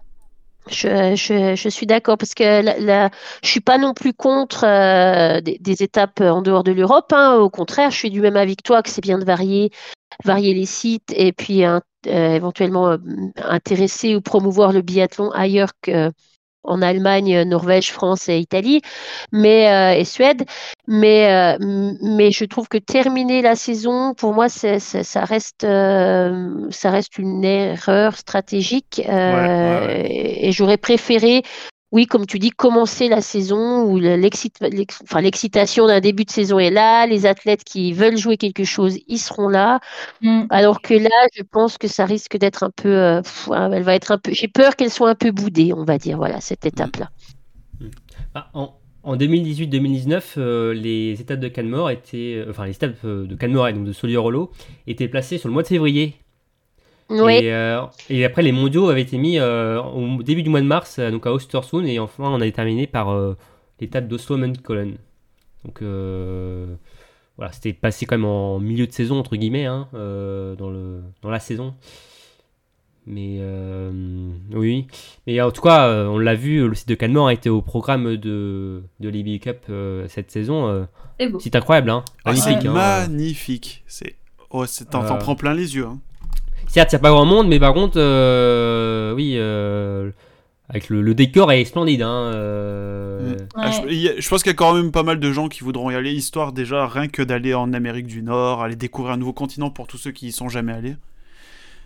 [0.71, 1.17] Je,
[1.57, 3.11] je, suis d'accord parce que la, la-
[3.43, 7.13] je suis pas non plus contre euh, des, étapes en dehors de l'Europe.
[7.13, 7.35] hein.
[7.37, 9.71] Au contraire, je suis du même avis que toi que c'est bien de varier,
[10.25, 12.99] varier les sites et puis euh, éventuellement euh,
[13.37, 16.13] intéresser ou promouvoir le biathlon ailleurs que
[16.65, 18.83] en Allemagne, Norvège, France et Italie,
[19.33, 20.45] mais euh, et Suède.
[20.87, 26.67] Mais euh, mais je trouve que terminer la saison, pour moi, c'est, ça reste euh,
[26.71, 29.03] ça reste une erreur stratégique.
[29.07, 31.43] ouais, Et, et j'aurais préféré,
[31.93, 37.07] oui, comme tu dis, commencer la saison où l'excitation d'un début de saison est là,
[37.07, 39.81] les athlètes qui veulent jouer quelque chose, ils seront là.
[40.21, 40.43] Mm.
[40.51, 43.95] Alors que là, je pense que ça risque d'être un peu, euh, pff, elle va
[43.95, 44.33] être un peu.
[44.33, 47.11] J'ai peur qu'elle soit un peu boudée, on va dire, voilà, cette étape-là.
[48.35, 53.35] Ah, en en 2018-2019, euh, les étapes de Canmore étaient, euh, enfin les étapes de
[53.35, 54.53] Canmore et donc de Solierolo
[54.87, 56.17] étaient placées sur le mois de février.
[57.11, 60.61] Oui, Et, euh, et après, les mondiaux avaient été mis euh, au début du mois
[60.61, 63.37] de mars, euh, donc à Ostersund, et enfin, on a terminé par euh,
[63.81, 64.97] l'étape d'Oslo Mundkollen.
[65.65, 66.67] Donc euh,
[67.37, 71.01] voilà, c'était passé quand même en milieu de saison, entre guillemets, hein, euh, dans, le,
[71.23, 71.75] dans la saison.
[73.07, 73.91] Mais euh,
[74.53, 74.87] oui,
[75.27, 77.61] mais en tout cas, euh, on l'a vu, le site de Canmore a été au
[77.63, 80.69] programme de, de Cup euh, cette saison.
[80.69, 80.85] euh,
[81.41, 82.59] C'est incroyable, hein, Ah, magnifique.
[82.63, 82.73] c'est hein.
[82.73, 83.83] magnifique.
[83.87, 84.15] C'est,
[84.51, 85.87] oh, c'est, t'en, t'en Euh, prends plein les yeux.
[85.87, 85.99] hein.
[86.71, 90.11] Certes, il n'y a pas grand monde, mais par contre, euh, oui, euh,
[90.69, 92.03] avec le, le décor est splendide.
[92.03, 93.37] Hein, euh, Mm.
[93.55, 95.91] Ah, je, je pense qu'il y a quand même pas mal de gens qui voudront
[95.91, 99.33] y aller, histoire déjà rien que d'aller en Amérique du Nord, aller découvrir un nouveau
[99.33, 100.97] continent pour tous ceux qui y sont jamais allés.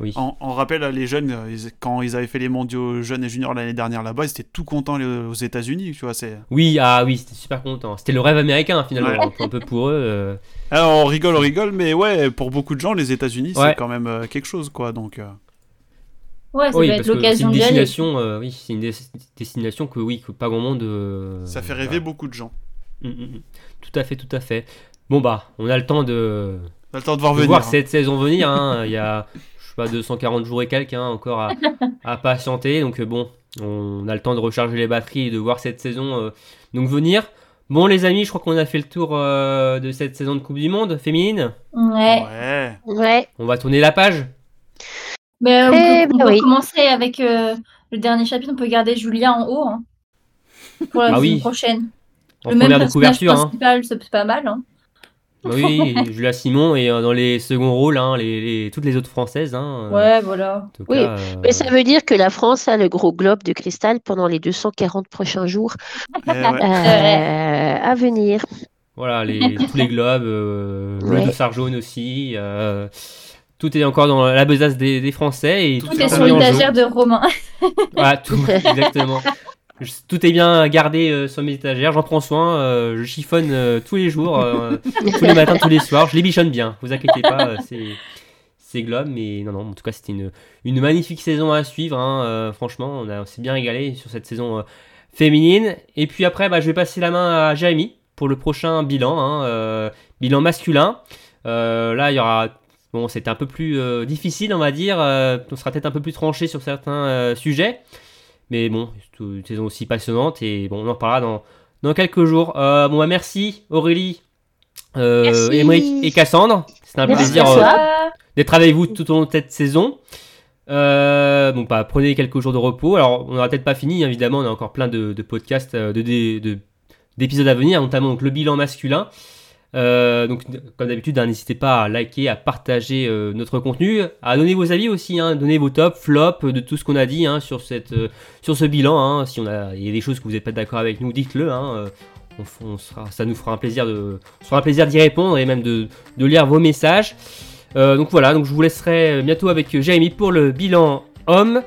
[0.00, 0.12] Oui.
[0.16, 3.28] En, en rappel, les jeunes, euh, ils- quand ils avaient fait les mondiaux jeunes et
[3.28, 6.14] juniors l'année dernière là-bas, ils étaient tout contents les- aux États-Unis, tu vois.
[6.14, 6.38] C'est...
[6.50, 7.96] Oui, ah oui, c'était super content.
[7.96, 9.34] C'était le rêve américain finalement, Ouais.
[9.40, 9.94] un peu- pour eux.
[9.94, 10.36] euh.
[10.70, 13.68] Alors, on rigole, on rigole, mais ouais, pour beaucoup de gens, les États-Unis, Ouais.
[13.70, 14.92] c'est quand même euh, quelque chose, quoi.
[14.92, 15.26] Donc, euh,
[16.52, 17.80] Ouais, ça oui, va parce être l'occasion une d'y aller.
[17.80, 18.92] destination, euh, oui, c'est une des-
[19.36, 20.82] destination que oui, que pas grand monde.
[20.84, 22.00] euh, ça fait rêver voilà.
[22.00, 22.52] beaucoup de gens.
[23.02, 23.40] Mm, mm, mm.
[23.80, 24.64] Tout à fait, tout à fait.
[25.10, 26.58] Bon bah, on a le temps de,
[26.92, 27.48] T'as le temps de voir de venir.
[27.48, 27.68] voir hein.
[27.70, 28.48] cette saison venir.
[28.48, 28.82] hein.
[28.86, 29.26] Il y a,
[29.82, 31.50] sais pas, 240 jours et quelques hein, encore à,
[32.04, 32.80] à patienter.
[32.80, 33.28] Donc euh, bon,
[33.60, 36.30] on a le temps de recharger les batteries et de voir cette saison euh,
[36.72, 37.24] donc venir.
[37.70, 40.40] Bon les amis, je crois qu'on a fait le tour euh, de cette saison de
[40.40, 41.52] Coupe du Monde féminine?
[41.72, 42.22] Ouais.
[42.22, 42.78] Ouais.
[42.86, 43.28] Ouais.
[43.38, 44.26] On va tourner la page?
[45.40, 46.40] Mais euh, on Eh peut, on ben peut oui.
[46.40, 47.54] commencer avec euh,
[47.90, 48.52] le dernier chapitre.
[48.52, 49.82] On peut garder Julia en haut hein,
[50.90, 51.40] pour la Ah saison oui.
[51.40, 51.88] prochaine.
[52.44, 53.32] En le même première de personnage couverture.
[53.32, 53.46] Hein.
[53.46, 54.46] principal, c'est pas mal.
[54.46, 54.62] Hein.
[55.44, 58.96] Bah Oui, Julia Simon et euh, dans les seconds rôles, hein, les, les- toutes les
[58.96, 59.54] autres françaises.
[59.54, 60.68] Hein, euh, Ouais, voilà.
[60.88, 63.52] Oui, cas, euh, Mais ça veut dire que la France a le gros globe de
[63.52, 65.74] cristal pendant les 240 prochains jours
[66.26, 66.36] Eh ouais.
[66.36, 68.44] euh, à venir.
[68.96, 71.24] Voilà, les, tous les globes, euh, le Ouais.
[71.24, 72.34] dossard jaune aussi.
[72.36, 72.88] euh,
[73.58, 75.72] tout est encore dans la besace des, des Français.
[75.74, 77.22] Et Tout tout est sur l'étagère de Romain.
[77.92, 79.20] Voilà, tout, exactement.
[79.80, 83.50] Je- Tout est bien gardé euh, sur mes étagères, j'en prends soin, euh, je chiffonne
[83.50, 84.44] euh, tous les jours,
[85.18, 87.82] tous les matins, tous les soirs, je les bichonne bien, vous inquiétez pas, c'est,
[88.56, 90.30] c'est globe, mais non, non, en tout cas c'était une,
[90.64, 94.26] une magnifique saison à suivre, hein, franchement, on, a- on s'est bien régalé sur cette
[94.26, 94.64] saison
[95.12, 95.76] féminine.
[95.96, 99.16] Et puis après, bah, je vais passer la main à Jérémy pour le prochain bilan,
[99.18, 99.90] hein,
[100.20, 100.98] bilan masculin.
[101.44, 102.48] Là, il y aura.
[102.92, 105.00] Bon, c'était un peu plus euh, difficile, on va dire.
[105.00, 107.80] euh, on sera peut-être un peu plus tranché sur certains euh, sujets.
[108.54, 110.40] Mais bon, c'est une saison aussi passionnante.
[110.40, 111.42] Et bon, on en reparlera dans,
[111.82, 112.56] dans quelques jours.
[112.56, 114.22] Euh, bon, bah, merci Aurélie,
[114.96, 115.50] euh.
[115.50, 116.64] Émeric et Cassandre.
[116.84, 119.98] C'était un Merci plaisir euh, d'être avec vous tout au long de cette saison.
[120.70, 122.94] Euh, bah, prenez quelques jours de repos.
[122.94, 124.38] Alors, on n'aura peut-être pas fini, évidemment.
[124.38, 126.58] On a encore plein de, de podcasts, de, de- de-
[127.18, 129.08] d'épisodes à venir, notamment donc, le bilan masculin.
[129.74, 130.42] Euh, donc,
[130.76, 134.70] comme d'habitude, hein, n'hésitez pas à liker, à partager euh, notre contenu, à donner vos
[134.70, 137.40] avis aussi, hein, donner vos tops, flops euh, de tout ce qu'on a dit hein,
[137.40, 138.08] sur, cette, euh,
[138.40, 138.96] sur ce bilan.
[138.98, 139.26] hein.
[139.26, 141.12] Si on a, il y a des choses que vous n'êtes pas d'accord avec nous,
[141.12, 141.50] dites-le.
[141.50, 141.88] hein, euh,
[142.64, 144.18] on, sera, ça nous fera un plaisir de,
[144.50, 145.88] un plaisir d'y répondre et même de,
[146.18, 147.16] de lire vos messages.
[147.76, 151.62] Euh, donc voilà, donc je vous laisserai bientôt avec Jérémy pour le bilan homme.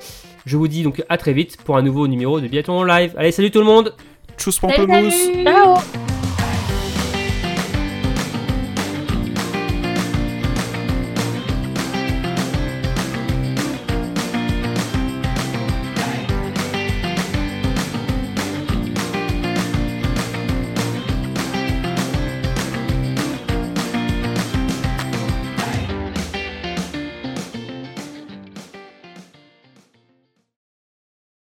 [0.46, 3.14] Je vous dis donc à très vite pour un nouveau numéro de Biathlon Live.
[3.18, 3.94] Allez, salut tout le monde
[4.38, 6.07] Tchuss Pamplemousse Ciao